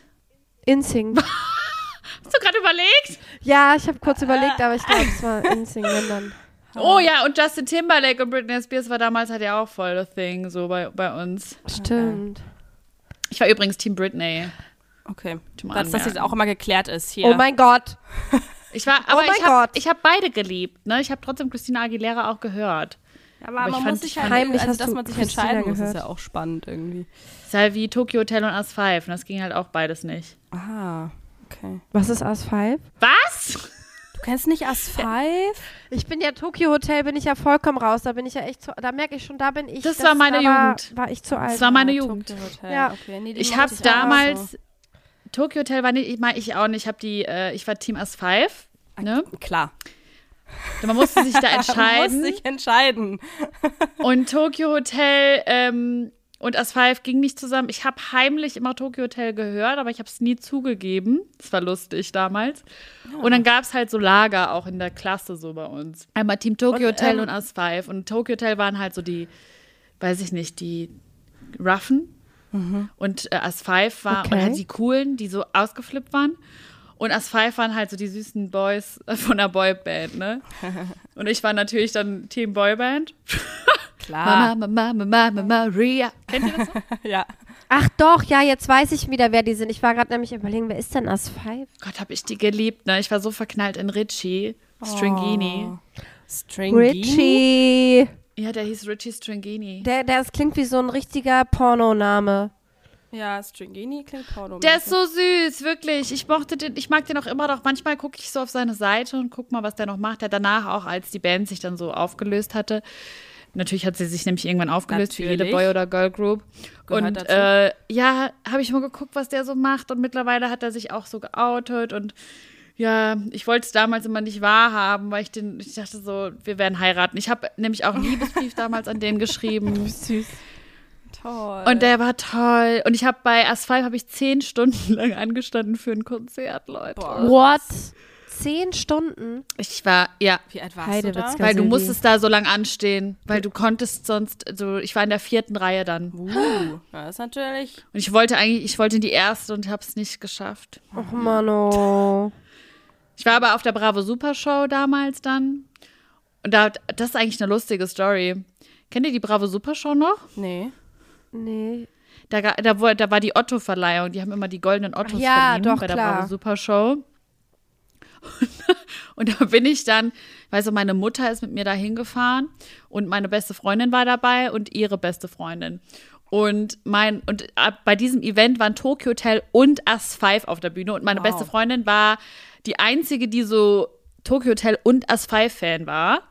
InSync. 0.65 1.17
Hast 2.23 2.35
du 2.35 2.39
gerade 2.39 2.57
überlegt? 2.57 3.19
Ja, 3.41 3.75
ich 3.75 3.87
habe 3.87 3.99
kurz 3.99 4.21
überlegt, 4.21 4.59
aber 4.59 4.75
ich 4.75 4.85
glaube, 4.85 5.03
es 5.03 5.23
war 5.23 5.45
InSync, 5.45 5.85
wenn 5.85 6.07
dann. 6.09 6.31
Oh 6.75 6.99
ja, 6.99 7.25
und 7.25 7.37
Justin 7.37 7.65
Timberlake 7.65 8.23
und 8.23 8.29
Britney 8.29 8.61
Spears 8.61 8.89
war 8.89 8.97
damals 8.97 9.29
halt 9.29 9.41
ja 9.41 9.61
auch 9.61 9.67
voll 9.67 10.05
the 10.07 10.13
thing, 10.15 10.49
so 10.49 10.67
bei, 10.67 10.89
bei 10.89 11.21
uns. 11.21 11.57
Stimmt. 11.67 12.41
Ich 13.31 13.39
war 13.39 13.47
übrigens 13.47 13.77
Team 13.77 13.95
Britney. 13.95 14.47
Okay. 15.05 15.39
Zum 15.57 15.71
Dass 15.71 15.89
das 15.89 16.05
jetzt 16.05 16.19
auch 16.19 16.31
immer 16.31 16.45
geklärt 16.45 16.87
ist 16.87 17.11
hier. 17.11 17.27
Oh 17.27 17.33
mein 17.33 17.55
Gott. 17.55 17.97
Ich 18.73 18.87
war, 18.87 18.99
aber 19.05 19.23
Oh 19.23 19.25
mein 19.27 19.69
ich 19.73 19.85
habe 19.85 19.97
hab 19.97 20.01
beide 20.01 20.29
geliebt. 20.29 20.87
Ne? 20.87 21.01
Ich 21.01 21.11
habe 21.11 21.19
trotzdem 21.19 21.49
Christina 21.49 21.81
Aguilera 21.83 22.31
auch 22.31 22.39
gehört. 22.39 22.97
aber, 23.45 23.59
aber 23.59 23.67
ich 23.67 23.73
man 23.73 23.81
fand- 23.83 23.91
muss 23.95 23.99
sich 24.01 24.17
halt, 24.17 24.31
heimlich 24.31 24.61
also, 24.61 24.77
dass 24.77 24.91
man 24.93 25.05
sich 25.05 25.17
Christina 25.17 25.49
entscheiden 25.49 25.69
muss, 25.69 25.79
ist 25.81 25.93
ja 25.93 26.05
auch 26.05 26.17
spannend 26.17 26.67
irgendwie. 26.67 27.05
Ist 27.45 27.53
halt 27.53 27.73
wie 27.73 27.89
Tokyo 27.89 28.21
Hotel 28.21 28.45
und 28.45 28.49
As 28.51 28.71
5. 28.71 29.07
Und 29.07 29.11
das 29.11 29.25
ging 29.25 29.41
halt 29.41 29.51
auch 29.51 29.67
beides 29.67 30.05
nicht. 30.05 30.37
Ah, 30.51 31.09
okay. 31.47 31.81
Was 31.91 32.07
ist 32.07 32.23
As 32.23 32.45
5? 32.45 32.79
Was? 33.01 33.69
Du 34.21 34.25
kennst 34.25 34.45
nicht 34.45 34.67
As 34.67 34.87
5? 34.89 35.07
Ich 35.89 36.05
bin 36.05 36.21
ja 36.21 36.31
Tokyo 36.31 36.69
Hotel, 36.69 37.03
bin 37.03 37.15
ich 37.15 37.23
ja 37.23 37.33
vollkommen 37.33 37.79
raus. 37.79 38.03
Da 38.03 38.13
bin 38.13 38.27
ich 38.27 38.35
ja 38.35 38.41
echt 38.41 38.61
zu, 38.61 38.71
da 38.79 38.91
merke 38.91 39.15
ich 39.15 39.25
schon, 39.25 39.39
da 39.39 39.49
bin 39.49 39.67
ich. 39.67 39.81
Das 39.81 40.01
war 40.03 40.13
meine 40.13 40.37
da 40.41 40.43
war, 40.43 40.63
Jugend. 40.69 40.95
War 40.97 41.09
ich 41.11 41.23
zu 41.23 41.37
alt. 41.37 41.53
Das 41.53 41.61
war 41.61 41.71
meine 41.71 41.91
Jugend. 41.91 42.27
Tokyo 42.27 42.43
Hotel. 42.43 42.71
Ja. 42.71 42.93
Okay. 42.93 43.19
Nee, 43.19 43.31
Ich 43.31 43.57
habe 43.57 43.73
damals 43.81 44.51
so. 44.51 44.57
Tokyo 45.31 45.61
Hotel 45.61 45.81
war 45.81 45.91
nicht, 45.91 46.07
ich 46.07 46.19
meine 46.19 46.37
ich 46.37 46.53
auch 46.55 46.67
nicht. 46.67 46.83
Ich 46.83 46.87
habe 46.87 46.99
die, 47.01 47.25
äh, 47.25 47.53
ich 47.53 47.65
war 47.65 47.75
Team 47.75 47.95
As 47.95 48.15
5. 48.15 48.67
Ne? 49.01 49.23
Klar. 49.39 49.71
Man 50.83 50.95
musste 50.95 51.23
sich 51.23 51.33
da 51.33 51.41
Man 51.49 51.57
muss 51.57 51.69
entscheiden. 51.69 52.23
sich 52.23 52.45
entscheiden. 52.45 53.19
Und 53.97 54.29
Tokyo 54.29 54.69
Hotel 54.69 55.41
ähm, 55.47 56.11
und 56.41 56.57
As 56.57 56.73
5 56.73 57.03
ging 57.03 57.19
nicht 57.19 57.39
zusammen. 57.39 57.69
Ich 57.69 57.85
habe 57.85 57.97
heimlich 58.11 58.57
immer 58.57 58.75
Tokyo 58.75 59.03
Hotel 59.03 59.33
gehört, 59.33 59.77
aber 59.77 59.89
ich 59.91 59.99
habe 59.99 60.07
es 60.07 60.21
nie 60.21 60.35
zugegeben. 60.35 61.21
Das 61.37 61.53
war 61.53 61.61
lustig 61.61 62.11
damals. 62.11 62.63
Und 63.21 63.31
dann 63.31 63.43
gab 63.43 63.63
es 63.63 63.73
halt 63.73 63.89
so 63.91 63.97
Lager 63.97 64.53
auch 64.53 64.65
in 64.67 64.79
der 64.79 64.89
Klasse 64.89 65.35
so 65.37 65.53
bei 65.53 65.65
uns. 65.65 66.07
Einmal 66.13 66.37
Team 66.37 66.57
Tokyo 66.57 66.87
Und, 66.87 66.93
Hotel 66.95 67.15
ähm, 67.15 67.21
und 67.21 67.29
As 67.29 67.51
5. 67.51 67.87
Und 67.87 68.09
Tokyo 68.09 68.33
Hotel 68.33 68.57
waren 68.57 68.79
halt 68.79 68.93
so 68.95 69.01
die, 69.01 69.27
weiß 69.99 70.19
ich 70.21 70.31
nicht, 70.31 70.59
die 70.59 70.89
Roughen. 71.59 72.15
Und 72.97 73.31
äh, 73.31 73.35
As 73.35 73.61
5 73.61 74.03
war 74.03 74.25
Okay. 74.25 74.33
und 74.35 74.41
halt 74.41 74.57
die 74.57 74.65
coolen, 74.65 75.15
die 75.15 75.27
so 75.29 75.45
ausgeflippt 75.53 76.11
waren. 76.11 76.35
Und 76.97 77.11
As 77.11 77.29
5 77.29 77.57
waren 77.57 77.75
halt 77.75 77.89
so 77.89 77.95
die 77.97 78.07
süßen 78.07 78.51
Boys 78.51 78.99
von 79.15 79.37
der 79.37 79.47
Boyband, 79.47 80.17
ne? 80.17 80.41
Und 81.15 81.27
ich 81.27 81.43
war 81.43 81.53
natürlich 81.53 81.91
dann 81.93 82.29
Team 82.29 82.53
Boyband. 82.53 83.13
Klar. 84.11 84.55
Mama, 84.55 84.67
Mama, 84.67 85.05
Mama, 85.05 85.41
Maria. 85.43 86.11
Kennt 86.27 86.47
ihr 86.47 86.53
das 86.57 86.67
so? 86.67 86.73
Ja. 87.09 87.25
Ach 87.69 87.87
doch, 87.97 88.23
ja, 88.23 88.41
jetzt 88.41 88.67
weiß 88.67 88.91
ich 88.91 89.09
wieder, 89.09 89.31
wer 89.31 89.43
die 89.43 89.53
sind. 89.53 89.71
Ich 89.71 89.81
war 89.81 89.93
gerade 89.93 90.11
nämlich 90.11 90.33
überlegen, 90.33 90.67
wer 90.67 90.77
ist 90.77 90.93
denn 90.93 91.07
As 91.07 91.29
5? 91.29 91.69
Gott, 91.79 92.01
hab 92.01 92.11
ich 92.11 92.25
die 92.25 92.37
geliebt, 92.37 92.85
ne? 92.85 92.99
Ich 92.99 93.09
war 93.09 93.21
so 93.21 93.31
verknallt 93.31 93.77
in 93.77 93.89
Richie 93.89 94.55
Stringini. 94.83 95.69
Oh. 95.69 95.79
Stringini? 96.27 96.77
Richie. 96.77 98.09
Ja, 98.35 98.51
der 98.51 98.63
hieß 98.63 98.87
Richie 98.87 99.13
Stringini. 99.13 99.83
Der, 99.83 100.03
der 100.03 100.17
das 100.19 100.33
klingt 100.33 100.57
wie 100.57 100.65
so 100.65 100.79
ein 100.79 100.89
richtiger 100.89 101.45
Pornoname. 101.45 102.51
Ja, 103.11 103.43
Stringini 103.43 104.03
klingt 104.05 104.27
porno. 104.33 104.59
Der 104.59 104.77
ist 104.77 104.87
so 104.87 105.05
süß, 105.05 105.63
wirklich. 105.63 106.13
Ich 106.13 106.27
mochte 106.29 106.55
den, 106.55 106.77
ich 106.77 106.89
mag 106.89 107.05
den 107.05 107.17
auch 107.17 107.25
immer 107.25 107.47
noch. 107.47 107.61
Manchmal 107.63 107.97
gucke 107.97 108.17
ich 108.19 108.31
so 108.31 108.39
auf 108.39 108.49
seine 108.49 108.73
Seite 108.73 109.17
und 109.17 109.29
guck 109.29 109.51
mal, 109.51 109.63
was 109.63 109.75
der 109.75 109.85
noch 109.85 109.97
macht. 109.97 110.21
Der 110.21 110.29
danach 110.29 110.65
auch, 110.67 110.85
als 110.85 111.11
die 111.11 111.19
Band 111.19 111.49
sich 111.49 111.59
dann 111.59 111.75
so 111.75 111.93
aufgelöst 111.93 112.55
hatte, 112.55 112.81
Natürlich 113.53 113.85
hat 113.85 113.97
sie 113.97 114.05
sich 114.05 114.25
nämlich 114.25 114.45
irgendwann 114.45 114.69
aufgelöst 114.69 115.15
für 115.15 115.23
jede 115.23 115.37
Natürlich. 115.37 115.53
Boy- 115.53 115.69
oder 115.69 115.85
Girl 115.85 116.09
Group. 116.09 116.43
Gehört 116.87 117.03
und 117.03 117.29
äh, 117.29 117.71
ja, 117.89 118.31
habe 118.49 118.61
ich 118.61 118.71
mal 118.71 118.81
geguckt, 118.81 119.13
was 119.13 119.27
der 119.29 119.43
so 119.43 119.55
macht. 119.55 119.91
Und 119.91 119.99
mittlerweile 119.99 120.49
hat 120.49 120.63
er 120.63 120.71
sich 120.71 120.91
auch 120.91 121.05
so 121.05 121.19
geoutet. 121.19 121.91
Und 121.91 122.13
ja, 122.77 123.17
ich 123.31 123.47
wollte 123.47 123.65
es 123.65 123.71
damals 123.73 124.05
immer 124.05 124.21
nicht 124.21 124.39
wahrhaben, 124.39 125.11
weil 125.11 125.23
ich 125.23 125.31
den, 125.31 125.59
ich 125.59 125.73
dachte 125.73 125.99
so, 125.99 126.31
wir 126.43 126.57
werden 126.57 126.79
heiraten. 126.79 127.17
Ich 127.17 127.29
habe 127.29 127.51
nämlich 127.57 127.83
auch 127.85 127.95
einen 127.95 128.03
Liebesbrief 128.09 128.53
damals 128.53 128.87
an 128.87 128.99
den 128.99 129.19
geschrieben. 129.19 129.87
Süß. 129.87 130.27
Toll. 131.21 131.63
Und 131.67 131.81
der 131.81 131.99
war 131.99 132.15
toll. 132.15 132.81
Und 132.85 132.95
ich 132.95 133.03
habe 133.03 133.17
bei 133.23 133.47
Asphalt 133.47 133.83
habe 133.83 133.95
ich 133.95 134.07
zehn 134.07 134.41
Stunden 134.41 134.93
lang 134.93 135.13
angestanden 135.13 135.75
für 135.75 135.91
ein 135.91 136.05
Konzert, 136.05 136.67
Leute. 136.69 137.01
Boah. 137.01 137.27
What? 137.27 137.61
Zehn 138.41 138.73
Stunden? 138.73 139.45
Ich 139.57 139.85
war, 139.85 140.09
ja, 140.19 140.39
Wie 140.51 140.61
alt 140.61 140.75
warst 140.75 141.03
du 141.03 141.11
da? 141.11 141.35
weil 141.39 141.55
du 141.55 141.63
musstest 141.63 142.03
da 142.03 142.19
so 142.19 142.27
lang 142.27 142.45
anstehen, 142.45 143.17
weil 143.25 143.41
du 143.41 143.49
konntest 143.49 144.05
sonst, 144.07 144.47
also 144.47 144.77
ich 144.77 144.95
war 144.95 145.03
in 145.03 145.09
der 145.09 145.19
vierten 145.19 145.55
Reihe 145.55 145.85
dann. 145.85 146.11
Und 146.11 146.35
Uh, 146.35 146.79
das 146.91 147.09
ist 147.15 147.19
natürlich. 147.19 147.83
ich 147.93 148.11
wollte 148.13 148.37
eigentlich, 148.37 148.63
ich 148.65 148.79
wollte 148.79 148.95
in 148.97 149.01
die 149.01 149.11
erste 149.11 149.53
und 149.53 149.67
habe 149.67 149.81
es 149.81 149.95
nicht 149.95 150.19
geschafft. 150.21 150.81
Och, 150.95 151.11
Mano. 151.11 152.31
Ich 153.17 153.25
war 153.25 153.33
aber 153.33 153.55
auf 153.55 153.61
der 153.61 153.71
Bravo 153.73 154.01
Super 154.01 154.33
Show 154.33 154.67
damals 154.67 155.21
dann. 155.21 155.65
Und 156.43 156.53
da, 156.53 156.69
das 156.95 157.09
ist 157.09 157.15
eigentlich 157.15 157.41
eine 157.41 157.51
lustige 157.53 157.85
Story. 157.87 158.43
Kennt 158.89 159.05
ihr 159.05 159.11
die 159.11 159.19
Bravo 159.19 159.45
Super 159.47 159.75
Show 159.75 159.93
noch? 159.93 160.17
Nee. 160.35 160.71
Nee. 161.31 161.87
Da, 162.29 162.41
da, 162.41 162.79
wo- 162.79 162.93
da 162.93 163.11
war 163.11 163.19
die 163.19 163.35
Otto-Verleihung. 163.35 164.11
Die 164.11 164.21
haben 164.21 164.31
immer 164.31 164.47
die 164.47 164.59
goldenen 164.61 164.95
Ottos 164.95 165.19
ja, 165.21 165.51
verliehen 165.51 165.63
doch, 165.63 165.79
bei 165.79 165.87
der 165.87 165.95
klar. 165.95 166.13
Bravo 166.15 166.27
Super 166.27 166.57
Show. 166.57 166.97
Und 169.15 169.39
da 169.39 169.45
bin 169.45 169.65
ich 169.65 169.83
dann, 169.83 170.11
weißt 170.51 170.67
du, 170.67 170.71
meine 170.71 170.93
Mutter 170.93 171.31
ist 171.31 171.41
mit 171.41 171.51
mir 171.51 171.63
da 171.63 171.73
hingefahren 171.73 172.49
und 172.89 173.07
meine 173.07 173.29
beste 173.29 173.53
Freundin 173.53 173.91
war 173.91 174.05
dabei 174.05 174.51
und 174.51 174.73
ihre 174.73 174.97
beste 174.97 175.27
Freundin. 175.27 175.79
Und 176.29 176.77
mein, 176.85 177.21
und 177.27 177.47
bei 177.83 177.95
diesem 177.95 178.21
Event 178.21 178.57
waren 178.59 178.73
Tokyo 178.73 179.11
Hotel 179.11 179.43
und 179.51 179.87
As 179.87 180.15
5 180.15 180.45
auf 180.45 180.59
der 180.59 180.69
Bühne 180.69 180.93
und 180.93 181.03
meine 181.03 181.19
Wow. 181.19 181.27
beste 181.27 181.45
Freundin 181.45 181.85
war 181.85 182.17
die 182.65 182.79
einzige, 182.79 183.27
die 183.27 183.43
so 183.43 183.89
Tokyo 184.23 184.51
Hotel 184.51 184.79
und 184.83 185.09
As 185.11 185.25
5 185.25 185.53
Fan 185.53 185.85
war. 185.87 186.21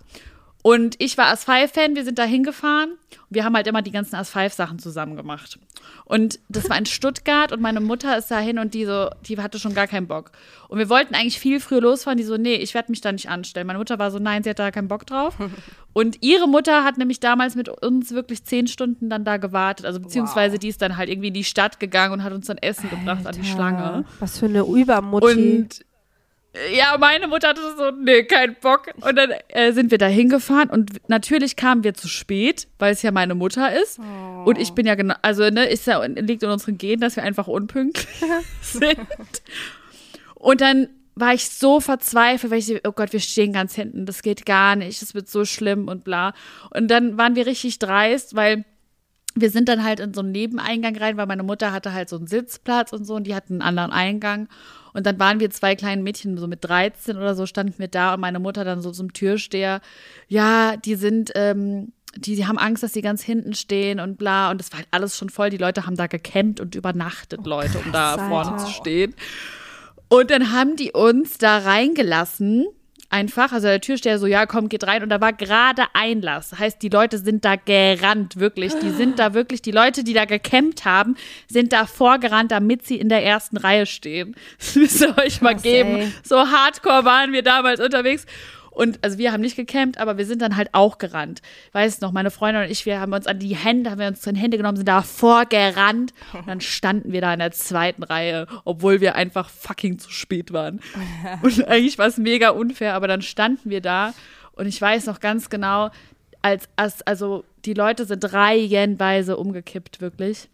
Und 0.63 0.97
ich 0.99 1.17
war 1.17 1.29
As 1.29 1.45
5 1.45 1.73
Fan, 1.73 1.97
wir 1.97 2.05
sind 2.05 2.19
da 2.19 2.25
hingefahren. 2.25 2.93
Wir 3.31 3.45
haben 3.45 3.55
halt 3.55 3.67
immer 3.67 3.81
die 3.81 3.93
ganzen 3.93 4.17
As 4.17 4.31
5 4.31 4.53
Sachen 4.53 4.79
zusammen 4.79 5.17
gemacht. 5.17 5.59
Und 6.05 6.39
das 6.49 6.69
war 6.69 6.77
in 6.77 6.87
Stuttgart 6.87 7.53
und 7.53 7.63
meine 7.63 7.81
Mutter 7.81 8.19
ist 8.19 8.31
dahin 8.31 8.59
und 8.59 8.75
die 8.75 8.85
so, 8.85 9.09
die 9.27 9.39
hatte 9.39 9.59
schon 9.59 9.75
gar 9.75 9.87
keinen 9.87 10.07
Bock. 10.07 10.33
Und 10.69 10.79
wir 10.79 10.89
wollten 10.91 11.15
eigentlich 11.15 11.39
viel 11.39 11.61
früher 11.61 11.81
losfahren, 11.81 12.19
die 12.19 12.25
so, 12.25 12.37
nee, 12.37 12.57
ich 12.57 12.75
werde 12.75 12.91
mich 12.91 13.01
da 13.01 13.11
nicht 13.13 13.29
anstellen. 13.29 13.67
Meine 13.67 13.79
Mutter 13.79 13.99
war 13.99 14.11
so, 14.11 14.19
nein, 14.19 14.43
sie 14.43 14.51
hat 14.51 14.59
da 14.59 14.71
keinen 14.71 14.89
Bock 14.89 15.07
drauf. 15.07 15.37
Und 15.93 16.19
ihre 16.23 16.47
Mutter 16.47 16.85
hat 16.85 16.99
nämlich 16.99 17.21
damals 17.21 17.57
mit 17.57 17.69
uns 17.69 18.13
wirklich 18.13 18.45
zehn 18.45 18.67
Stunden 18.67 19.09
dann 19.09 19.25
da 19.25 19.39
gewartet. 19.39 19.87
Also 19.87 19.99
beziehungsweise 19.99 20.59
die 20.59 20.69
ist 20.69 20.83
dann 20.83 20.97
halt 20.97 21.09
irgendwie 21.09 21.29
in 21.29 21.35
die 21.35 21.45
Stadt 21.45 21.81
gegangen 21.81 22.13
und 22.13 22.23
hat 22.23 22.33
uns 22.33 22.47
dann 22.47 22.59
Essen 22.59 22.89
gebracht 22.91 23.27
an 23.27 23.35
die 23.35 23.45
Schlange. 23.45 24.05
Was 24.21 24.39
für 24.39 24.47
eine 24.47 24.61
Übermutti. 24.61 25.63
Und 25.63 25.85
ja, 26.75 26.97
meine 26.99 27.29
Mutter 27.29 27.49
hatte 27.49 27.61
so, 27.77 27.91
nee, 27.93 28.25
kein 28.25 28.57
Bock. 28.61 28.89
Und 29.01 29.17
dann 29.17 29.31
äh, 29.49 29.73
sind 29.73 29.91
wir 29.91 29.99
da 29.99 30.07
hingefahren 30.07 30.69
und 30.69 31.09
natürlich 31.09 31.55
kamen 31.55 31.85
wir 31.85 31.95
zu 31.95 32.09
spät, 32.09 32.67
weil 32.79 32.93
es 32.93 33.03
ja 33.03 33.13
meine 33.13 33.37
Mutter 33.37 33.73
ist. 33.81 34.01
Und 34.45 34.59
ich 34.59 34.73
bin 34.73 34.87
ja 34.87 34.97
genau, 34.97 35.15
also 35.23 35.49
ne, 35.49 35.67
ist 35.67 35.87
ja, 35.87 36.05
liegt 36.05 36.43
in 36.43 36.51
unseren 36.51 36.77
Genen, 36.77 37.01
dass 37.01 37.15
wir 37.15 37.23
einfach 37.23 37.47
unpünktlich 37.47 38.09
sind. 38.63 38.99
Und 40.35 40.61
dann 40.61 40.89
war 41.15 41.35
ich 41.35 41.51
so 41.51 41.81
verzweifelt, 41.81 42.51
weil 42.51 42.59
ich, 42.59 42.81
oh 42.87 42.93
Gott, 42.93 43.13
wir 43.13 43.21
stehen 43.21 43.53
ganz 43.53 43.75
hinten, 43.75 44.07
das 44.07 44.23
geht 44.23 44.47
gar 44.47 44.75
nicht, 44.75 45.03
das 45.03 45.15
wird 45.15 45.29
so 45.29 45.45
schlimm 45.45 45.87
und 45.87 46.03
bla. 46.03 46.33
Und 46.71 46.91
dann 46.91 47.17
waren 47.17 47.37
wir 47.37 47.47
richtig 47.47 47.79
dreist, 47.79 48.35
weil 48.35 48.65
wir 49.35 49.51
sind 49.51 49.69
dann 49.69 49.85
halt 49.85 50.01
in 50.01 50.15
so 50.15 50.21
einen 50.21 50.33
Nebeneingang 50.33 50.97
rein, 50.97 51.17
weil 51.17 51.27
meine 51.27 51.43
Mutter 51.45 51.73
hatte 51.73 51.93
halt 51.93 52.09
so 52.09 52.17
einen 52.17 52.27
Sitzplatz 52.27 52.93
und 52.93 53.05
so 53.05 53.15
und 53.15 53.27
die 53.27 53.35
hatten 53.35 53.55
einen 53.55 53.63
anderen 53.63 53.93
Eingang. 53.93 54.49
Und 54.93 55.07
dann 55.07 55.19
waren 55.19 55.41
wir 55.41 55.51
zwei 55.51 55.77
kleinen 55.77 56.03
Mädchen, 56.03 56.37
so 56.37 56.47
mit 56.47 56.65
13 56.65 57.17
oder 57.17 57.35
so, 57.35 57.47
standen 57.47 57.79
wir 57.79 57.89
da 57.89 58.15
und 58.15 58.21
meine 58.21 58.39
Mutter 58.39 58.65
dann 58.65 58.83
so 58.83 58.91
zum 58.91 59.13
Türsteher, 59.13 59.81
ja, 60.29 60.77
die 60.77 60.95
sind, 60.95 61.33
ähm, 61.35 61.93
die, 62.17 62.35
die 62.35 62.47
haben 62.47 62.59
Angst, 62.59 62.83
dass 62.83 62.93
sie 62.93 63.03
ganz 63.03 63.23
hinten 63.23 63.55
stehen 63.55 64.01
und 64.01 64.19
bla. 64.19 64.51
Und 64.51 64.59
das 64.61 64.73
war 64.73 64.79
halt 64.79 64.89
alles 64.91 65.17
schon 65.17 65.31
voll. 65.31 65.51
Die 65.51 65.59
Leute 65.59 65.87
haben 65.87 65.97
da 65.97 66.07
gecampt 66.07 66.61
und 66.61 66.75
übernachtet, 66.75 67.47
Leute, 67.47 67.79
um 67.79 67.93
da 67.93 68.19
vorne 68.19 68.53
Alter. 68.53 68.65
zu 68.65 68.73
stehen. 68.73 69.15
Und 70.09 70.31
dann 70.31 70.53
haben 70.53 70.75
die 70.75 70.91
uns 70.91 71.39
da 71.39 71.59
reingelassen. 71.59 72.67
Einfach, 73.13 73.53
also 73.53 73.67
der 73.67 73.81
Türsteher 73.81 74.21
so, 74.21 74.27
ja, 74.27 74.47
komm, 74.47 74.69
geht 74.69 74.87
rein. 74.87 75.03
Und 75.03 75.09
da 75.09 75.21
war 75.21 75.33
gerade 75.33 75.83
Einlass. 75.95 76.59
Heißt, 76.59 76.81
die 76.81 76.89
Leute 76.89 77.19
sind 77.19 77.45
da 77.45 77.57
gerannt, 77.57 78.37
wirklich. 78.37 78.73
Die 78.79 78.91
sind 78.91 79.19
da 79.19 79.35
wirklich, 79.35 79.63
die 79.63 79.73
Leute, 79.73 80.05
die 80.05 80.13
da 80.13 80.25
gecampt 80.27 80.85
haben, 80.85 81.17
sind 81.49 81.73
da 81.73 81.87
vorgerannt, 81.87 82.53
damit 82.53 82.87
sie 82.87 82.97
in 82.97 83.09
der 83.09 83.25
ersten 83.25 83.57
Reihe 83.57 83.87
stehen. 83.87 84.37
Das 84.59 84.77
müsst 84.77 85.01
ihr 85.01 85.19
euch 85.19 85.41
mal 85.41 85.55
Krass, 85.55 85.63
geben. 85.63 85.97
ey. 85.97 86.13
So 86.23 86.37
hardcore 86.39 87.05
waren 87.05 87.33
wir 87.33 87.43
damals 87.43 87.81
unterwegs. 87.81 88.25
Und 88.81 88.99
also 89.03 89.19
wir 89.19 89.33
haben 89.33 89.43
nicht 89.43 89.57
gecampt, 89.57 89.99
aber 89.99 90.17
wir 90.17 90.25
sind 90.25 90.41
dann 90.41 90.57
halt 90.57 90.71
auch 90.73 90.97
gerannt. 90.97 91.43
Weiß 91.73 92.01
noch, 92.01 92.13
meine 92.13 92.31
Freundin 92.31 92.63
und 92.63 92.71
ich, 92.71 92.87
wir 92.87 92.99
haben 92.99 93.13
uns 93.13 93.27
an 93.27 93.39
die 93.39 93.55
Hände, 93.55 93.91
haben 93.91 93.99
wir 93.99 94.07
uns 94.07 94.27
in 94.27 94.37
Hände 94.37 94.57
genommen, 94.57 94.77
sind 94.77 94.89
da 94.89 95.03
vorgerannt. 95.03 96.15
Und 96.33 96.49
dann 96.49 96.63
standen 96.63 97.13
wir 97.13 97.21
da 97.21 97.31
in 97.35 97.41
der 97.41 97.53
zweiten 97.53 98.03
Reihe, 98.03 98.47
obwohl 98.65 99.03
wir 99.03 99.17
einfach 99.17 99.51
fucking 99.51 99.99
zu 99.99 100.11
spät 100.11 100.55
waren. 100.55 100.81
Und 101.43 101.69
eigentlich 101.69 101.99
war 101.99 102.07
es 102.07 102.17
mega 102.17 102.49
unfair, 102.49 102.95
aber 102.95 103.07
dann 103.07 103.21
standen 103.21 103.69
wir 103.69 103.83
da 103.83 104.15
und 104.53 104.67
ich 104.67 104.81
weiß 104.81 105.07
noch 105.07 105.21
ganz 105.21 105.49
genau, 105.49 105.91
als, 106.43 106.69
als 106.77 107.03
also 107.03 107.45
die 107.65 107.75
Leute 107.75 108.05
sind 108.05 108.33
reihenweise 108.33 109.37
umgekippt, 109.37 110.01
wirklich. 110.01 110.49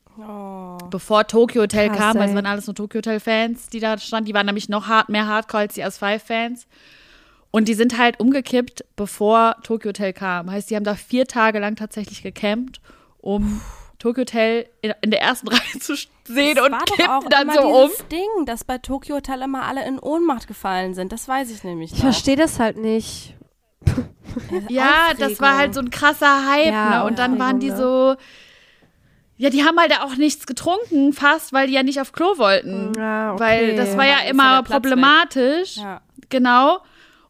Bevor 0.90 1.26
Tokyo 1.26 1.62
Hotel 1.62 1.88
Krass, 1.88 1.98
kam, 1.98 2.16
weil 2.16 2.24
es 2.24 2.30
ey. 2.30 2.36
waren 2.36 2.46
alles 2.46 2.66
nur 2.66 2.74
Tokyo 2.74 2.98
Hotel 2.98 3.20
Fans, 3.20 3.68
die 3.68 3.80
da 3.80 3.98
standen. 3.98 4.26
Die 4.26 4.34
waren 4.34 4.46
nämlich 4.46 4.68
noch 4.68 4.88
hart, 4.88 5.08
mehr 5.08 5.26
Hardcore 5.26 5.62
als 5.62 5.74
die 5.74 5.84
As5 5.84 6.18
Fans. 6.20 6.66
Und 7.50 7.68
die 7.68 7.74
sind 7.74 7.96
halt 7.98 8.20
umgekippt, 8.20 8.84
bevor 8.96 9.56
Tokyo 9.62 9.88
Hotel 9.88 10.12
kam. 10.12 10.50
Heißt, 10.50 10.70
die 10.70 10.76
haben 10.76 10.84
da 10.84 10.94
vier 10.94 11.26
Tage 11.26 11.58
lang 11.58 11.76
tatsächlich 11.76 12.22
gecampt, 12.22 12.80
um 13.18 13.60
Tokyo 13.98 14.22
Hotel 14.22 14.66
in, 14.82 14.92
in 15.00 15.10
der 15.10 15.22
ersten 15.22 15.48
Reihe 15.56 15.80
zu 15.80 15.94
sehen 16.24 16.58
und 16.58 16.72
war 16.72 16.80
doch 16.84 16.96
kippen 16.96 17.10
auch 17.10 17.28
dann 17.28 17.42
immer 17.48 17.54
so 17.54 17.68
um. 17.68 17.88
dieses 17.90 18.08
Ding, 18.08 18.46
dass 18.46 18.64
bei 18.64 18.78
Tokyo 18.78 19.16
Hotel 19.16 19.42
immer 19.42 19.62
alle 19.64 19.86
in 19.86 19.98
Ohnmacht 19.98 20.48
gefallen 20.48 20.94
sind. 20.94 21.12
Das 21.12 21.28
weiß 21.28 21.50
ich 21.50 21.64
nämlich 21.64 21.92
ich 21.92 21.98
noch. 21.98 22.04
verstehe 22.04 22.36
das 22.36 22.58
halt 22.58 22.76
nicht. 22.76 23.34
Ja, 24.68 25.12
das 25.18 25.40
war 25.40 25.56
halt 25.56 25.72
so 25.72 25.80
ein 25.80 25.88
krasser 25.88 26.46
Hype, 26.50 26.66
Ja, 26.66 26.98
ne? 26.98 27.04
Und 27.06 27.18
dann 27.18 27.38
waren 27.38 27.58
die 27.58 27.72
Aufregung, 27.72 28.16
so. 28.16 28.16
Ja, 29.38 29.48
die 29.48 29.64
haben 29.64 29.78
halt 29.78 29.98
auch 30.00 30.16
nichts 30.16 30.46
getrunken, 30.46 31.14
fast, 31.14 31.54
weil 31.54 31.68
die 31.68 31.72
ja 31.72 31.82
nicht 31.82 32.02
auf 32.02 32.12
Klo 32.12 32.36
wollten. 32.36 32.92
Ja, 32.98 33.32
okay. 33.32 33.40
Weil 33.40 33.76
das 33.76 33.96
war 33.96 34.04
ja 34.04 34.22
ja 34.22 34.30
immer 34.30 34.62
problematisch. 34.62 35.76
Ja. 35.76 36.02
Genau. 36.28 36.78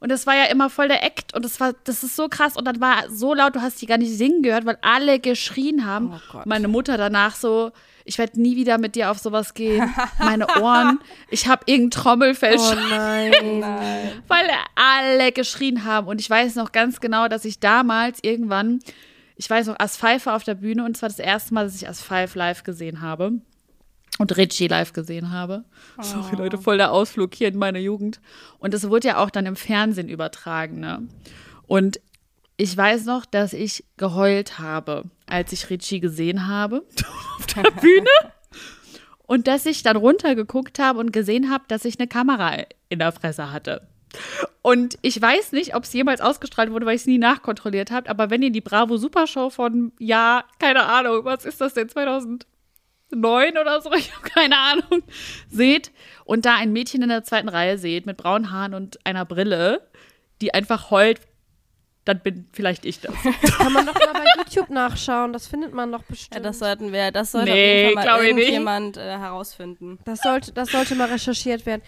Und 0.01 0.11
das 0.11 0.27
war 0.27 0.35
ja 0.37 0.45
immer 0.45 0.69
voll 0.71 0.89
der 0.89 1.03
Act 1.03 1.35
und 1.35 1.45
das 1.45 1.59
war, 1.59 1.73
das 1.85 2.03
ist 2.03 2.17
so 2.17 2.29
krass. 2.29 2.57
Und 2.57 2.65
dann 2.67 2.81
war 2.81 3.09
so 3.11 3.33
laut, 3.35 3.57
du 3.57 3.63
hast 3.63 3.81
die 3.81 3.87
gar 3.87 3.99
nicht 3.99 4.13
singen 4.17 4.43
gehört, 4.43 4.67
weil 4.67 4.79
alle 4.83 5.19
geschrien 5.19 5.87
haben. 5.87 6.13
Oh 6.15 6.21
Gott. 6.33 6.47
Meine 6.47 6.69
Mutter 6.69 6.97
danach 6.99 7.35
so, 7.35 7.73
ich 8.05 8.19
werde 8.19 8.41
nie 8.41 8.57
wieder 8.57 8.79
mit 8.79 8.95
dir 8.95 9.11
auf 9.11 9.19
sowas 9.19 9.55
gehen. 9.55 9.93
Meine 10.19 10.47
Ohren, 10.61 11.01
ich 11.31 11.49
habe 11.49 11.63
irgendein 11.67 12.03
Trommelfell 12.03 12.57
Oh 12.59 12.75
nein. 12.91 13.33
weil 14.29 14.49
alle 14.75 15.33
geschrien 15.33 15.85
haben. 15.85 16.07
Und 16.07 16.21
ich 16.21 16.29
weiß 16.31 16.55
noch 16.57 16.73
ganz 16.73 17.01
genau, 17.01 17.29
dass 17.29 17.45
ich 17.45 17.59
damals 17.59 18.19
irgendwann, 18.23 18.81
ich 19.37 19.49
weiß 19.51 19.67
noch, 19.67 19.77
Five 19.89 20.27
war 20.27 20.37
auf 20.37 20.45
der 20.45 20.55
Bühne 20.55 20.85
und 20.85 20.95
es 20.97 21.03
war 21.03 21.09
das 21.09 21.19
erste 21.19 21.55
Mal, 21.55 21.65
dass 21.65 21.75
ich 21.75 21.89
As 21.89 22.01
Five 22.03 22.35
live 22.35 22.63
gesehen 22.63 23.01
habe. 23.01 23.33
Und 24.19 24.37
Richie 24.37 24.69
live 24.69 24.93
gesehen 24.93 25.31
habe. 25.31 25.65
Sorry, 26.01 26.37
Leute, 26.37 26.57
voll 26.57 26.79
der 26.79 26.91
Ausflug 26.91 27.35
hier 27.35 27.49
in 27.49 27.59
meine 27.59 27.81
Jugend. 27.81 28.21
Und 28.59 28.73
das 28.73 28.89
wurde 28.89 29.09
ja 29.09 29.19
auch 29.19 29.31
dann 29.31 29.45
im 29.45 29.57
Fernsehen 29.57 30.09
übertragen, 30.09 30.81
ne? 30.81 31.07
Und 31.67 32.01
ich 32.57 32.75
weiß 32.75 33.05
noch, 33.05 33.27
dass 33.27 33.53
ich 33.53 33.85
geheult 33.99 34.59
habe, 34.59 35.05
als 35.27 35.53
ich 35.53 35.69
Richie 35.69 36.01
gesehen 36.01 36.47
habe 36.47 36.85
auf 37.39 37.47
der 37.47 37.71
Bühne. 37.81 38.09
Und 39.27 39.49
dass 39.49 39.67
ich 39.67 39.83
dann 39.83 39.97
runtergeguckt 39.97 40.79
habe 40.79 41.01
und 41.01 41.13
gesehen 41.13 41.51
habe, 41.51 41.65
dass 41.69 41.85
ich 41.85 41.99
eine 41.99 42.07
Kamera 42.07 42.65
in 42.89 43.01
der 43.01 43.13
Fresse 43.13 43.53
hatte. 43.53 43.87
Und 44.63 44.99
ich 45.03 45.21
weiß 45.21 45.53
nicht, 45.53 45.75
ob 45.75 45.85
es 45.85 45.93
jemals 45.93 46.21
ausgestrahlt 46.21 46.71
wurde, 46.71 46.87
weil 46.87 46.95
ich 46.95 47.03
es 47.03 47.07
nie 47.07 47.19
nachkontrolliert 47.19 47.91
habe. 47.91 48.09
Aber 48.09 48.31
wenn 48.31 48.43
ihr 48.43 48.51
die 48.51 48.61
Bravo 48.61 48.97
Supershow 48.97 49.51
von, 49.51 49.93
ja, 49.99 50.45
keine 50.59 50.85
Ahnung, 50.85 51.25
was 51.25 51.45
ist 51.45 51.61
das 51.61 51.75
denn, 51.75 51.89
2009 53.11 53.59
oder 53.59 53.81
so, 53.81 53.93
ich 53.95 54.13
habe 54.15 54.29
keine 54.29 54.57
Ahnung, 54.57 55.03
seht 55.49 55.93
und 56.25 56.45
da 56.45 56.57
ein 56.57 56.73
Mädchen 56.73 57.03
in 57.03 57.09
der 57.09 57.25
zweiten 57.25 57.49
Reihe 57.49 57.79
seht 57.79 58.07
mit 58.07 58.17
braunen 58.17 58.51
Haaren 58.51 58.75
und 58.75 58.99
einer 59.05 59.25
Brille, 59.25 59.89
die 60.41 60.55
einfach 60.55 60.91
heult, 60.91 61.21
dann 62.05 62.21
bin 62.21 62.49
vielleicht 62.53 62.85
ich 62.85 63.01
das. 63.01 63.13
Kann 63.59 63.73
man 63.73 63.85
doch 63.85 63.95
mal 63.95 64.13
bei 64.13 64.25
YouTube 64.39 64.71
nachschauen. 64.71 65.33
Das 65.33 65.49
findet 65.49 65.75
man 65.75 65.91
doch 65.91 66.05
bestimmt. 66.05 66.37
Ja, 66.37 66.41
das 66.41 66.61
sollten 66.61 66.93
wir, 66.93 67.11
das 67.11 67.33
sollte 67.33 67.51
Nee, 67.51 67.87
auf 67.87 67.91
jeden 67.91 68.03
Fall 68.03 68.07
mal 68.07 68.25
irgendjemand 68.25 68.97
äh, 68.97 69.19
herausfinden. 69.19 69.99
Das 70.05 70.21
sollte, 70.21 70.53
das 70.53 70.71
sollte 70.71 70.95
mal 70.95 71.09
recherchiert 71.09 71.67
werden. 71.67 71.83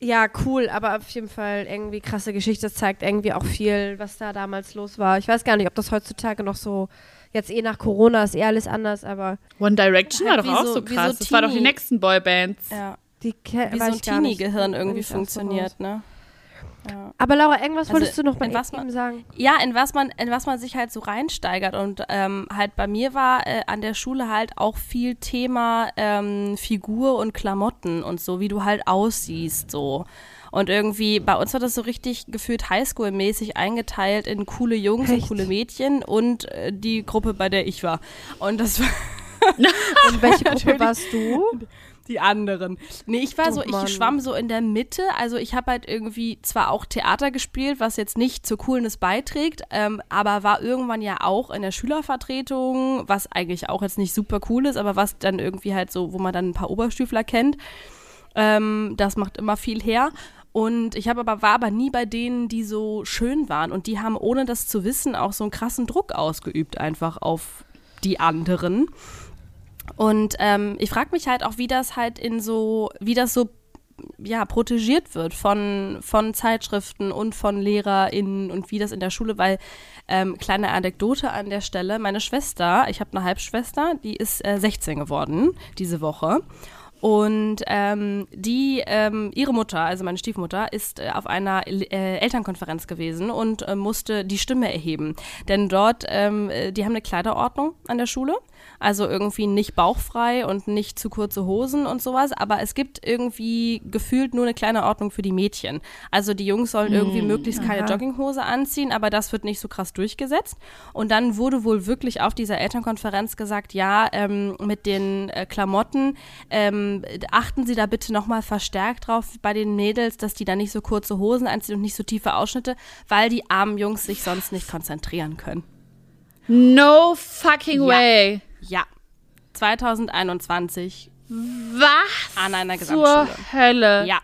Ja, 0.00 0.28
cool, 0.44 0.68
aber 0.68 0.96
auf 0.96 1.08
jeden 1.10 1.28
Fall 1.28 1.66
irgendwie 1.68 2.00
krasse 2.00 2.32
Geschichte. 2.32 2.66
Das 2.66 2.74
zeigt 2.74 3.02
irgendwie 3.02 3.32
auch 3.32 3.44
viel, 3.44 3.98
was 3.98 4.16
da 4.16 4.32
damals 4.32 4.74
los 4.74 4.98
war. 4.98 5.18
Ich 5.18 5.26
weiß 5.26 5.42
gar 5.44 5.56
nicht, 5.56 5.66
ob 5.66 5.74
das 5.74 5.90
heutzutage 5.90 6.44
noch 6.44 6.56
so, 6.56 6.88
jetzt 7.34 7.50
eh 7.50 7.60
nach 7.62 7.78
Corona 7.78 8.24
ist 8.24 8.34
eh 8.34 8.44
alles 8.44 8.66
anders, 8.66 9.04
aber 9.04 9.38
One 9.60 9.74
Direction 9.76 10.28
Halt 10.28 10.38
war 10.46 10.54
doch 10.54 10.60
auch 10.60 10.64
so- 10.66 10.74
so 10.74 10.84
wie 10.86 10.88
so 10.90 10.94
krass. 10.94 11.18
das 11.18 11.30
war 11.32 11.42
doch 11.42 11.50
die 11.52 11.60
nächsten 11.60 12.00
Boybands. 12.00 12.70
Ja. 12.70 12.96
die 13.22 13.34
Wie 13.44 13.78
so 13.78 13.84
ein. 13.84 14.00
Teenie-Gehirn 14.00 14.74
irgendwie 14.74 15.02
funktioniert, 15.02 15.78
ne? 15.80 16.02
Ja. 16.90 17.14
Aber 17.16 17.34
Laura, 17.36 17.54
irgendwas 17.62 17.88
Also, 17.88 17.94
wolltest 17.94 18.18
du 18.18 18.22
noch 18.22 18.38
mal 18.38 18.44
in 18.46 18.52
was 18.54 18.70
man- 18.72 18.90
sagen? 18.90 19.24
Ja, 19.34 19.54
in 19.62 19.74
was 19.74 19.94
man, 19.94 20.10
in 20.18 20.30
was 20.30 20.44
man 20.44 20.58
sich 20.58 20.76
halt 20.76 20.92
so 20.92 21.00
reinsteigert. 21.00 21.74
Und 21.74 22.02
ähm, 22.10 22.46
halt 22.54 22.76
bei 22.76 22.86
mir 22.86 23.14
war 23.14 23.46
äh, 23.46 23.62
an 23.66 23.80
der 23.80 23.94
Schule 23.94 24.28
halt 24.28 24.52
auch 24.56 24.76
viel 24.76 25.14
Thema 25.14 25.88
ähm, 25.96 26.58
Figur 26.58 27.16
und 27.16 27.32
Klamotten 27.32 28.02
und 28.02 28.20
so, 28.20 28.38
wie 28.38 28.48
du 28.48 28.64
halt 28.64 28.86
aussiehst, 28.86 29.70
so. 29.70 30.04
Und 30.54 30.68
irgendwie, 30.68 31.18
bei 31.18 31.34
uns 31.34 31.52
war 31.52 31.58
das 31.58 31.74
so 31.74 31.80
richtig 31.80 32.26
gefühlt 32.28 32.70
Highschool-mäßig 32.70 33.56
eingeteilt 33.56 34.28
in 34.28 34.46
coole 34.46 34.76
Jungs 34.76 35.10
Echt? 35.10 35.22
und 35.22 35.28
coole 35.28 35.46
Mädchen 35.46 36.04
und 36.04 36.44
äh, 36.52 36.72
die 36.72 37.04
Gruppe, 37.04 37.34
bei 37.34 37.48
der 37.48 37.66
ich 37.66 37.82
war. 37.82 37.98
Und 38.38 38.58
das 38.58 38.78
war 38.78 38.86
Und 40.08 40.22
welche 40.22 40.44
Gruppe 40.44 40.78
warst 40.78 41.12
du? 41.12 41.42
die 42.06 42.20
anderen. 42.20 42.78
Nee, 43.06 43.18
ich 43.18 43.36
war 43.36 43.48
Oh 43.48 43.52
so, 43.52 43.62
ich 43.64 43.70
Mann. 43.70 43.88
schwamm 43.88 44.20
so 44.20 44.34
in 44.34 44.46
der 44.46 44.60
Mitte. 44.60 45.02
Also 45.18 45.36
ich 45.38 45.54
habe 45.54 45.72
halt 45.72 45.88
irgendwie 45.88 46.38
zwar 46.42 46.70
auch 46.70 46.84
Theater 46.84 47.30
gespielt, 47.32 47.80
was 47.80 47.96
jetzt 47.96 48.16
nicht 48.16 48.46
zur 48.46 48.58
Coolness 48.58 48.96
beiträgt, 48.98 49.62
ähm, 49.70 50.00
aber 50.08 50.42
war 50.44 50.62
irgendwann 50.62 51.02
ja 51.02 51.16
auch 51.20 51.50
in 51.50 51.62
der 51.62 51.72
Schülervertretung, 51.72 53.08
was 53.08 53.30
eigentlich 53.32 53.68
auch 53.70 53.82
jetzt 53.82 53.98
nicht 53.98 54.14
super 54.14 54.38
cool 54.48 54.66
ist, 54.66 54.76
aber 54.76 54.94
was 54.96 55.18
dann 55.18 55.38
irgendwie 55.38 55.74
halt 55.74 55.90
so, 55.90 56.12
wo 56.12 56.18
man 56.18 56.32
dann 56.32 56.50
ein 56.50 56.54
paar 56.54 56.70
Oberstüfler 56.70 57.24
kennt. 57.24 57.56
Ähm, 58.36 58.94
das 58.96 59.16
macht 59.16 59.36
immer 59.38 59.56
viel 59.56 59.82
her. 59.82 60.10
Und 60.54 60.94
ich 60.94 61.08
habe 61.08 61.18
aber 61.18 61.42
war 61.42 61.54
aber 61.54 61.72
nie 61.72 61.90
bei 61.90 62.04
denen, 62.04 62.46
die 62.46 62.62
so 62.62 63.04
schön 63.04 63.48
waren. 63.48 63.72
Und 63.72 63.88
die 63.88 63.98
haben, 63.98 64.16
ohne 64.16 64.44
das 64.44 64.68
zu 64.68 64.84
wissen, 64.84 65.16
auch 65.16 65.32
so 65.32 65.42
einen 65.42 65.50
krassen 65.50 65.88
Druck 65.88 66.12
ausgeübt, 66.12 66.78
einfach 66.78 67.20
auf 67.20 67.64
die 68.04 68.20
anderen. 68.20 68.86
Und 69.96 70.36
ähm, 70.38 70.76
ich 70.78 70.90
frage 70.90 71.10
mich 71.10 71.26
halt 71.26 71.44
auch, 71.44 71.58
wie 71.58 71.66
das 71.66 71.96
halt 71.96 72.20
in 72.20 72.38
so, 72.38 72.90
wie 73.00 73.14
das 73.14 73.34
so 73.34 73.48
ja, 74.18 74.44
protegiert 74.44 75.16
wird 75.16 75.34
von, 75.34 75.98
von 76.02 76.34
Zeitschriften 76.34 77.10
und 77.10 77.34
von 77.34 77.60
LehrerInnen 77.60 78.52
und 78.52 78.70
wie 78.70 78.78
das 78.78 78.92
in 78.92 79.00
der 79.00 79.10
Schule, 79.10 79.38
weil, 79.38 79.58
ähm, 80.06 80.38
kleine 80.38 80.70
Anekdote 80.70 81.32
an 81.32 81.50
der 81.50 81.62
Stelle, 81.62 81.98
meine 81.98 82.20
Schwester, 82.20 82.86
ich 82.88 83.00
habe 83.00 83.10
eine 83.16 83.24
Halbschwester, 83.24 83.94
die 84.04 84.14
ist 84.14 84.46
äh, 84.46 84.60
16 84.60 85.00
geworden 85.00 85.50
diese 85.78 86.00
Woche. 86.00 86.42
Und 87.04 87.56
ähm, 87.66 88.26
die, 88.32 88.82
ähm, 88.86 89.30
ihre 89.34 89.52
Mutter, 89.52 89.80
also 89.80 90.04
meine 90.04 90.16
Stiefmutter, 90.16 90.72
ist 90.72 91.00
äh, 91.00 91.10
auf 91.12 91.26
einer 91.26 91.66
äh, 91.66 92.16
Elternkonferenz 92.16 92.86
gewesen 92.86 93.30
und 93.30 93.60
äh, 93.68 93.76
musste 93.76 94.24
die 94.24 94.38
Stimme 94.38 94.72
erheben. 94.72 95.14
Denn 95.46 95.68
dort, 95.68 96.06
ähm, 96.08 96.48
äh, 96.48 96.72
die 96.72 96.82
haben 96.82 96.92
eine 96.92 97.02
Kleiderordnung 97.02 97.74
an 97.88 97.98
der 97.98 98.06
Schule. 98.06 98.32
Also 98.78 99.06
irgendwie 99.06 99.46
nicht 99.46 99.74
bauchfrei 99.74 100.46
und 100.46 100.68
nicht 100.68 100.98
zu 100.98 101.10
kurze 101.10 101.44
Hosen 101.44 101.86
und 101.86 102.02
sowas. 102.02 102.32
Aber 102.32 102.60
es 102.60 102.74
gibt 102.74 103.06
irgendwie 103.06 103.82
gefühlt 103.84 104.34
nur 104.34 104.44
eine 104.44 104.54
kleine 104.54 104.84
Ordnung 104.84 105.10
für 105.10 105.22
die 105.22 105.32
Mädchen. 105.32 105.80
Also 106.10 106.34
die 106.34 106.46
Jungs 106.46 106.70
sollen 106.72 106.92
irgendwie 106.92 107.22
möglichst 107.22 107.62
keine 107.62 107.84
aha. 107.84 107.90
Jogginghose 107.90 108.42
anziehen, 108.42 108.92
aber 108.92 109.10
das 109.10 109.32
wird 109.32 109.44
nicht 109.44 109.60
so 109.60 109.68
krass 109.68 109.92
durchgesetzt. 109.92 110.56
Und 110.92 111.10
dann 111.10 111.36
wurde 111.36 111.64
wohl 111.64 111.86
wirklich 111.86 112.20
auf 112.20 112.34
dieser 112.34 112.58
Elternkonferenz 112.58 113.36
gesagt, 113.36 113.74
ja, 113.74 114.08
ähm, 114.12 114.56
mit 114.60 114.86
den 114.86 115.28
äh, 115.30 115.46
Klamotten, 115.46 116.16
ähm, 116.50 117.04
achten 117.30 117.66
Sie 117.66 117.74
da 117.74 117.86
bitte 117.86 118.12
nochmal 118.12 118.42
verstärkt 118.42 119.08
drauf 119.08 119.26
bei 119.42 119.52
den 119.52 119.76
Mädels, 119.76 120.16
dass 120.16 120.34
die 120.34 120.44
da 120.44 120.56
nicht 120.56 120.72
so 120.72 120.80
kurze 120.80 121.18
Hosen 121.18 121.46
anziehen 121.46 121.76
und 121.76 121.82
nicht 121.82 121.94
so 121.94 122.02
tiefe 122.02 122.34
Ausschnitte, 122.34 122.76
weil 123.08 123.28
die 123.28 123.48
armen 123.50 123.78
Jungs 123.78 124.04
sich 124.04 124.22
sonst 124.22 124.52
nicht 124.52 124.68
konzentrieren 124.68 125.36
können. 125.36 125.64
No 126.46 127.14
fucking 127.16 127.86
way. 127.86 128.34
Ja. 128.34 128.40
2021 129.54 131.10
Was? 131.28 131.88
an 132.36 132.54
einer 132.54 132.78
Zur 132.78 132.96
Gesamtschule. 132.96 133.52
Hölle. 133.52 134.06
Ja. 134.06 134.18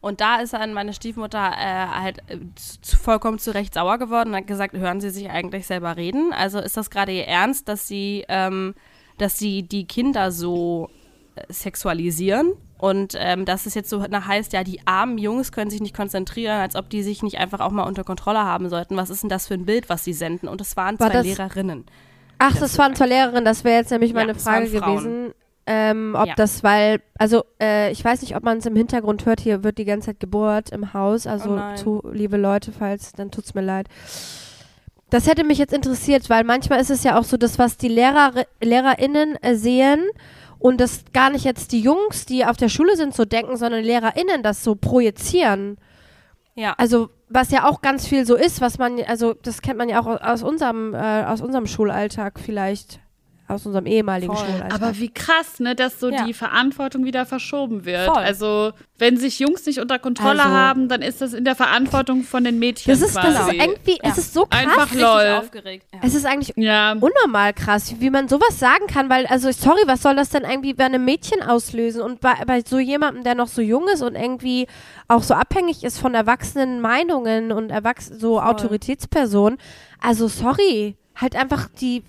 Und 0.00 0.22
da 0.22 0.36
ist 0.36 0.54
dann 0.54 0.72
meine 0.72 0.94
Stiefmutter 0.94 1.52
äh, 1.58 1.86
halt 1.88 2.18
äh, 2.28 2.38
zu, 2.54 2.96
vollkommen 2.96 3.38
zu 3.38 3.52
Recht 3.52 3.74
sauer 3.74 3.98
geworden 3.98 4.30
und 4.30 4.36
hat 4.36 4.46
gesagt, 4.46 4.74
hören 4.74 5.00
Sie 5.00 5.10
sich 5.10 5.28
eigentlich 5.28 5.66
selber 5.66 5.96
reden? 5.96 6.32
Also 6.32 6.58
ist 6.58 6.76
das 6.76 6.88
gerade 6.88 7.12
Ihr 7.12 7.26
Ernst, 7.26 7.68
dass 7.68 7.86
Sie, 7.86 8.24
ähm, 8.28 8.74
dass 9.18 9.38
Sie 9.38 9.62
die 9.62 9.86
Kinder 9.86 10.32
so 10.32 10.88
äh, 11.34 11.52
sexualisieren? 11.52 12.52
Und 12.78 13.14
ähm, 13.18 13.44
dass 13.44 13.66
es 13.66 13.74
jetzt 13.74 13.90
so 13.90 13.98
nach 14.08 14.26
heißt, 14.26 14.54
ja, 14.54 14.64
die 14.64 14.80
armen 14.86 15.18
Jungs 15.18 15.52
können 15.52 15.70
sich 15.70 15.82
nicht 15.82 15.94
konzentrieren, 15.94 16.60
als 16.60 16.76
ob 16.76 16.88
die 16.88 17.02
sich 17.02 17.22
nicht 17.22 17.36
einfach 17.36 17.60
auch 17.60 17.72
mal 17.72 17.82
unter 17.82 18.04
Kontrolle 18.04 18.42
haben 18.42 18.70
sollten. 18.70 18.96
Was 18.96 19.10
ist 19.10 19.22
denn 19.22 19.28
das 19.28 19.48
für 19.48 19.52
ein 19.52 19.66
Bild, 19.66 19.90
was 19.90 20.02
sie 20.02 20.14
senden? 20.14 20.48
Und 20.48 20.62
es 20.62 20.78
waren 20.78 20.98
War 20.98 21.10
zwei 21.10 21.20
Lehrerinnen. 21.20 21.84
Ach, 22.40 22.56
das 22.56 22.76
waren 22.78 22.94
zwar 22.96 23.06
Lehrerinnen, 23.06 23.44
das 23.44 23.64
wäre 23.64 23.76
jetzt 23.78 23.90
nämlich 23.90 24.10
Ja, 24.10 24.16
meine 24.16 24.32
es 24.32 24.44
waren 24.46 24.66
Frage 24.66 24.80
gewesen. 24.80 25.34
Ähm, 25.66 26.16
ob 26.18 26.26
Ja. 26.26 26.34
das, 26.36 26.64
weil, 26.64 27.00
also 27.18 27.44
äh, 27.62 27.92
ich 27.92 28.04
weiß 28.04 28.22
nicht, 28.22 28.34
ob 28.34 28.42
man 28.42 28.58
es 28.58 28.66
im 28.66 28.74
Hintergrund 28.74 29.24
hört, 29.26 29.40
hier 29.40 29.62
wird 29.62 29.78
die 29.78 29.84
ganze 29.84 30.06
Zeit 30.06 30.18
gebohrt 30.20 30.70
im 30.70 30.94
Haus, 30.94 31.26
also 31.26 31.50
Oh 31.60 31.74
zu, 31.76 32.02
liebe 32.12 32.36
Leute, 32.38 32.72
falls, 32.72 33.12
dann 33.12 33.30
tut's 33.30 33.54
mir 33.54 33.60
leid. 33.60 33.86
Das 35.10 35.26
hätte 35.26 35.44
mich 35.44 35.58
jetzt 35.58 35.72
interessiert, 35.74 36.30
weil 36.30 36.44
manchmal 36.44 36.80
ist 36.80 36.90
es 36.90 37.04
ja 37.04 37.18
auch 37.18 37.24
so, 37.24 37.36
dass 37.36 37.58
was 37.58 37.76
die 37.76 37.88
Lehrer, 37.88 38.32
LehrerInnen 38.60 39.36
äh, 39.42 39.54
sehen 39.54 40.00
und 40.58 40.80
das 40.80 41.04
gar 41.12 41.30
nicht 41.30 41.44
jetzt 41.44 41.72
die 41.72 41.80
Jungs, 41.80 42.26
die 42.26 42.44
auf 42.44 42.56
der 42.56 42.68
Schule 42.68 42.96
sind, 42.96 43.14
so 43.14 43.24
denken, 43.24 43.56
sondern 43.56 43.84
LehrerInnen 43.84 44.42
das 44.42 44.64
so 44.64 44.74
projizieren. 44.74 45.76
Ja. 46.60 46.74
Also 46.76 47.08
was 47.30 47.50
ja 47.50 47.64
auch 47.64 47.80
ganz 47.80 48.06
viel 48.06 48.26
so 48.26 48.36
ist, 48.36 48.60
was 48.60 48.76
man, 48.76 49.00
also 49.04 49.32
das 49.32 49.62
kennt 49.62 49.78
man 49.78 49.88
ja 49.88 49.98
auch 49.98 50.06
aus 50.06 50.42
unserem, 50.42 50.92
äh, 50.92 51.24
aus 51.24 51.40
unserem 51.40 51.66
Schulalltag 51.66 52.38
vielleicht, 52.38 53.00
aus 53.50 53.66
unserem 53.66 53.86
ehemaligen 53.86 54.34
Voll. 54.34 54.44
Schulalltag. 54.46 54.74
Aber 54.74 54.96
wie 54.98 55.08
krass, 55.08 55.58
ne, 55.60 55.74
dass 55.74 56.00
so 56.00 56.10
Ja. 56.10 56.24
die 56.24 56.32
Verantwortung 56.34 57.04
wieder 57.04 57.26
verschoben 57.26 57.84
wird. 57.84 58.06
Voll. 58.06 58.16
Also, 58.22 58.72
wenn 58.98 59.16
sich 59.16 59.38
Jungs 59.38 59.66
nicht 59.66 59.78
unter 59.80 59.98
Kontrolle 59.98 60.42
Also- 60.42 60.54
haben, 60.54 60.88
dann 60.88 61.02
ist 61.02 61.20
das 61.20 61.32
in 61.32 61.44
der 61.44 61.54
Verantwortung 61.56 62.22
von 62.22 62.44
den 62.44 62.58
Mädchen 62.58 62.92
das 62.92 63.00
ist, 63.02 63.16
das 63.16 63.24
ist 63.28 63.36
quasi. 63.36 63.56
irgendwie, 63.56 63.98
Ja. 64.02 64.10
es 64.10 64.18
ist 64.18 64.34
so 64.34 64.46
krass. 64.46 64.60
Einfach 64.62 64.86
Richtig 64.86 65.00
lol. 65.00 65.38
aufgeregt. 65.40 65.86
Ja. 65.92 66.00
Es 66.02 66.14
ist 66.14 66.26
eigentlich 66.26 66.52
ja, 66.56 66.92
unnormal 66.92 67.52
krass, 67.52 67.94
wie 67.98 68.10
man 68.10 68.28
sowas 68.28 68.58
sagen 68.58 68.86
kann, 68.86 69.08
weil, 69.10 69.26
also 69.26 69.50
sorry, 69.52 69.82
was 69.86 70.02
soll 70.02 70.16
das 70.16 70.30
denn 70.30 70.44
irgendwie 70.44 70.74
bei 70.74 70.84
einem 70.84 71.04
Mädchen 71.04 71.42
auslösen? 71.42 72.02
Und 72.02 72.20
bei, 72.20 72.34
bei 72.46 72.62
so 72.64 72.78
jemandem, 72.78 73.24
der 73.24 73.34
noch 73.34 73.48
so 73.48 73.62
jung 73.62 73.88
ist 73.88 74.02
und 74.02 74.14
irgendwie 74.14 74.66
auch 75.08 75.22
so 75.22 75.34
abhängig 75.34 75.82
ist 75.84 75.98
von 75.98 76.14
erwachsenen 76.14 76.80
Meinungen 76.80 77.52
und 77.52 77.70
erwachs 77.70 78.06
so 78.06 78.36
Voll. 78.38 78.44
Autoritätspersonen, 78.48 79.58
also 80.00 80.28
sorry, 80.28 80.96
halt 81.16 81.36
einfach 81.36 81.68
die, 81.80 82.02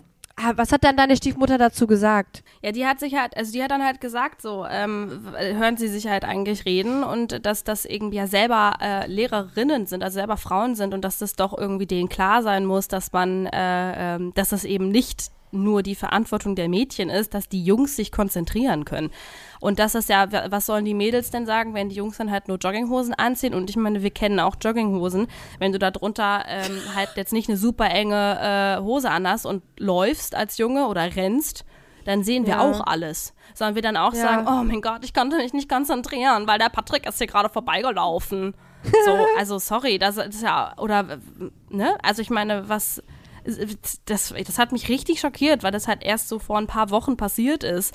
was 0.56 0.72
hat 0.72 0.84
dann 0.84 0.98
deine 0.98 1.16
Stiefmutter 1.16 1.58
dazu 1.58 1.88
gesagt? 1.88 2.44
Ja, 2.62 2.72
die 2.72 2.86
hat 2.86 3.00
sich 3.00 3.16
halt, 3.16 3.36
also 3.36 3.52
die 3.52 3.64
hat 3.64 3.72
dann 3.72 3.84
halt 3.84 4.02
gesagt, 4.02 4.42
so, 4.42 4.66
ähm, 4.70 5.26
hören 5.38 5.78
sie 5.78 5.88
sich 5.88 6.08
halt 6.08 6.26
eigentlich 6.26 6.66
reden 6.66 7.04
und 7.04 7.46
dass 7.46 7.64
das 7.64 7.86
irgendwie 7.86 8.18
ja 8.18 8.28
selber 8.28 8.74
äh, 8.82 9.08
Lehrerinnen 9.08 9.86
sind, 9.86 10.04
also 10.04 10.16
selber 10.16 10.38
Frauen 10.38 10.76
sind 10.76 10.94
und 10.94 11.02
dass 11.04 11.18
das 11.18 11.36
doch 11.36 11.58
irgendwie 11.58 11.88
denen 11.88 12.10
klar 12.10 12.44
sein 12.44 12.66
muss, 12.66 12.88
dass 12.88 13.12
man, 13.12 13.46
äh, 13.48 14.16
ähm, 14.16 14.34
dass 14.36 14.50
das 14.50 14.64
eben 14.64 14.89
nicht 14.89 15.32
nur 15.52 15.84
die 15.84 15.95
Verantwortung 15.95 16.56
der 16.56 16.70
Mädchen 16.70 17.10
ist, 17.10 17.34
dass 17.34 17.47
die 17.49 17.64
Jungs 17.64 17.95
sich 17.95 18.12
konzentrieren 18.12 18.86
können. 18.86 19.12
Und 19.60 19.80
das 19.80 19.95
ist 19.95 20.10
ja, 20.10 20.28
was 20.52 20.66
sollen 20.66 20.86
die 20.86 20.93
Mädels 20.93 21.30
denn 21.32 21.45
sagen, 21.45 21.74
wenn 21.74 21.89
die 21.89 21.95
Jungs 21.95 22.18
dann 22.18 22.32
halt 22.32 22.47
nur 22.47 22.58
Jogginghosen 22.58 23.14
anziehen? 23.14 23.54
Und 23.54 23.70
ich 23.70 23.76
meine, 23.76 24.02
wir 24.02 24.12
kennen 24.12 24.39
auch 24.39 24.56
Jogginghosen. 24.62 25.28
Wenn 25.60 25.72
du 25.72 25.80
da 25.80 25.91
drunter 25.91 26.43
ähm, 26.47 26.82
halt 26.95 27.10
jetzt 27.16 27.34
nicht 27.34 27.47
eine 27.49 27.58
super 27.58 27.89
enge 27.89 28.78
äh, 28.80 28.82
Hose 28.84 29.10
anhast 29.12 29.45
und 29.45 29.64
läufst 29.78 30.36
als 30.36 30.58
Junge 30.58 30.88
oder 30.88 31.16
rennst, 31.16 31.66
dann 32.06 32.24
sehen 32.24 32.45
wir 32.47 32.54
Ja. 32.54 32.62
auch 32.62 32.82
alles. 32.88 33.34
Sollen 33.54 33.76
wir 33.76 33.84
dann 33.84 33.97
auch 33.97 34.14
Ja. 34.16 34.22
sagen, 34.22 34.47
oh 34.47 34.64
mein 34.64 34.82
Gott, 34.82 35.04
ich 35.04 35.14
konnte 35.14 35.38
mich 35.38 35.54
nicht 35.54 35.70
konzentrieren, 35.70 36.47
weil 36.47 36.58
der 36.58 36.70
Patrick 36.70 37.08
ist 37.08 37.20
hier 37.20 37.28
gerade 37.28 37.49
vorbeigelaufen. 37.49 38.56
So, 39.06 39.28
also 39.38 39.60
sorry, 39.60 39.99
das 39.99 40.18
ist 40.18 40.41
ja, 40.41 40.74
oder, 40.78 41.20
ne? 41.70 41.95
Also 42.02 42.24
ich 42.24 42.32
meine, 42.32 42.68
was, 42.68 43.04
das, 44.06 44.34
das 44.34 44.58
hat 44.58 44.72
mich 44.72 44.89
richtig 44.89 45.20
schockiert, 45.20 45.64
weil 45.64 45.72
das 45.72 45.88
halt 45.88 46.04
erst 46.04 46.30
so 46.30 46.39
vor 46.39 46.58
ein 46.58 46.68
paar 46.68 46.89
Wochen 46.89 47.18
passiert 47.18 47.64
ist. 47.64 47.94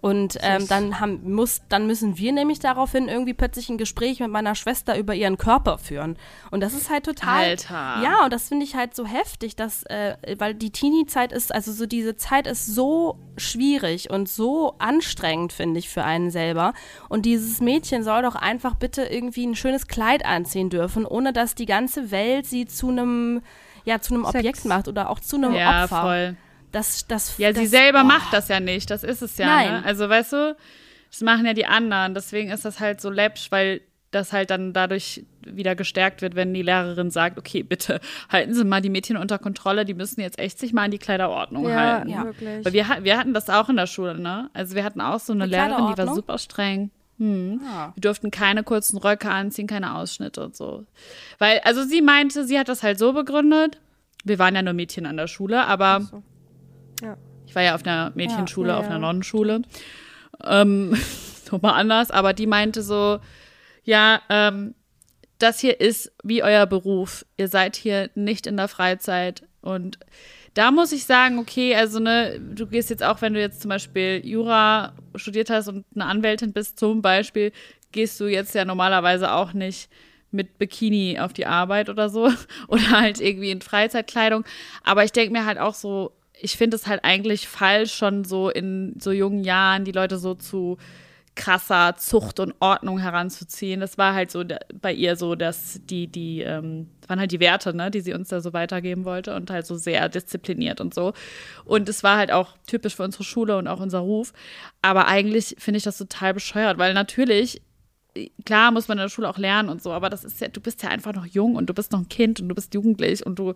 Und 0.00 0.38
ähm, 0.40 0.66
dann, 0.66 0.98
haben, 0.98 1.34
muss, 1.34 1.60
dann 1.68 1.86
müssen 1.86 2.16
wir 2.16 2.32
nämlich 2.32 2.58
daraufhin 2.58 3.08
irgendwie 3.08 3.34
plötzlich 3.34 3.68
ein 3.68 3.76
Gespräch 3.76 4.20
mit 4.20 4.30
meiner 4.30 4.54
Schwester 4.54 4.96
über 4.96 5.14
ihren 5.14 5.36
Körper 5.36 5.76
führen. 5.76 6.16
Und 6.50 6.60
das 6.60 6.72
ist 6.72 6.88
halt 6.88 7.04
total. 7.04 7.44
Alter. 7.44 8.00
Ja, 8.02 8.24
und 8.24 8.32
das 8.32 8.48
finde 8.48 8.64
ich 8.64 8.74
halt 8.74 8.94
so 8.96 9.04
heftig, 9.04 9.56
dass, 9.56 9.82
äh, 9.84 10.16
weil 10.38 10.54
die 10.54 10.70
Teenie-Zeit 10.70 11.32
ist, 11.32 11.54
also 11.54 11.72
so 11.72 11.84
diese 11.84 12.16
Zeit 12.16 12.46
ist 12.46 12.66
so 12.66 13.18
schwierig 13.36 14.10
und 14.10 14.28
so 14.28 14.74
anstrengend, 14.78 15.52
finde 15.52 15.78
ich, 15.78 15.90
für 15.90 16.02
einen 16.02 16.30
selber. 16.30 16.72
Und 17.10 17.26
dieses 17.26 17.60
Mädchen 17.60 18.02
soll 18.02 18.22
doch 18.22 18.36
einfach 18.36 18.76
bitte 18.76 19.02
irgendwie 19.02 19.46
ein 19.46 19.54
schönes 19.54 19.86
Kleid 19.86 20.24
anziehen 20.24 20.70
dürfen, 20.70 21.04
ohne 21.04 21.34
dass 21.34 21.54
die 21.54 21.66
ganze 21.66 22.10
Welt 22.10 22.46
sie 22.46 22.64
zu 22.64 22.88
einem, 22.88 23.42
ja, 23.84 24.00
zu 24.00 24.14
einem 24.14 24.24
Sex. 24.24 24.34
Objekt 24.36 24.64
macht 24.64 24.88
oder 24.88 25.10
auch 25.10 25.20
zu 25.20 25.36
einem 25.36 25.54
ja, 25.54 25.84
Opfer. 25.84 26.02
voll. 26.02 26.36
Das, 26.72 27.06
das, 27.06 27.36
Ja, 27.38 27.50
das, 27.50 27.58
sie 27.58 27.66
selber 27.66 28.02
oh. 28.02 28.06
macht 28.06 28.32
das 28.32 28.48
ja 28.48 28.60
nicht. 28.60 28.90
Das 28.90 29.02
ist 29.02 29.22
es 29.22 29.36
ja. 29.38 29.46
Nein. 29.46 29.72
Ne? 29.72 29.84
Also, 29.84 30.08
weißt 30.08 30.32
du, 30.32 30.56
das 31.10 31.20
machen 31.22 31.44
ja 31.46 31.52
die 31.54 31.66
anderen. 31.66 32.14
Deswegen 32.14 32.50
ist 32.50 32.64
das 32.64 32.78
halt 32.80 33.00
so 33.00 33.10
läppsch, 33.10 33.50
weil 33.50 33.80
das 34.12 34.32
halt 34.32 34.50
dann 34.50 34.72
dadurch 34.72 35.24
wieder 35.46 35.74
gestärkt 35.76 36.20
wird, 36.20 36.34
wenn 36.34 36.52
die 36.52 36.62
Lehrerin 36.62 37.10
sagt, 37.10 37.38
okay, 37.38 37.62
bitte 37.62 38.00
halten 38.30 38.54
Sie 38.54 38.64
mal 38.64 38.80
die 38.80 38.90
Mädchen 38.90 39.16
unter 39.16 39.38
Kontrolle, 39.38 39.84
die 39.84 39.94
müssen 39.94 40.20
jetzt 40.20 40.38
echt 40.38 40.58
sich 40.58 40.72
mal 40.72 40.84
an 40.84 40.90
die 40.90 40.98
Kleiderordnung 40.98 41.68
Ja, 41.68 41.76
halten. 41.76 42.08
ja. 42.08 42.24
wirklich. 42.24 42.64
Weil 42.64 42.72
wir, 42.72 42.86
wir 43.02 43.16
hatten 43.18 43.34
das 43.34 43.48
auch 43.48 43.68
in 43.68 43.76
der 43.76 43.86
Schule, 43.86 44.18
ne? 44.18 44.50
Also 44.52 44.74
wir 44.74 44.82
hatten 44.84 45.00
auch 45.00 45.20
so 45.20 45.32
eine 45.32 45.44
Die 45.44 45.50
Lehrerin, 45.50 45.92
die 45.92 45.98
war 45.98 46.14
super 46.14 46.38
streng. 46.38 46.90
Hm. 47.20 47.60
Ah. 47.66 47.92
Wir 47.94 48.00
durften 48.00 48.30
keine 48.30 48.62
kurzen 48.64 48.96
Röcke 48.96 49.30
anziehen, 49.30 49.66
keine 49.66 49.94
Ausschnitte 49.94 50.42
und 50.42 50.56
so. 50.56 50.86
Weil, 51.38 51.60
also 51.64 51.84
sie 51.84 52.00
meinte, 52.00 52.46
sie 52.46 52.58
hat 52.58 52.68
das 52.70 52.82
halt 52.82 52.98
so 52.98 53.12
begründet. 53.12 53.78
Wir 54.24 54.38
waren 54.38 54.54
ja 54.54 54.62
nur 54.62 54.72
Mädchen 54.72 55.04
an 55.04 55.18
der 55.18 55.26
Schule, 55.26 55.66
aber 55.66 56.00
so. 56.00 56.22
Ja. 57.02 57.18
ich 57.46 57.54
war 57.54 57.62
ja 57.62 57.74
auf 57.74 57.84
einer 57.84 58.10
Mädchenschule, 58.14 58.70
Ja, 58.70 58.78
auf 58.78 58.84
ja. 58.84 58.90
einer 58.90 58.98
Nonnenschule. 59.00 59.62
Ähm, 60.42 60.96
nochmal 61.52 61.74
anders, 61.78 62.10
aber 62.10 62.32
die 62.32 62.46
meinte 62.46 62.82
so, 62.82 63.20
ja, 63.84 64.22
ähm, 64.30 64.74
das 65.38 65.60
hier 65.60 65.78
ist 65.78 66.12
wie 66.24 66.42
euer 66.42 66.64
Beruf. 66.66 67.26
Ihr 67.36 67.48
seid 67.48 67.76
hier 67.76 68.08
nicht 68.14 68.46
in 68.46 68.56
der 68.56 68.68
Freizeit. 68.68 69.42
Und 69.62 69.98
da 70.54 70.70
muss 70.70 70.92
ich 70.92 71.04
sagen, 71.04 71.38
okay, 71.38 71.74
also 71.74 72.00
ne, 72.00 72.40
du 72.40 72.66
gehst 72.66 72.90
jetzt 72.90 73.02
auch, 73.02 73.22
wenn 73.22 73.34
du 73.34 73.40
jetzt 73.40 73.60
zum 73.60 73.68
Beispiel 73.68 74.20
Jura 74.24 74.92
studiert 75.14 75.50
hast 75.50 75.68
und 75.68 75.84
eine 75.94 76.06
Anwältin 76.06 76.52
bist, 76.52 76.78
zum 76.78 77.02
Beispiel, 77.02 77.52
gehst 77.92 78.18
du 78.20 78.26
jetzt 78.26 78.54
ja 78.54 78.64
normalerweise 78.64 79.32
auch 79.32 79.52
nicht 79.52 79.88
mit 80.32 80.58
Bikini 80.58 81.18
auf 81.18 81.32
die 81.32 81.46
Arbeit 81.46 81.88
oder 81.88 82.08
so 82.08 82.30
oder 82.68 82.90
halt 82.90 83.20
irgendwie 83.20 83.50
in 83.50 83.60
Freizeitkleidung. 83.60 84.44
Aber 84.82 85.04
ich 85.04 85.12
denke 85.12 85.32
mir 85.32 85.44
halt 85.44 85.58
auch 85.58 85.74
so, 85.74 86.12
ich 86.40 86.56
finde 86.56 86.76
es 86.76 86.86
halt 86.86 87.04
eigentlich 87.04 87.48
falsch, 87.48 87.94
schon 87.94 88.24
so 88.24 88.48
in 88.48 88.94
so 88.98 89.12
jungen 89.12 89.44
Jahren 89.44 89.84
die 89.84 89.92
Leute 89.92 90.18
so 90.18 90.34
zu 90.34 90.78
krasser 91.40 91.96
Zucht 91.96 92.38
und 92.38 92.54
Ordnung 92.60 92.98
heranzuziehen. 92.98 93.80
Das 93.80 93.96
war 93.96 94.12
halt 94.12 94.30
so 94.30 94.44
bei 94.78 94.92
ihr 94.92 95.16
so, 95.16 95.34
dass 95.34 95.80
die, 95.84 96.06
die, 96.06 96.42
ähm, 96.42 96.90
waren 97.08 97.18
halt 97.18 97.32
die 97.32 97.40
Werte, 97.40 97.74
ne, 97.74 97.90
die 97.90 98.02
sie 98.02 98.12
uns 98.12 98.28
da 98.28 98.42
so 98.42 98.52
weitergeben 98.52 99.06
wollte 99.06 99.34
und 99.34 99.50
halt 99.50 99.66
so 99.66 99.76
sehr 99.76 100.10
diszipliniert 100.10 100.82
und 100.82 100.92
so. 100.92 101.14
Und 101.64 101.88
es 101.88 102.02
war 102.02 102.18
halt 102.18 102.30
auch 102.30 102.58
typisch 102.66 102.94
für 102.94 103.04
unsere 103.04 103.24
Schule 103.24 103.56
und 103.56 103.68
auch 103.68 103.80
unser 103.80 104.00
Ruf. 104.00 104.34
Aber 104.82 105.08
eigentlich 105.08 105.56
finde 105.58 105.78
ich 105.78 105.84
das 105.84 105.96
total 105.96 106.34
bescheuert, 106.34 106.76
weil 106.76 106.92
natürlich 106.92 107.62
klar 108.44 108.70
muss 108.70 108.88
man 108.88 108.98
in 108.98 109.02
der 109.02 109.08
Schule 109.08 109.28
auch 109.28 109.38
lernen 109.38 109.70
und 109.70 109.82
so, 109.82 109.92
aber 109.92 110.10
das 110.10 110.24
ist 110.24 110.40
ja, 110.40 110.48
du 110.48 110.60
bist 110.60 110.82
ja 110.82 110.90
einfach 110.90 111.14
noch 111.14 111.24
jung 111.24 111.56
und 111.56 111.70
du 111.70 111.74
bist 111.74 111.92
noch 111.92 112.00
ein 112.00 112.08
Kind 112.08 112.40
und 112.40 112.50
du 112.50 112.54
bist 112.54 112.74
jugendlich 112.74 113.24
und 113.24 113.38
du, 113.38 113.54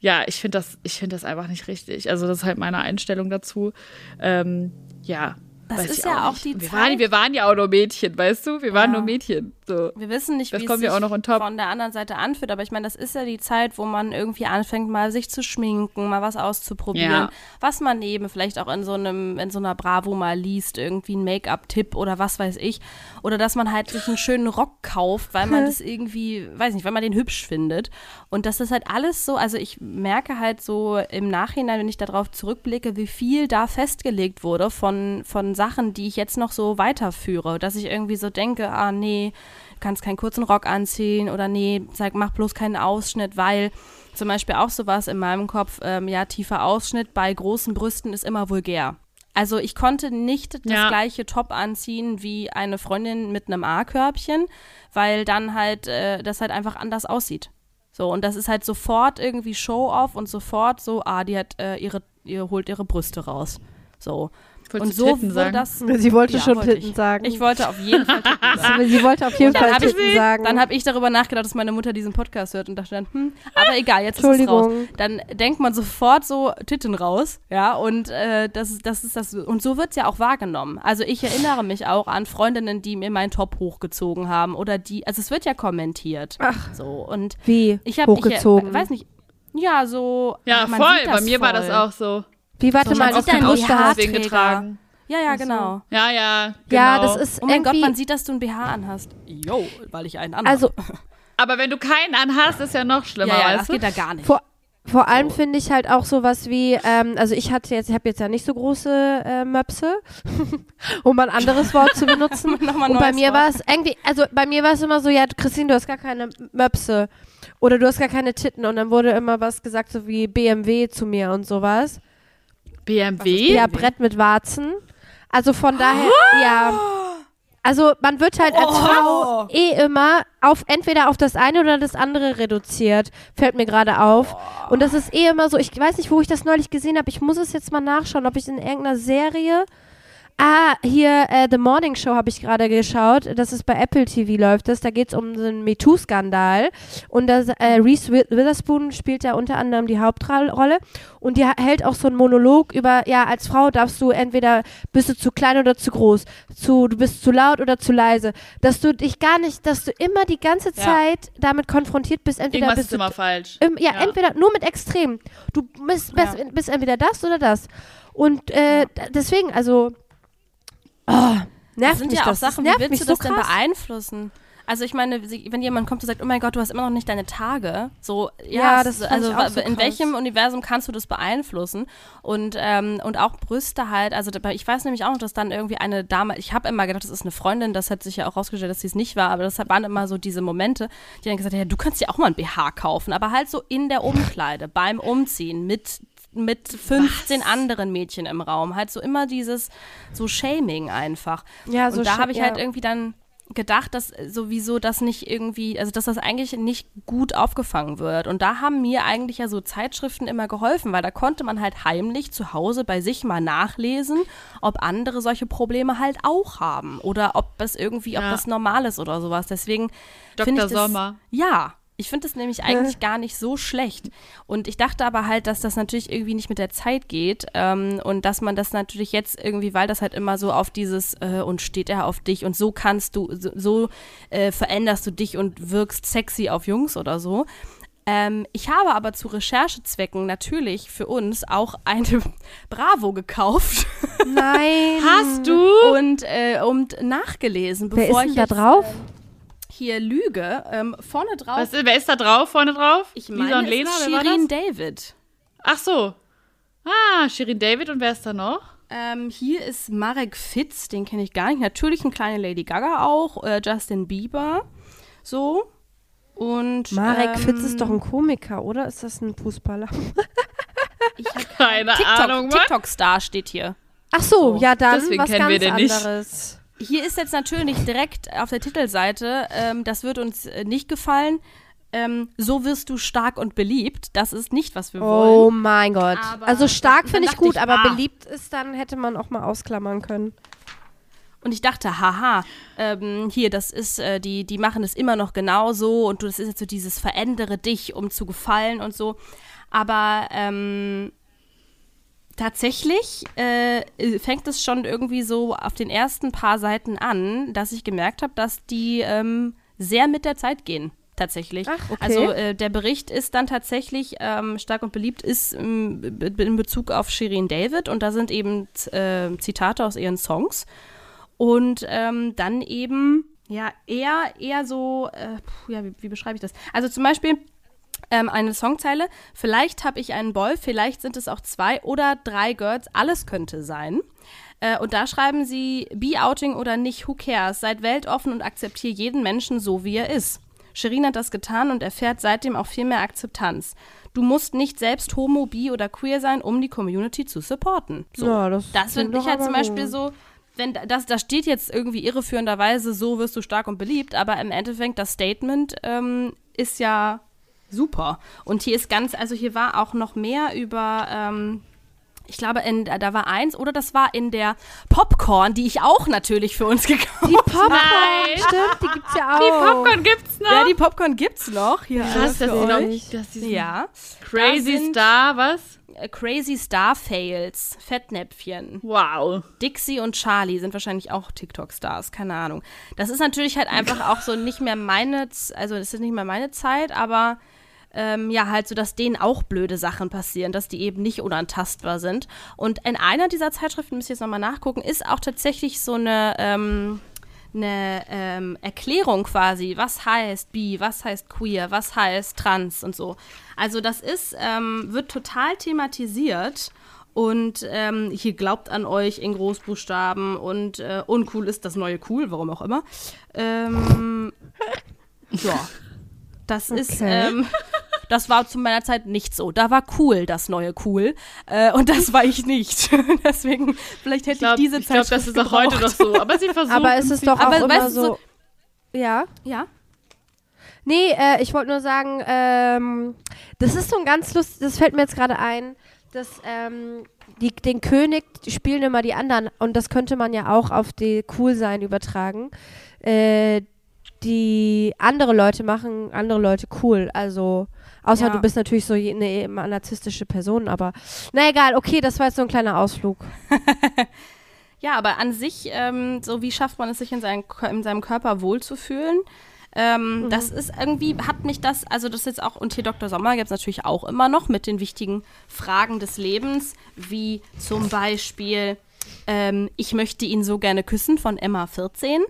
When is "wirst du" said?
282.64-282.96, 353.18-353.42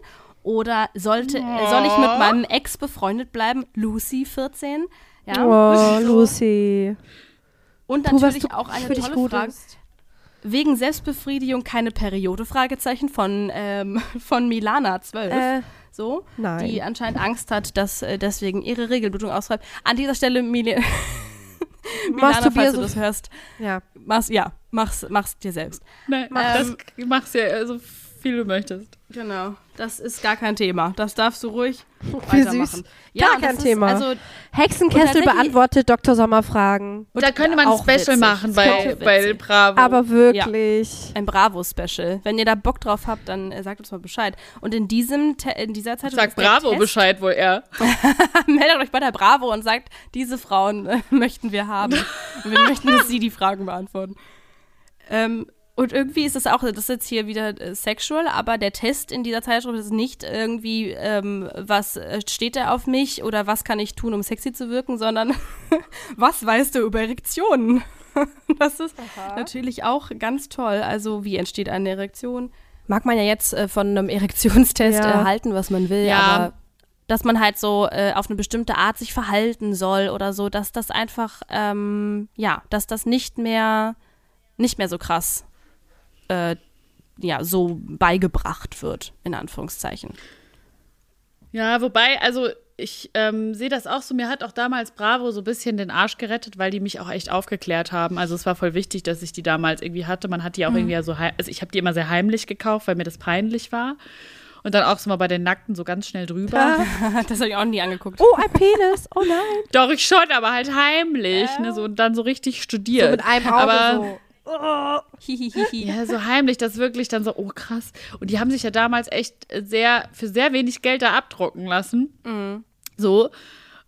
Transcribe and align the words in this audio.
oder 0.44 0.90
sollte, 0.94 1.38
äh, 1.38 1.68
soll 1.70 1.86
ich 1.86 1.98
mit 1.98 2.18
meinem 2.20 2.44
Ex 2.44 2.78
befreundet 2.78 3.32
bleiben, 3.32 3.66
Lucy 3.74 4.24
14? 4.26 4.84
Ja, 5.26 5.44
oh, 5.44 6.00
so. 6.00 6.06
Lucy. 6.06 6.96
Und 7.86 8.10
natürlich 8.10 8.44
du 8.44 8.54
auch 8.54 8.68
eine 8.68 8.88
tolle 8.88 9.14
gut 9.14 9.30
Frage. 9.30 9.48
ist. 9.48 9.78
Wegen 10.42 10.76
Selbstbefriedigung 10.76 11.64
keine 11.64 11.90
Periode? 11.90 12.44
Fragezeichen 12.44 13.08
von, 13.08 13.50
ähm, 13.52 14.02
von 14.18 14.48
Milana 14.48 15.00
12. 15.00 15.32
Äh, 15.32 15.62
so, 15.90 16.24
nein. 16.36 16.66
die 16.66 16.82
anscheinend 16.82 17.20
Angst 17.20 17.50
hat, 17.50 17.76
dass 17.76 18.02
äh, 18.02 18.18
deswegen 18.18 18.62
ihre 18.62 18.90
Regelblutung 18.90 19.30
ausschreibt. 19.30 19.64
An 19.84 19.96
dieser 19.96 20.14
Stelle, 20.14 20.42
Mili 20.42 20.76
Milana, 22.12 22.50
falls 22.50 22.72
du 22.72 22.80
das 22.80 22.96
hörst, 22.96 23.30
ja. 23.58 23.80
mach's, 23.94 24.28
ja, 24.28 24.52
mach's, 24.70 25.06
mach's 25.08 25.38
dir 25.38 25.52
selbst. 25.52 25.82
Nein, 26.08 26.28
Ähm, 26.34 26.76
das 26.96 27.06
machst 27.06 27.34
du 27.34 27.38
ja, 27.38 27.54
also 27.54 27.78
viel 28.24 28.38
du 28.38 28.44
möchtest. 28.46 28.88
Genau, 29.10 29.54
das 29.76 30.00
ist 30.00 30.22
gar 30.22 30.34
kein 30.34 30.56
Thema. 30.56 30.94
Das 30.96 31.14
darfst 31.14 31.42
du 31.44 31.48
ruhig 31.48 31.84
Wie 32.00 32.14
weitermachen. 32.14 32.66
süß. 32.66 32.84
Ja, 33.12 33.28
Gar 33.28 33.40
kein 33.40 33.58
Thema. 33.58 33.88
Also, 33.88 34.14
Hexenkessel 34.50 35.22
beantwortet 35.22 35.90
Dr. 35.90 36.14
Sommer 36.16 36.42
Fragen. 36.42 37.06
da 37.12 37.30
könnte 37.32 37.54
man 37.54 37.68
ein 37.68 37.78
Special 37.78 37.98
witzig. 37.98 38.18
machen 38.18 38.54
bei, 38.54 38.94
bei. 38.94 39.34
Bravo. 39.34 39.78
Aber 39.78 40.08
wirklich. 40.08 41.12
ein 41.14 41.26
Bravo-Special. 41.26 42.20
Wenn 42.22 42.38
ihr 42.38 42.46
da 42.46 42.54
Bock 42.54 42.80
drauf 42.80 43.06
habt, 43.06 43.28
dann 43.28 43.52
äh, 43.52 43.62
sagt 43.62 43.80
uns 43.80 43.92
mal 43.92 43.98
Bescheid. 43.98 44.36
Und 44.62 44.72
in 44.74 44.88
diesem 44.88 45.36
Te 45.36 45.50
in 45.50 45.74
dieser 45.74 45.98
Zeit 45.98 46.12
Sag 46.12 46.34
Bravo 46.34 46.74
Bescheid 46.76 47.20
wohl 47.20 47.32
eher. 47.32 47.64
meldet 48.46 48.78
euch 48.78 48.90
bei 48.90 49.00
der 49.00 49.12
Bravo 49.12 49.52
und 49.52 49.62
sagt, 49.62 49.90
diese 50.14 50.38
Frauen 50.38 50.86
äh, 50.86 51.00
möchten 51.10 51.52
wir 51.52 51.66
haben. 51.66 51.92
Und 52.42 52.50
wir 52.50 52.60
möchten, 52.62 52.88
dass 52.88 53.06
sie 53.06 53.18
die 53.18 53.30
Fragen 53.30 53.66
beantworten. 53.66 54.16
Ähm, 55.10 55.46
und 55.76 55.92
irgendwie 55.92 56.24
ist 56.24 56.36
es 56.36 56.46
auch, 56.46 56.60
das 56.60 56.72
ist 56.78 56.88
jetzt 56.88 57.08
hier 57.08 57.26
wieder 57.26 57.60
äh, 57.60 57.74
sexual, 57.74 58.28
aber 58.28 58.58
der 58.58 58.72
Test 58.72 59.10
in 59.10 59.24
dieser 59.24 59.42
Zeitschrift 59.42 59.78
ist 59.78 59.92
nicht 59.92 60.22
irgendwie, 60.22 60.90
ähm, 60.90 61.50
was 61.56 61.96
äh, 61.96 62.20
steht 62.28 62.56
da 62.56 62.72
auf 62.72 62.86
mich 62.86 63.22
oder 63.24 63.46
was 63.46 63.64
kann 63.64 63.78
ich 63.80 63.94
tun, 63.94 64.14
um 64.14 64.22
sexy 64.22 64.52
zu 64.52 64.70
wirken, 64.70 64.98
sondern 64.98 65.32
was 66.16 66.44
weißt 66.46 66.74
du 66.76 66.80
über 66.80 67.00
Erektionen? 67.00 67.82
Das 68.60 68.78
ist 68.78 68.94
natürlich 69.34 69.82
auch 69.82 70.08
ganz 70.20 70.48
toll. 70.48 70.80
Also, 70.82 71.24
wie 71.24 71.36
entsteht 71.36 71.68
eine 71.68 71.88
Erektion? 71.90 72.52
Mag 72.86 73.04
man 73.06 73.16
ja 73.16 73.24
jetzt 73.24 73.52
äh, 73.54 73.66
von 73.66 73.88
einem 73.88 74.08
Erektionstest 74.08 75.02
Ja. 75.02 75.10
erhalten, 75.10 75.52
was 75.52 75.68
man 75.70 75.88
will, 75.88 76.06
Ja. 76.06 76.20
aber 76.20 76.52
dass 77.08 77.24
man 77.24 77.40
halt 77.40 77.58
so 77.58 77.88
äh, 77.90 78.12
auf 78.14 78.28
eine 78.28 78.36
bestimmte 78.36 78.76
Art 78.76 78.98
sich 78.98 79.12
verhalten 79.12 79.74
soll 79.74 80.10
oder 80.10 80.32
so, 80.32 80.48
dass 80.48 80.70
das 80.70 80.92
einfach, 80.92 81.42
ähm, 81.50 82.28
ja, 82.36 82.62
dass 82.70 82.86
das 82.86 83.04
nicht 83.04 83.36
mehr, 83.36 83.96
nicht 84.58 84.78
mehr 84.78 84.88
so 84.88 84.96
krass, 84.96 85.44
äh, 86.28 86.56
ja, 87.18 87.44
so 87.44 87.80
beigebracht 87.82 88.82
wird, 88.82 89.12
in 89.22 89.34
Anführungszeichen. 89.34 90.10
Ja, 91.52 91.80
wobei, 91.80 92.20
also 92.20 92.48
ich 92.76 93.10
ähm, 93.14 93.54
sehe 93.54 93.68
das 93.68 93.86
auch 93.86 94.02
so. 94.02 94.14
Mir 94.14 94.28
hat 94.28 94.42
auch 94.42 94.50
damals 94.50 94.90
Bravo 94.90 95.30
so 95.30 95.42
ein 95.42 95.44
bisschen 95.44 95.76
den 95.76 95.92
Arsch 95.92 96.18
gerettet, 96.18 96.58
weil 96.58 96.72
die 96.72 96.80
mich 96.80 96.98
auch 96.98 97.08
echt 97.08 97.30
aufgeklärt 97.30 97.92
haben. 97.92 98.18
Also 98.18 98.34
es 98.34 98.46
war 98.46 98.56
voll 98.56 98.74
wichtig, 98.74 99.04
dass 99.04 99.22
ich 99.22 99.30
die 99.32 99.44
damals 99.44 99.80
irgendwie 99.80 100.06
hatte. 100.06 100.26
Man 100.26 100.42
hat 100.42 100.56
die 100.56 100.66
auch 100.66 100.70
Mhm. 100.70 100.78
irgendwie 100.78 100.94
ja 100.94 101.02
so, 101.04 101.12
also 101.12 101.48
ich 101.50 101.60
habe 101.60 101.70
die 101.70 101.78
immer 101.78 101.94
sehr 101.94 102.08
heimlich 102.10 102.48
gekauft, 102.48 102.88
weil 102.88 102.96
mir 102.96 103.04
das 103.04 103.18
peinlich 103.18 103.70
war. 103.70 103.94
Und 104.64 104.74
dann 104.74 104.82
auch 104.82 104.98
so 104.98 105.10
mal 105.10 105.16
bei 105.16 105.28
den 105.28 105.42
Nackten 105.44 105.74
so 105.76 105.84
ganz 105.84 106.08
schnell 106.08 106.26
drüber. 106.26 106.78
das 107.28 107.38
habe 107.38 107.50
ich 107.50 107.54
auch 107.54 107.66
nie 107.66 107.80
angeguckt. 107.82 108.18
Oh, 108.20 108.34
ein 108.36 108.50
Penis. 108.50 109.06
Oh 109.14 109.20
nein. 109.20 109.62
Doch, 109.70 109.90
ich 109.90 110.04
schon, 110.04 110.32
aber 110.34 110.52
halt 110.52 110.74
heimlich. 110.74 111.50
Ne, 111.60 111.72
so, 111.74 111.82
und 111.84 111.96
dann 112.00 112.14
so 112.16 112.22
richtig 112.22 112.62
studiert. 112.62 113.04
So 113.04 113.10
mit 113.12 113.24
einem 113.24 113.46
Auge 113.46 113.56
aber, 113.72 113.94
so. 113.96 114.20
Hihihihi. 115.20 115.86
Ja, 115.86 116.06
so 116.06 116.24
heimlich, 116.24 116.58
das 116.58 116.76
wirklich 116.76 117.08
dann 117.08 117.24
so, 117.24 117.34
oh 117.36 117.48
krass. 117.54 117.92
Und 118.20 118.30
die 118.30 118.38
haben 118.38 118.50
sich 118.50 118.62
ja 118.62 118.70
damals 118.70 119.10
echt 119.10 119.34
sehr, 119.62 120.08
für 120.12 120.28
sehr 120.28 120.52
wenig 120.52 120.82
Geld 120.82 121.02
da 121.02 121.12
abdrucken 121.14 121.66
lassen. 121.66 122.64
So. 122.96 123.30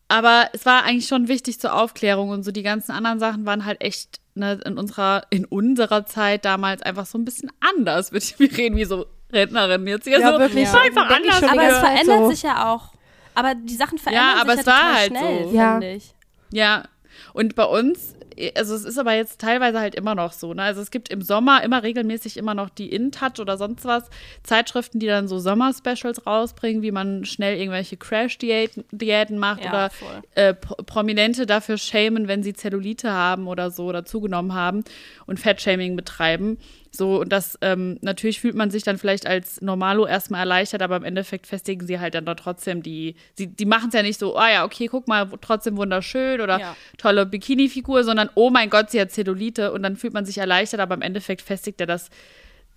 Aber 0.08 0.50
es 0.52 0.64
war 0.64 0.84
eigentlich 0.84 1.08
schon 1.08 1.28
wichtig 1.28 1.60
zur 1.60 1.74
Aufklärung 1.74 2.30
und 2.30 2.44
so 2.44 2.52
die 2.52 2.62
ganzen 2.62 2.92
anderen 2.92 3.18
Sachen 3.18 3.44
waren 3.44 3.64
halt 3.64 3.80
echt 3.80 4.20
ne, 4.34 4.60
in 4.64 4.78
unserer, 4.78 5.24
in 5.30 5.44
unserer 5.44 6.06
Zeit 6.06 6.44
damals 6.44 6.82
einfach 6.82 7.06
so 7.06 7.18
ein 7.18 7.24
bisschen 7.24 7.50
anders. 7.60 8.12
Wir 8.12 8.20
reden 8.56 8.76
wie 8.76 8.84
so 8.84 9.06
Rednerin 9.32 9.86
jetzt 9.88 10.04
hier 10.06 10.20
Ja, 10.20 10.32
so. 10.32 10.38
wirklich. 10.38 10.64
Es 10.64 10.72
war 10.72 10.82
einfach 10.82 11.10
anders. 11.10 11.42
Aber 11.42 11.62
es 11.68 11.78
verändert 11.78 12.18
so. 12.18 12.30
sich 12.30 12.42
ja 12.42 12.72
auch. 12.72 12.92
Aber 13.34 13.54
die 13.54 13.74
Sachen 13.74 13.98
verändern 13.98 14.36
Ja, 14.36 14.40
aber 14.40 14.52
sich 14.52 14.60
es 14.60 14.66
ja 14.66 14.72
war 14.72 14.80
total 14.80 14.94
halt 14.94 15.10
schnell, 15.10 15.44
so. 15.48 15.54
Ja. 15.56 15.72
finde 15.72 15.92
ich. 15.92 16.14
Ja, 16.52 16.84
und 17.32 17.54
bei 17.56 17.64
uns, 17.64 18.14
also 18.54 18.74
es 18.74 18.84
ist 18.84 18.98
aber 18.98 19.14
jetzt 19.14 19.40
teilweise 19.40 19.80
halt 19.80 19.94
immer 19.94 20.14
noch 20.14 20.32
so, 20.32 20.54
ne? 20.54 20.62
Also 20.62 20.80
es 20.80 20.90
gibt 20.90 21.08
im 21.08 21.22
Sommer 21.22 21.62
immer 21.62 21.82
regelmäßig 21.82 22.36
immer 22.36 22.54
noch 22.54 22.68
die 22.70 22.92
InTouch 22.92 23.38
oder 23.40 23.56
sonst 23.56 23.84
was, 23.84 24.04
Zeitschriften, 24.42 24.98
die 24.98 25.06
dann 25.06 25.28
so 25.28 25.38
Sommer-Specials 25.38 26.26
rausbringen, 26.26 26.82
wie 26.82 26.90
man 26.92 27.24
schnell 27.24 27.58
irgendwelche 27.58 27.96
Crash-Diäten 27.96 28.84
Diäten 28.90 29.38
macht 29.38 29.64
Ja, 29.64 29.70
oder 29.70 29.90
äh, 30.34 30.54
Pro- 30.54 30.76
Prominente 30.84 31.46
dafür 31.46 31.78
schämen, 31.78 32.28
wenn 32.28 32.42
sie 32.42 32.52
Zellulite 32.52 33.10
haben 33.12 33.46
oder 33.48 33.70
so 33.70 33.84
oder 33.86 34.04
zugenommen 34.04 34.54
haben 34.54 34.84
und 35.26 35.40
Fettshaming 35.40 35.96
betreiben. 35.96 36.58
So, 36.96 37.20
und 37.20 37.30
das, 37.30 37.58
ähm, 37.60 37.98
natürlich 38.00 38.40
fühlt 38.40 38.54
man 38.54 38.70
sich 38.70 38.82
dann 38.82 38.98
vielleicht 38.98 39.26
als 39.26 39.60
Normalo 39.60 40.06
erstmal 40.06 40.40
erleichtert, 40.40 40.82
aber 40.82 40.96
im 40.96 41.04
Endeffekt 41.04 41.46
festigen 41.46 41.86
sie 41.86 42.00
halt 42.00 42.14
dann 42.14 42.24
doch 42.24 42.34
trotzdem 42.36 42.82
die, 42.82 43.14
sie, 43.34 43.46
die 43.46 43.66
machen 43.66 43.88
es 43.88 43.94
ja 43.94 44.02
nicht 44.02 44.18
so, 44.18 44.36
oh 44.36 44.40
ja, 44.40 44.64
okay, 44.64 44.86
guck 44.88 45.06
mal, 45.08 45.28
trotzdem 45.40 45.76
wunderschön 45.76 46.40
oder 46.40 46.58
Ja. 46.58 46.76
tolle 46.98 47.26
Bikini-Figur, 47.26 48.04
sondern 48.04 48.30
oh 48.34 48.50
mein 48.50 48.70
Gott, 48.70 48.90
sie 48.90 49.00
hat 49.00 49.10
Zellulite 49.10 49.72
und 49.72 49.82
dann 49.82 49.96
fühlt 49.96 50.14
man 50.14 50.24
sich 50.24 50.38
erleichtert, 50.38 50.80
aber 50.80 50.94
im 50.94 51.02
Endeffekt 51.02 51.42
festigt 51.42 51.80
er 51.80 51.86
das 51.86 52.08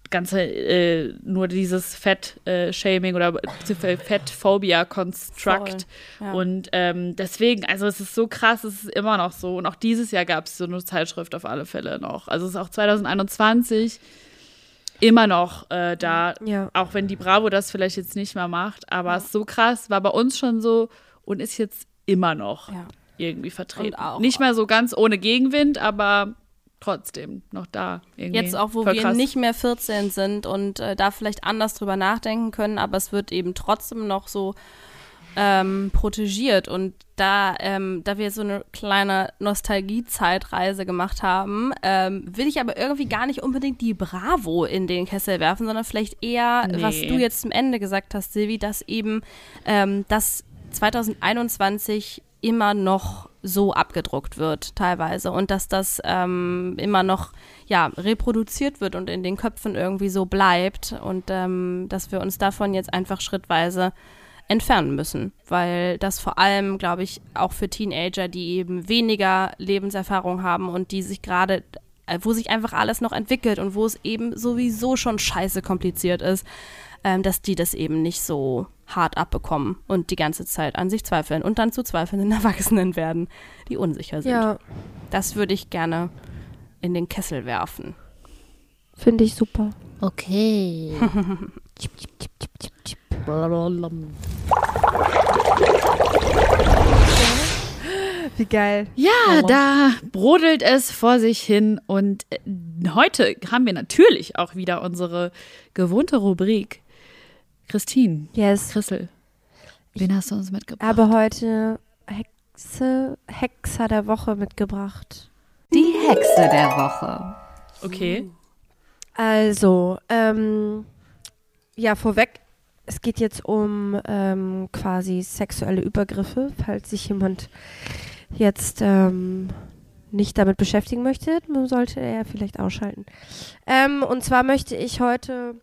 ganze, 0.10 0.42
äh, 0.42 1.14
nur 1.24 1.48
dieses 1.48 1.96
Fett-Shaming 1.96 3.16
oder 3.16 3.34
Fettphobia-Construct. 3.66 5.86
Ja. 6.20 6.32
Und 6.34 6.70
ähm, 6.72 7.16
deswegen, 7.16 7.66
also 7.66 7.88
es 7.88 8.00
ist 8.00 8.16
so 8.16 8.28
krass, 8.28 8.64
es 8.64 8.84
ist 8.86 8.96
immer 8.96 9.18
noch 9.18 9.32
so. 9.32 9.58
Und 9.58 9.66
auch 9.66 9.76
dieses 9.76 10.12
Jahr 10.12 10.26
gab 10.26 10.46
es 10.48 10.58
so 10.58 10.66
eine 10.66 10.84
Zeitschrift 10.84 11.36
auf 11.36 11.46
alle 11.46 11.66
Fälle 11.66 12.00
noch. 12.00 12.28
Also 12.28 12.46
es 12.46 12.52
ist 12.52 12.58
auch 12.58 12.70
2021 12.70 14.00
immer 15.00 15.28
noch 15.28 15.70
äh, 15.72 15.96
da, 15.96 16.34
Ja. 16.44 16.70
auch 16.74 16.94
wenn 16.94 17.08
die 17.08 17.16
Bravo 17.16 17.50
das 17.50 17.72
vielleicht 17.72 17.98
jetzt 17.98 18.16
nicht 18.16 18.36
mehr 18.36 18.48
macht. 18.48 18.92
Aber 18.92 19.16
es 19.16 19.26
ist 19.26 19.32
so 19.32 19.46
krass, 19.46 19.90
war 19.90 20.02
bei 20.02 20.10
uns 20.10 20.38
schon 20.38 20.62
so 20.62 20.90
und 21.24 21.42
ist 21.42 21.58
jetzt 21.58 21.88
immer 22.06 22.36
noch 22.36 22.72
Ja. 22.72 22.86
irgendwie 23.18 23.52
vertreten. 23.52 23.96
Nicht 24.20 24.40
mehr 24.40 24.54
so 24.54 24.68
ganz 24.68 24.96
ohne 24.96 25.18
Gegenwind, 25.18 25.78
aber 25.78 26.34
trotzdem 26.80 27.42
noch 27.52 27.66
da. 27.66 28.02
Irgendwie. 28.16 28.40
Jetzt 28.40 28.56
auch, 28.56 28.74
wo 28.74 28.84
Voll 28.84 28.94
wir 28.94 29.02
krass. 29.02 29.18
nicht 29.18 29.36
mehr 29.36 29.54
14 29.54 30.10
sind 30.12 30.46
und 30.46 30.80
äh, 30.80 30.96
da 30.96 31.12
vielleicht 31.12 31.44
anders 31.44 31.74
drüber 31.74 31.96
nachdenken 31.98 32.52
können, 32.52 32.78
aber 32.78 32.98
es 32.98 33.12
wird 33.12 33.32
eben 33.32 33.54
trotzdem 33.54 34.08
noch 34.08 34.28
so 34.28 34.56
ähm, 35.36 35.92
protegiert. 35.94 36.68
Und 36.68 36.94
da, 37.16 37.56
ähm, 37.60 38.02
da 38.04 38.18
wir 38.18 38.32
so 38.32 38.42
eine 38.42 38.66
kleine 38.72 39.32
Nostalgie-Zeitreise 39.40 40.86
gemacht 40.86 41.22
haben, 41.22 41.72
ähm, 41.84 42.24
will 42.36 42.48
ich 42.48 42.60
aber 42.60 42.78
irgendwie 42.78 43.06
gar 43.08 43.26
nicht 43.28 43.44
unbedingt 43.44 43.82
die 43.82 43.94
Bravo 43.94 44.66
in 44.66 44.88
den 44.88 45.06
Kessel 45.06 45.40
werfen, 45.40 45.66
sondern 45.68 45.84
vielleicht 45.86 46.24
eher, 46.24 46.68
Nee. 46.68 46.82
was 46.82 47.00
du 47.02 47.18
jetzt 47.18 47.42
zum 47.42 47.52
Ende 47.52 47.80
gesagt 47.80 48.16
hast, 48.16 48.34
Silvi, 48.34 48.58
dass 48.58 48.82
eben 48.84 49.22
ähm, 49.66 50.06
das 50.08 50.44
2021 50.72 52.22
immer 52.42 52.74
noch 52.74 53.30
so 53.42 53.74
abgedruckt 53.74 54.38
wird, 54.38 54.76
teilweise. 54.76 55.32
Und 55.32 55.52
dass 55.52 55.68
das 55.68 56.02
ähm, 56.04 56.76
immer 56.78 57.04
noch 57.04 57.32
ja, 57.68 57.88
reproduziert 57.98 58.82
wird 58.82 58.96
und 58.96 59.10
in 59.10 59.24
den 59.24 59.38
Köpfen 59.38 59.76
irgendwie 59.76 60.10
so 60.10 60.26
bleibt. 60.26 60.96
Und 61.02 61.26
ähm, 61.30 61.88
dass 61.90 62.12
wir 62.12 62.22
uns 62.22 62.38
davon 62.38 62.74
jetzt 62.74 62.94
einfach 62.94 63.22
schrittweise 63.22 63.94
entfernen 64.48 64.96
müssen. 64.96 65.32
Weil 65.48 65.98
das 65.98 66.20
vor 66.20 66.38
allem, 66.38 66.78
glaube 66.78 67.04
ich, 67.04 67.22
auch 67.34 67.54
für 67.54 67.70
Teenager, 67.70 68.28
die 68.28 68.58
eben 68.58 68.90
weniger 68.90 69.52
Lebenserfahrung 69.58 70.44
haben 70.44 70.70
und 70.70 70.92
die 70.92 71.02
sich 71.02 71.22
gerade 71.22 71.64
äh, 72.08 72.20
wo 72.22 72.34
sich 72.34 72.50
einfach 72.50 72.74
alles 72.74 73.02
noch 73.02 73.12
entwickelt 73.12 73.60
und 73.60 73.76
wo 73.76 73.86
es 73.86 74.00
eben 74.04 74.36
sowieso 74.36 74.96
schon 74.96 75.20
scheiße 75.20 75.62
kompliziert 75.62 76.22
ist, 76.22 76.46
ähm, 77.04 77.24
dass 77.24 77.42
die 77.42 77.56
das 77.56 77.74
eben 77.74 78.02
nicht 78.02 78.22
so 78.22 78.68
hart 78.88 79.18
abbekommen 79.18 79.78
und 79.88 80.10
die 80.10 80.16
ganze 80.16 80.46
Zeit 80.46 80.76
an 80.76 80.90
sich 80.90 81.04
zweifeln 81.04 81.42
und 81.44 81.60
dann 81.60 81.72
zu 81.72 81.84
zweifelnden 81.84 82.32
Erwachsenen 82.34 82.96
werden, 82.96 83.28
die 83.70 83.78
unsicher 83.78 84.22
sind. 84.22 84.32
Ja, 84.32 84.58
Das 85.12 85.36
würde 85.36 85.54
ich 85.54 85.70
gerne 85.70 86.10
in 86.82 86.94
den 86.94 87.10
Kessel 87.10 87.46
werfen. 87.46 87.96
finde 88.96 89.24
ich 89.24 89.36
super. 89.36 89.72
Okay. 90.02 90.94
Chip, 91.80 91.92
chip, 91.98 92.20
chip, 92.20 92.32
chip, 92.40 92.52
chip, 92.60 92.74
chip. 92.84 93.00
Wie 98.38 98.46
geil. 98.46 98.88
Ja, 98.96 99.42
da 99.48 99.92
brodelt 100.12 100.62
es 100.64 100.92
vor 100.92 101.20
sich 101.20 101.42
hin. 101.42 101.82
Und 101.88 102.26
äh, 102.30 102.40
heute 102.96 103.36
haben 103.52 103.66
wir 103.66 103.74
natürlich 103.74 104.38
auch 104.38 104.56
wieder 104.56 104.82
unsere 104.82 105.32
gewohnte 105.74 106.18
Rubrik. 106.18 106.82
Christine, 107.70 108.28
Yes. 108.34 108.70
Christel, 108.72 109.08
wen 109.94 110.14
hast 110.16 110.32
du 110.32 110.36
uns 110.36 110.52
mitgebracht? 110.52 110.90
Aber 110.90 111.10
heute 111.10 111.80
Hexe, 112.08 113.18
Hexer 113.28 113.88
der 113.88 114.08
Woche 114.08 114.36
mitgebracht. 114.36 115.30
Die 115.74 115.94
Hexe 116.08 116.50
der 116.52 116.72
Woche. 116.72 117.36
okay. 117.84 118.30
Also, 119.16 120.00
ähm, 120.10 120.86
ja, 121.76 121.96
vorweg, 121.96 122.40
es 122.86 123.02
geht 123.02 123.20
jetzt 123.20 123.46
um 123.46 124.00
ähm, 124.08 124.70
quasi 124.72 125.22
sexuelle 125.22 125.82
Übergriffe, 125.82 126.52
falls 126.66 126.90
sich 126.90 127.08
jemand 127.10 127.50
jetzt 128.36 128.80
ähm, 128.82 129.50
nicht 130.12 130.38
damit 130.40 130.58
beschäftigen 130.58 131.04
möchte, 131.04 131.38
sollte 131.66 132.00
er 132.00 132.26
vielleicht 132.26 132.60
ausschalten. 132.60 133.06
Ähm, 133.68 134.02
und 134.02 134.24
zwar 134.24 134.42
möchte 134.44 134.76
ich 134.76 135.02
heute 135.02 135.56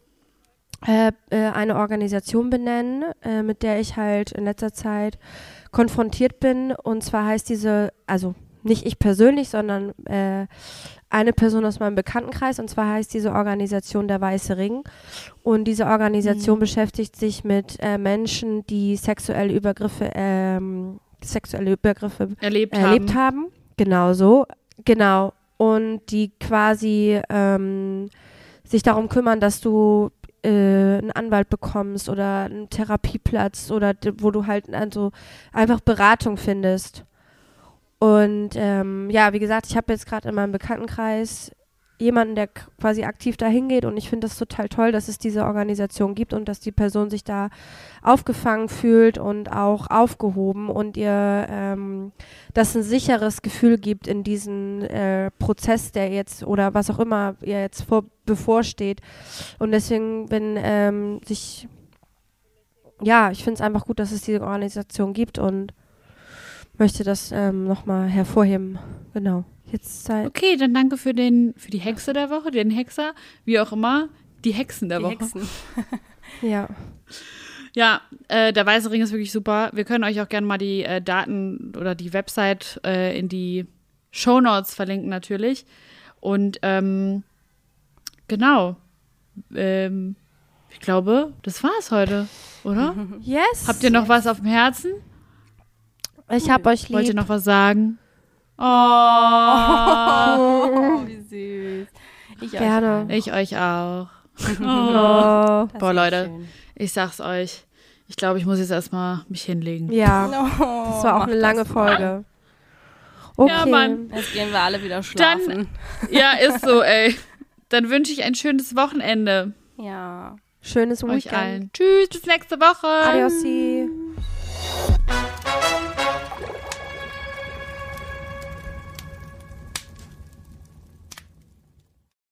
äh, 0.87 1.13
äh, 1.31 1.51
eine 1.51 1.77
Organisation 1.77 2.51
benennen, 2.51 3.05
äh, 3.23 3.43
mit 3.43 3.63
der 3.63 3.81
ich 3.81 3.97
halt 3.97 4.33
in 4.33 4.45
letzter 4.45 4.73
Zeit 4.73 5.19
konfrontiert 5.73 6.41
bin. 6.41 6.73
Und 6.73 7.03
zwar 7.03 7.27
heißt 7.27 7.49
diese, 7.49 7.93
also 8.07 8.35
nicht 8.63 8.87
ich 8.87 8.99
persönlich, 8.99 9.49
sondern 9.49 9.91
äh, 10.07 10.47
eine 11.09 11.33
Person 11.33 11.65
aus 11.65 11.79
meinem 11.79 11.95
Bekanntenkreis. 11.95 12.59
Und 12.59 12.69
zwar 12.69 12.93
heißt 12.93 13.15
diese 13.15 13.33
Organisation 13.33 14.09
der 14.09 14.21
Weiße 14.21 14.57
Ring. 14.57 14.83
Und 15.43 15.65
diese 15.65 15.87
Organisation 15.87 16.57
Mhm. 16.57 16.61
beschäftigt 16.61 17.17
sich 17.17 17.45
mit 17.45 17.77
äh, 17.81 17.97
Menschen, 17.99 18.67
die 18.67 18.97
sexuelle 18.97 19.53
Übergriffe, 19.55 20.11
ähm, 20.15 20.99
sexuelle 21.23 21.73
Übergriffe 21.73 22.29
Erlebt, 22.41 22.75
erlebt 22.77 23.15
haben. 23.15 23.47
haben. 23.47 23.47
Genau 23.77 24.13
so. 24.15 24.47
Genau. 24.85 25.33
Und 25.59 26.01
die 26.11 26.33
quasi 26.39 27.21
ähm, 27.31 28.09
sich 28.65 28.83
darum 28.83 29.09
kümmern, 29.09 29.41
dass 29.41 29.61
du 29.61 30.11
äh, 30.47 30.99
einen 30.99 31.11
Anwalt 31.11 31.49
bekommst 31.49 32.09
oder 32.09 32.45
einen 32.45 32.71
Therapieplatz 32.71 33.71
oder 33.71 33.95
wo 34.19 34.31
du 34.31 34.47
halt 34.47 34.73
also 34.73 35.11
einfach 35.53 35.81
Beratung 35.81 36.37
findest. 36.37 37.05
Und 37.99 38.51
ähm, 38.55 39.11
ja, 39.11 39.33
wie 39.33 39.39
gesagt, 39.39 39.67
ich 39.69 39.77
habe 39.77 39.93
jetzt 39.93 40.07
gerade 40.07 40.29
in 40.29 40.35
meinem 40.35 40.53
Bekanntenkreis 40.53 41.51
jemanden, 41.99 42.35
der 42.35 42.49
quasi 42.49 43.05
aktiv 43.05 43.37
dahin 43.37 43.69
geht 43.69 43.85
und 43.85 43.97
ich 43.97 44.09
finde 44.09 44.27
das 44.27 44.37
total 44.39 44.69
toll, 44.69 44.93
dass 44.93 45.09
es 45.09 45.19
diese 45.19 45.45
Organisation 45.45 46.15
gibt 46.15 46.35
und 46.35 46.49
dass 46.49 46.61
die 46.61 46.73
Person 46.73 47.11
sich 47.11 47.25
da 47.25 47.49
aufgefangen 48.03 48.69
fühlt 48.69 49.19
und 49.19 49.51
auch 49.51 49.91
aufgehoben 49.91 50.69
und 50.69 50.97
ihr 50.97 51.47
ähm, 51.49 52.13
das 52.55 52.77
ein 52.77 52.83
sicheres 52.83 53.43
Gefühl 53.43 53.79
gibt 53.79 54.07
in 54.07 54.25
diesen 54.25 54.83
äh, 54.83 55.31
Prozess, 55.39 55.93
der 55.93 56.11
jetzt 56.11 56.45
oder 56.45 56.75
was 56.75 56.91
auch 56.91 56.99
immer 56.99 57.37
ihr 57.41 57.61
jetzt 57.61 57.83
vor, 57.83 58.05
bevorsteht. 58.27 59.01
Und 59.59 59.73
deswegen, 59.73 60.31
wenn 60.31 60.57
ähm, 60.59 61.21
sich, 61.25 61.69
ja, 63.03 63.31
ich 63.31 63.43
finde 63.43 63.55
es 63.55 63.61
einfach 63.61 63.87
gut, 63.87 63.99
dass 63.99 64.13
es 64.13 64.23
diese 64.23 64.43
Organisation 64.43 65.13
gibt 65.13 65.39
und 65.39 65.73
möchte 66.79 67.05
das 67.05 67.33
ähm, 67.33 67.65
nochmal 67.65 68.09
hervorheben. 68.09 68.79
Genau. 69.15 69.45
Jetzt 69.73 70.05
sei, 70.05 70.27
Okay, 70.27 70.57
dann 70.57 70.75
danke 70.75 70.97
für, 70.97 71.13
den, 71.13 71.55
für 71.57 71.71
die 71.71 71.79
Hexe 71.79 72.13
der 72.13 72.31
Woche, 72.31 72.51
den 72.51 72.71
Hexer, 72.71 73.15
wie 73.45 73.59
auch 73.59 73.73
immer. 73.73 74.09
Die 74.45 74.53
Hexen 74.53 74.89
der 74.89 74.99
Die 74.99 75.05
Woche. 75.05 75.19
Hexen. 75.19 75.49
ja. 76.43 76.69
Ja, 77.75 78.01
äh, 78.29 78.53
der 78.53 78.65
Weiße 78.65 78.91
Ring 78.91 79.03
ist 79.03 79.13
wirklich 79.13 79.33
super. 79.33 79.71
Wir 79.75 79.85
können 79.85 80.05
euch 80.05 80.21
auch 80.21 80.29
gerne 80.29 80.47
mal 80.47 80.57
die 80.57 80.83
äh, 80.83 81.03
Daten 81.03 81.75
oder 81.77 81.95
die 81.95 82.13
Website 82.13 82.81
äh, 82.87 83.19
in 83.19 83.29
die 83.29 83.67
Shownotes 84.13 84.75
verlinken 84.75 85.11
natürlich. 85.11 85.67
Und 86.21 86.59
ähm, 86.63 87.23
genau. 88.29 88.77
Ähm, 89.55 90.17
ich 90.71 90.81
glaube, 90.81 91.35
das 91.43 91.63
war's 91.63 91.91
heute, 91.91 92.29
oder? 92.65 92.95
Yes. 93.21 93.67
Habt 93.67 93.83
ihr 93.83 93.91
noch 93.91 94.09
was 94.09 94.27
auf 94.27 94.39
dem 94.39 94.47
Herzen? 94.47 94.93
Ich 96.31 96.49
hab 96.51 96.67
euch 96.67 96.89
lieb. 96.89 96.97
Wollt 96.97 97.09
ihr 97.09 97.15
noch 97.15 97.29
was 97.29 97.45
sagen? 97.45 97.99
Oh, 98.59 98.63
Oh, 100.39 101.07
wie 101.07 101.21
süß. 101.21 101.89
Ich 102.41 102.53
euch 102.53 102.59
Gerne. 102.59 103.07
auch. 103.09 103.13
ich 103.13 103.33
euch 103.33 103.57
auch. 103.57 104.09
Oh. 104.61 105.67
Das 105.73 105.79
Boah, 105.81 105.93
Leute. 105.93 106.25
schön. 106.27 106.49
Ich 106.75 106.93
sag's 106.93 107.21
euch. 107.21 107.65
Ich 108.09 108.17
glaube, 108.17 108.39
ich 108.39 108.47
muss 108.47 108.59
jetzt 108.59 108.71
erstmal 108.71 109.25
mich 109.29 109.43
hinlegen. 109.43 109.91
Ja, 109.91 110.27
Oh, 110.27 110.85
das 110.93 111.05
war 111.05 111.15
auch 111.17 111.21
mach 111.21 111.27
eine 111.29 111.37
lange 111.37 111.65
mal. 111.65 111.67
Folge. 111.67 112.25
Okay. 113.37 113.53
Ja, 113.53 113.67
Mann. 113.67 114.11
Jetzt 114.15 114.33
gehen 114.33 114.51
wir 114.53 114.61
alle 114.61 114.83
wieder 114.83 115.03
schlafen. 115.03 115.69
Ja, 116.11 116.33
ist 116.33 116.65
so, 116.65 116.83
ey. 116.85 117.17
Dann 117.69 117.91
wünsche 117.91 118.13
ich 118.13 118.23
ein 118.25 118.35
schönes 118.35 118.77
Wochenende 118.77 119.53
ja. 119.79 120.37
Schönes 120.63 121.05
euch 121.05 121.27
Weekend. 121.27 121.35
allen. 121.35 121.71
Tschüss, 121.73 122.09
bis 122.09 122.25
nächste 122.27 122.59
Woche. 122.59 122.87
Adiosi. 122.87 123.86